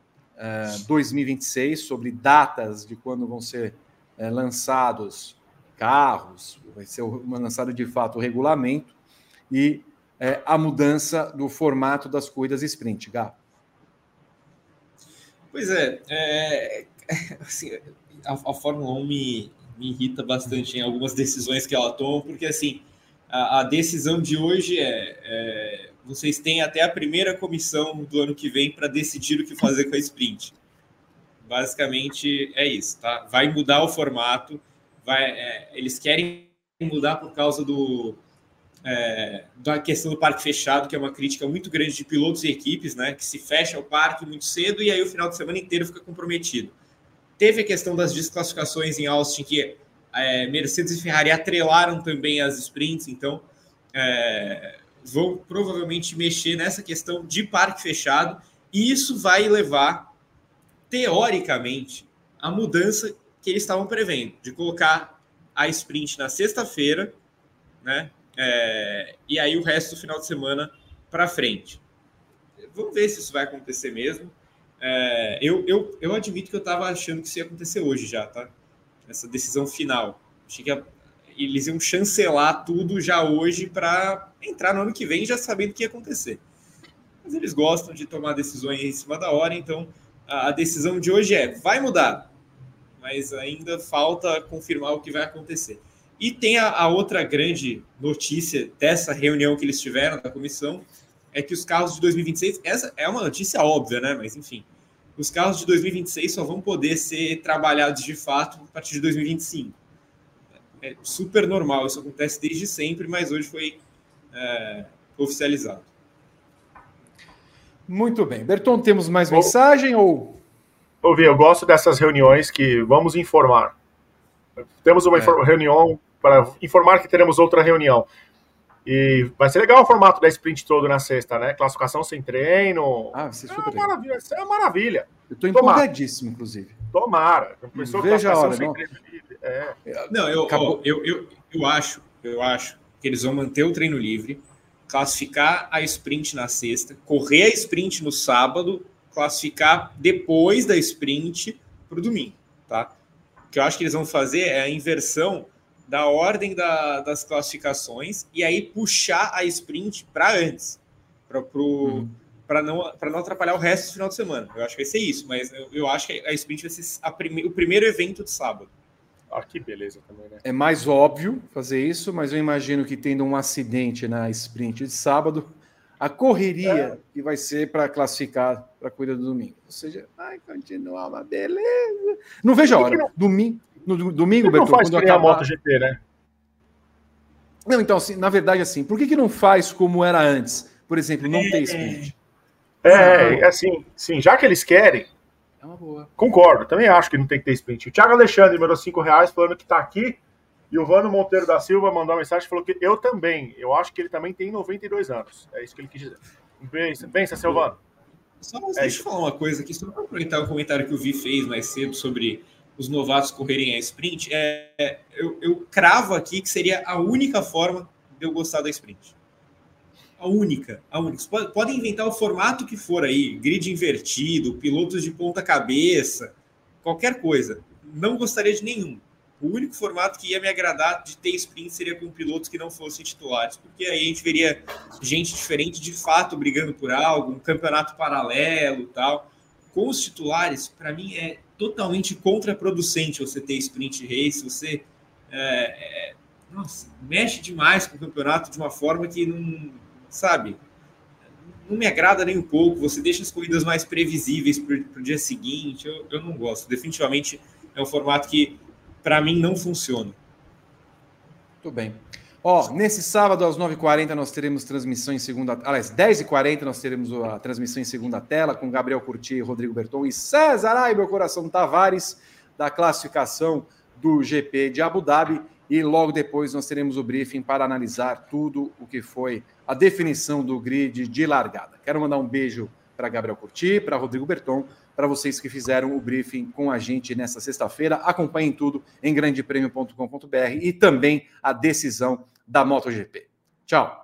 2026 0.88 1.82
sobre 1.82 2.12
datas 2.12 2.86
de 2.86 2.96
quando 2.96 3.28
vão 3.28 3.42
ser 3.42 3.76
uh, 4.18 4.30
lançados 4.30 5.36
carros, 5.78 6.60
vai 6.76 6.86
ser 6.86 7.04
lançado 7.28 7.74
de 7.74 7.86
fato 7.86 8.18
o 8.18 8.22
regulamento 8.22 8.96
e 9.52 9.84
a 10.46 10.56
mudança 10.56 11.34
do 11.36 11.50
formato 11.50 12.08
das 12.08 12.30
corridas 12.30 12.62
sprint, 12.62 13.10
Gá. 13.10 13.34
Pois 15.52 15.68
é, 15.70 16.00
é 16.08 16.86
assim, 17.42 17.72
a, 18.26 18.34
a 18.34 18.54
Fórmula 18.54 18.92
1 19.00 19.06
me, 19.06 19.52
me 19.78 19.92
irrita 19.92 20.24
bastante 20.24 20.78
em 20.78 20.82
algumas 20.82 21.14
decisões 21.14 21.68
que 21.68 21.76
ela 21.76 21.92
toma, 21.92 22.22
porque 22.22 22.46
assim, 22.46 22.82
a, 23.32 23.64
decisão 23.64 24.22
de 24.22 24.36
hoje 24.38 24.78
é, 24.78 25.18
é, 25.24 25.90
vocês 26.06 26.40
têm 26.40 26.62
até 26.62 26.82
a 26.82 26.90
primeira 26.90 27.36
comissão 27.36 28.04
do 28.04 28.22
ano 28.22 28.36
que 28.36 28.50
vem 28.50 28.72
para 28.72 28.88
decidir 28.88 29.40
o 29.40 29.46
que 29.46 29.56
fazer 29.56 29.86
com 29.86 29.96
a 29.96 30.00
sprint. 30.00 30.54
Basicamente 31.48 32.52
é 32.56 32.68
isso, 32.68 33.00
tá? 33.00 33.28
Vai 33.32 33.52
mudar 33.52 33.84
o 33.84 33.88
formato, 33.88 34.60
vai, 35.06 35.24
é, 35.24 35.70
eles 35.74 35.98
querem 35.98 36.50
mudar 36.82 37.18
por 37.18 37.34
causa 37.34 37.64
do 37.64 38.16
é, 38.84 39.46
da 39.58 39.80
questão 39.80 40.12
do 40.12 40.18
parque 40.18 40.42
fechado, 40.42 40.88
que 40.88 40.96
é 40.96 41.00
uma 41.00 41.12
crítica 41.12 41.48
muito 41.48 41.70
grande 41.70 41.96
de 41.96 42.04
pilotos 42.04 42.44
e 42.44 42.50
equipes, 42.50 42.96
né? 42.96 43.14
Que 43.14 43.24
se 43.24 43.38
fecha 43.38 43.80
o 43.80 43.84
parque 43.84 44.26
muito 44.26 44.46
cedo 44.46 44.82
e 44.82 44.90
aí 44.92 45.02
o 45.02 45.06
final 45.06 45.30
de 45.30 45.38
semana 45.38 45.58
inteiro 45.58 45.86
fica 45.86 46.00
comprometido. 46.00 46.72
Teve 47.38 47.62
a 47.62 47.64
questão 47.64 47.96
das 47.96 48.14
desclassificações 48.14 49.00
em 49.00 49.06
Austin, 49.06 49.44
que 49.44 49.78
é, 50.14 50.48
Mercedes 50.48 50.92
e 50.94 51.02
Ferrari 51.02 51.32
atrelaram 51.32 52.02
também 52.02 52.42
as 52.42 52.58
sprints, 52.58 53.08
então 53.08 53.42
é, 53.94 54.80
vão 55.04 55.38
provavelmente 55.38 56.18
mexer 56.18 56.56
nessa 56.56 56.82
questão 56.84 57.26
de 57.26 57.44
parque 57.44 57.82
fechado, 57.82 58.42
e 58.74 58.92
isso 58.92 59.18
vai 59.18 59.48
levar, 59.48 60.14
teoricamente, 60.90 62.08
a 62.40 62.50
mudança 62.50 63.16
que 63.42 63.50
eles 63.50 63.64
estavam 63.64 63.88
prevendo, 63.88 64.34
de 64.42 64.52
colocar 64.52 65.22
a 65.56 65.68
sprint 65.68 66.18
na 66.18 66.30
sexta-feira, 66.30 67.14
né? 67.84 68.12
É, 68.38 69.16
e 69.28 69.40
aí 69.40 69.58
o 69.58 69.64
resto 69.64 69.96
do 69.96 70.02
final 70.02 70.20
de 70.20 70.26
semana 70.26 70.72
para 71.10 71.28
frente. 71.28 71.82
Vamos 72.74 72.94
ver 72.94 73.10
se 73.10 73.20
isso 73.20 73.34
vai 73.34 73.44
acontecer 73.44 73.92
mesmo. 73.92 74.32
É, 74.80 75.40
eu, 75.42 75.66
eu, 75.68 75.98
eu 76.02 76.16
admito 76.16 76.50
que 76.50 76.56
eu 76.56 76.62
estava 76.62 76.90
achando 76.90 77.22
que 77.22 77.28
isso 77.28 77.38
ia 77.38 77.46
acontecer 77.46 77.82
hoje 77.82 78.08
já, 78.08 78.26
tá? 78.26 78.50
Essa 79.08 79.28
decisão 79.28 79.68
final. 79.68 80.22
Achei 80.48 80.64
que 80.64 80.84
eles 81.38 81.68
iam 81.68 81.80
chancelar 81.80 82.66
tudo 82.66 83.00
já 83.00 83.24
hoje 83.24 83.68
para 83.68 84.32
entrar 84.42 84.74
no 84.74 84.82
ano 84.82 84.94
que 84.94 85.06
vem 85.06 85.26
já 85.26 85.38
sabendo 85.38 85.72
o 85.72 85.74
que 85.74 85.84
ia 85.84 85.88
acontecer. 85.88 86.40
Mas 87.24 87.34
eles 87.34 87.54
gostam 87.54 87.94
de 87.94 88.06
tomar 88.06 88.34
decisões 88.34 88.82
em 88.82 88.92
cima 88.92 89.18
da 89.18 89.32
hora, 89.32 89.54
então 89.54 89.88
a, 90.28 90.52
decisão 90.52 91.00
de 91.00 91.12
hoje 91.12 91.34
é: 91.34 91.60
vai 91.60 91.80
mudar, 91.80 92.32
mas 93.00 93.34
ainda 93.34 93.80
falta 93.80 94.42
confirmar 94.42 94.94
o 94.94 95.02
que 95.02 95.12
vai 95.12 95.24
acontecer. 95.24 95.80
E 96.20 96.32
tem 96.32 96.58
a, 96.58 96.70
a 96.70 96.88
outra 96.88 97.24
grande 97.24 97.84
notícia 98.00 98.72
dessa 98.80 99.14
reunião 99.14 99.56
que 99.58 99.66
eles 99.66 99.82
tiveram 99.82 100.22
da 100.22 100.30
comissão, 100.30 100.84
é 101.34 101.42
que 101.42 101.54
os 101.54 101.64
carros 101.64 101.96
de 101.96 102.02
2026, 102.02 102.62
essa 102.64 102.94
é 102.98 103.08
uma 103.08 103.22
notícia 103.22 103.62
óbvia, 103.62 104.00
né? 104.00 104.14
Mas 104.14 104.36
enfim, 104.36 104.64
os 105.22 105.30
carros 105.30 105.60
de 105.60 105.68
2026 105.68 106.34
só 106.34 106.44
vão 106.44 106.60
poder 106.60 106.98
ser 106.98 107.42
trabalhados 107.42 108.04
de 108.04 108.16
fato 108.16 108.60
a 108.64 108.74
partir 108.74 108.96
de 108.96 109.02
2025. 109.02 109.72
É 110.82 110.96
super 111.04 111.48
normal, 111.48 111.86
isso 111.86 112.00
acontece 112.00 112.42
desde 112.42 112.66
sempre, 112.66 113.08
mas 113.08 113.32
hoje 113.32 113.48
foi 113.48 113.80
é, 114.34 114.86
oficializado. 115.16 115.82
Muito 117.88 118.26
bem. 118.26 118.44
Berton, 118.44 118.80
temos 118.80 119.08
mais 119.08 119.30
mensagem 119.30 119.96
ou. 119.96 120.42
Ouvi, 121.04 121.24
eu 121.24 121.36
gosto 121.36 121.68
dessas 121.68 122.00
reuniões 122.00 122.50
que 122.50 122.82
vamos 122.82 123.16
informar. 123.16 123.78
Temos 124.84 125.06
uma 125.06 125.20
é. 125.20 125.22
reunião 125.44 126.00
para 126.20 126.52
informar 126.62 127.00
que 127.00 127.08
teremos 127.08 127.38
outra 127.38 127.62
reunião. 127.62 128.08
E 128.86 129.30
vai 129.38 129.50
ser 129.50 129.60
legal 129.60 129.84
o 129.84 129.86
formato 129.86 130.20
da 130.20 130.28
sprint 130.28 130.66
todo 130.66 130.88
na 130.88 130.98
sexta, 130.98 131.38
né? 131.38 131.54
Classificação 131.54 132.04
sem 132.04 132.22
treino. 132.22 133.12
Ah, 133.14 133.24
vai 133.24 133.34
ser 133.34 133.48
super 133.48 133.68
é 133.68 133.70
uma 133.70 133.88
maravilha. 133.88 134.18
Isso 134.18 134.34
é 134.34 134.38
uma 134.38 134.58
maravilha. 134.58 135.08
Eu 135.30 135.36
estou 135.36 135.50
empolgadíssimo, 135.50 136.32
inclusive. 136.32 136.76
Tomara. 136.92 137.58
Veja 138.04 138.34
a 138.34 138.38
hora, 138.38 138.58
não. 138.58 138.74
É. 139.42 139.76
Não, 140.12 140.28
eu, 140.30 140.48
ó, 140.52 140.80
eu, 140.84 141.06
eu, 141.06 141.28
eu 141.54 141.66
acho, 141.66 142.02
eu 142.24 142.42
acho 142.42 142.78
que 143.02 143.08
eles 143.08 143.24
vão 143.24 143.34
manter 143.34 143.64
o 143.64 143.72
treino 143.72 143.98
livre, 143.98 144.42
classificar 144.88 145.68
a 145.72 145.82
sprint 145.82 146.36
na 146.36 146.48
sexta, 146.48 146.98
correr 147.06 147.44
a 147.44 147.50
sprint 147.50 148.04
no 148.04 148.12
sábado, 148.12 148.86
classificar 149.12 149.94
depois 149.98 150.66
da 150.66 150.76
sprint 150.78 151.60
para 151.90 152.00
o 152.00 152.02
domingo, 152.02 152.34
tá? 152.68 152.92
O 153.48 153.50
que 153.50 153.60
eu 153.60 153.64
acho 153.64 153.78
que 153.78 153.84
eles 153.84 153.94
vão 153.94 154.06
fazer 154.06 154.42
é 154.42 154.62
a 154.62 154.70
inversão 154.70 155.46
da 155.92 156.06
ordem 156.06 156.56
da, 156.56 157.02
das 157.02 157.26
classificações 157.26 158.26
e 158.34 158.46
aí 158.46 158.62
puxar 158.62 159.30
a 159.34 159.44
sprint 159.44 160.08
para 160.14 160.34
antes, 160.38 160.80
para 161.28 161.42
uhum. 161.54 162.08
não, 162.64 162.94
não 163.12 163.20
atrapalhar 163.20 163.56
o 163.56 163.58
resto 163.58 163.88
do 163.88 163.94
final 163.96 164.08
de 164.08 164.16
semana. 164.16 164.48
Eu 164.56 164.64
acho 164.64 164.78
que 164.78 164.84
vai 164.84 164.90
ser 164.90 165.00
isso, 165.00 165.28
mas 165.28 165.52
eu, 165.52 165.68
eu 165.74 165.88
acho 165.90 166.08
que 166.08 166.26
a 166.26 166.32
sprint 166.32 166.62
vai 166.62 166.70
ser 166.70 167.12
prime, 167.18 167.44
o 167.44 167.52
primeiro 167.52 167.86
evento 167.86 168.24
de 168.24 168.32
sábado. 168.32 168.70
Ah, 169.30 169.44
que 169.44 169.60
beleza 169.60 170.00
também, 170.08 170.30
né? 170.30 170.38
É 170.46 170.52
mais 170.54 170.88
óbvio 170.88 171.44
fazer 171.52 171.86
isso, 171.86 172.14
mas 172.14 172.32
eu 172.32 172.40
imagino 172.40 172.86
que 172.86 172.96
tendo 172.96 173.26
um 173.26 173.36
acidente 173.36 174.08
na 174.08 174.30
sprint 174.30 174.86
de 174.86 174.92
sábado, 174.92 175.50
a 176.00 176.08
correria 176.08 176.72
é. 176.72 176.98
que 177.14 177.22
vai 177.22 177.36
ser 177.36 177.70
para 177.70 177.90
classificar 177.90 178.66
para 178.80 178.88
a 178.88 178.92
corrida 178.92 179.18
do 179.18 179.26
domingo. 179.26 179.56
Ou 179.66 179.72
seja, 179.72 180.08
vai 180.16 180.40
continuar 180.40 181.10
uma 181.10 181.24
beleza. 181.24 182.18
Não 182.42 182.56
vejo 182.56 182.76
a 182.76 182.80
hora. 182.80 183.12
Domingo, 183.16 183.60
no 183.86 184.12
domingo, 184.12 184.52
Bertão, 184.52 184.68
quando 184.68 184.98
acabar... 184.98 185.16
a 185.16 185.20
MotoGP, 185.20 185.80
né? 185.80 186.00
Não, 187.66 187.80
então, 187.80 187.98
assim, 187.98 188.16
na 188.16 188.30
verdade, 188.30 188.62
assim, 188.62 188.84
por 188.84 188.98
que, 188.98 189.08
que 189.08 189.16
não 189.16 189.30
faz 189.30 189.72
como 189.72 190.04
era 190.04 190.20
antes? 190.20 190.72
Por 190.88 190.98
exemplo, 190.98 191.28
não 191.28 191.42
ter 191.42 191.62
sprint. 191.62 192.16
É, 192.84 193.36
é, 193.40 193.46
assim, 193.46 193.86
sim, 193.96 194.20
já 194.20 194.36
que 194.36 194.46
eles 194.46 194.64
querem, 194.64 195.06
é 195.62 195.66
uma 195.66 195.78
boa. 195.78 196.10
Concordo, 196.16 196.66
também 196.66 196.88
acho 196.88 197.10
que 197.10 197.18
não 197.18 197.28
tem 197.28 197.38
que 197.38 197.46
ter 197.46 197.54
sprint. 197.54 197.90
O 197.90 197.92
Thiago 197.92 198.14
Alexandre 198.14 198.58
mandou 198.58 198.76
5 198.76 199.00
reais 199.02 199.30
falando 199.30 199.56
que 199.56 199.66
tá 199.66 199.78
aqui. 199.78 200.18
E 200.72 200.80
o 200.80 200.86
Vano 200.86 201.12
Monteiro 201.12 201.46
da 201.46 201.60
Silva 201.60 201.92
mandou 201.92 202.16
uma 202.16 202.20
mensagem 202.20 202.46
e 202.46 202.50
falou 202.50 202.64
que 202.64 202.78
eu 202.80 202.96
também. 202.96 203.54
Eu 203.58 203.74
acho 203.74 203.94
que 203.94 204.02
ele 204.02 204.10
também 204.10 204.34
tem 204.34 204.52
92 204.52 205.12
anos. 205.12 205.48
É 205.54 205.64
isso 205.64 205.76
que 205.76 205.82
ele 205.82 205.90
quis 205.90 206.02
dizer. 206.02 206.18
Bença, 206.62 207.08
bença 207.08 207.36
Silvano. 207.36 207.78
Só, 208.40 208.58
é 208.58 208.82
deixa 208.82 209.00
eu 209.00 209.04
falar 209.04 209.20
uma 209.20 209.32
coisa 209.32 209.62
aqui, 209.62 209.74
só 209.74 209.86
para 209.92 210.02
aproveitar 210.02 210.40
o 210.40 210.48
comentário 210.48 210.88
que 210.88 210.94
o 210.94 210.98
Vi 210.98 211.14
fez 211.14 211.46
mais 211.46 211.68
cedo 211.68 211.94
sobre 211.94 212.44
os 212.78 212.88
novatos 212.88 213.32
correrem 213.32 213.76
a 213.76 213.80
sprint, 213.80 214.30
é, 214.32 215.00
eu, 215.14 215.38
eu 215.42 215.68
cravo 215.70 216.14
aqui 216.14 216.42
que 216.42 216.50
seria 216.50 216.84
a 216.86 217.00
única 217.00 217.42
forma 217.42 217.90
de 218.20 218.26
eu 218.26 218.32
gostar 218.32 218.62
da 218.62 218.70
sprint. 218.70 219.16
A 220.18 220.28
única, 220.28 220.84
a 220.92 221.00
única. 221.00 221.24
Pode, 221.30 221.52
podem 221.52 221.78
inventar 221.78 222.08
o 222.08 222.12
formato 222.12 222.66
que 222.66 222.78
for 222.78 223.04
aí, 223.04 223.36
grid 223.40 223.72
invertido, 223.72 224.54
pilotos 224.54 225.04
de 225.04 225.12
ponta 225.12 225.42
cabeça, 225.42 226.34
qualquer 226.84 227.20
coisa. 227.20 227.64
Não 227.94 228.18
gostaria 228.18 228.54
de 228.54 228.64
nenhum. 228.64 229.00
O 229.42 229.48
único 229.48 229.74
formato 229.74 230.20
que 230.20 230.30
ia 230.30 230.40
me 230.40 230.48
agradar 230.48 231.04
de 231.04 231.18
ter 231.18 231.32
sprint 231.32 231.74
seria 231.74 231.96
com 231.96 232.12
pilotos 232.12 232.48
que 232.48 232.60
não 232.60 232.70
fossem 232.70 233.04
titulares, 233.04 233.58
porque 233.58 233.84
aí 233.86 234.00
a 234.00 234.04
gente 234.04 234.24
veria 234.24 234.64
gente 235.02 235.34
diferente 235.34 235.82
de 235.82 235.92
fato 235.92 236.38
brigando 236.38 236.76
por 236.76 236.92
algo, 236.92 237.32
um 237.32 237.40
campeonato 237.40 237.96
paralelo 237.96 238.86
tal. 238.88 239.32
Com 239.74 239.90
os 239.90 240.00
titulares, 240.02 240.68
para 240.68 240.94
mim 240.94 241.16
é 241.16 241.40
totalmente 241.62 242.16
contraproducente 242.16 243.22
você 243.22 243.40
ter 243.40 243.54
sprint 243.54 244.02
race, 244.08 244.44
você 244.44 244.84
é, 245.32 246.10
é, 246.10 246.14
nossa, 246.52 246.88
mexe 247.08 247.40
demais 247.40 247.86
com 247.86 247.98
o 247.98 248.00
campeonato 248.00 248.50
de 248.50 248.58
uma 248.58 248.72
forma 248.72 249.08
que 249.08 249.28
não, 249.28 249.70
sabe, 250.10 250.58
não 251.70 251.78
me 251.78 251.86
agrada 251.86 252.26
nem 252.26 252.36
um 252.36 252.42
pouco. 252.42 252.80
Você 252.80 253.00
deixa 253.00 253.22
as 253.22 253.30
corridas 253.30 253.64
mais 253.64 253.86
previsíveis 253.86 254.58
para 254.58 254.76
o 254.76 255.04
dia 255.04 255.20
seguinte. 255.20 255.88
Eu, 255.88 256.08
eu 256.10 256.24
não 256.24 256.36
gosto. 256.36 256.68
Definitivamente 256.68 257.40
é 257.76 257.82
um 257.82 257.86
formato 257.86 258.28
que, 258.28 258.60
para 259.04 259.22
mim, 259.22 259.40
não 259.40 259.56
funciona. 259.56 260.12
Muito 261.64 261.76
bem. 261.76 261.94
Ó, 262.44 262.72
nesse 262.72 263.04
sábado 263.04 263.46
às 263.46 263.56
9h40 263.56 264.16
nós 264.16 264.32
teremos 264.32 264.64
transmissão 264.64 265.14
em 265.14 265.20
segunda, 265.20 265.60
aliás, 265.64 265.92
10h40 265.92 266.64
nós 266.64 266.82
teremos 266.82 267.14
a 267.14 267.38
transmissão 267.38 267.80
em 267.80 267.86
segunda 267.86 268.20
tela 268.20 268.56
com 268.56 268.72
Gabriel 268.72 269.00
Curti, 269.00 269.40
Rodrigo 269.42 269.76
Berton 269.76 270.08
e 270.08 270.12
César 270.12 270.76
Ai, 270.76 270.96
meu 270.96 271.08
coração 271.08 271.48
Tavares, 271.48 272.20
da 272.58 272.72
classificação 272.72 273.68
do 273.98 274.24
GP 274.24 274.72
de 274.72 274.82
Abu 274.82 275.02
Dhabi. 275.02 275.40
E 275.70 275.84
logo 275.84 276.12
depois 276.12 276.54
nós 276.54 276.66
teremos 276.66 276.98
o 276.98 277.04
briefing 277.04 277.44
para 277.44 277.64
analisar 277.64 278.26
tudo 278.30 278.74
o 278.80 278.88
que 278.88 279.02
foi 279.04 279.44
a 279.66 279.76
definição 279.76 280.44
do 280.44 280.60
grid 280.60 281.08
de 281.08 281.26
largada. 281.28 281.80
Quero 281.86 282.02
mandar 282.02 282.18
um 282.18 282.28
beijo 282.28 282.68
para 282.98 283.08
Gabriel 283.08 283.38
Curti, 283.38 283.80
para 283.80 283.96
Rodrigo 283.98 284.26
Berton, 284.26 284.66
para 284.96 285.08
vocês 285.08 285.40
que 285.40 285.50
fizeram 285.50 285.96
o 285.96 286.02
briefing 286.02 286.52
com 286.52 286.72
a 286.72 286.78
gente 286.78 287.16
nesta 287.16 287.40
sexta-feira. 287.40 287.96
Acompanhem 287.98 288.52
tudo 288.52 288.84
em 289.02 289.14
grandepremio.com.br 289.14 290.36
e 290.62 290.74
também 290.74 291.28
a 291.42 291.54
decisão 291.54 292.26
da 292.48 292.66
MotoGP. 292.66 293.28
Tchau. 293.66 294.01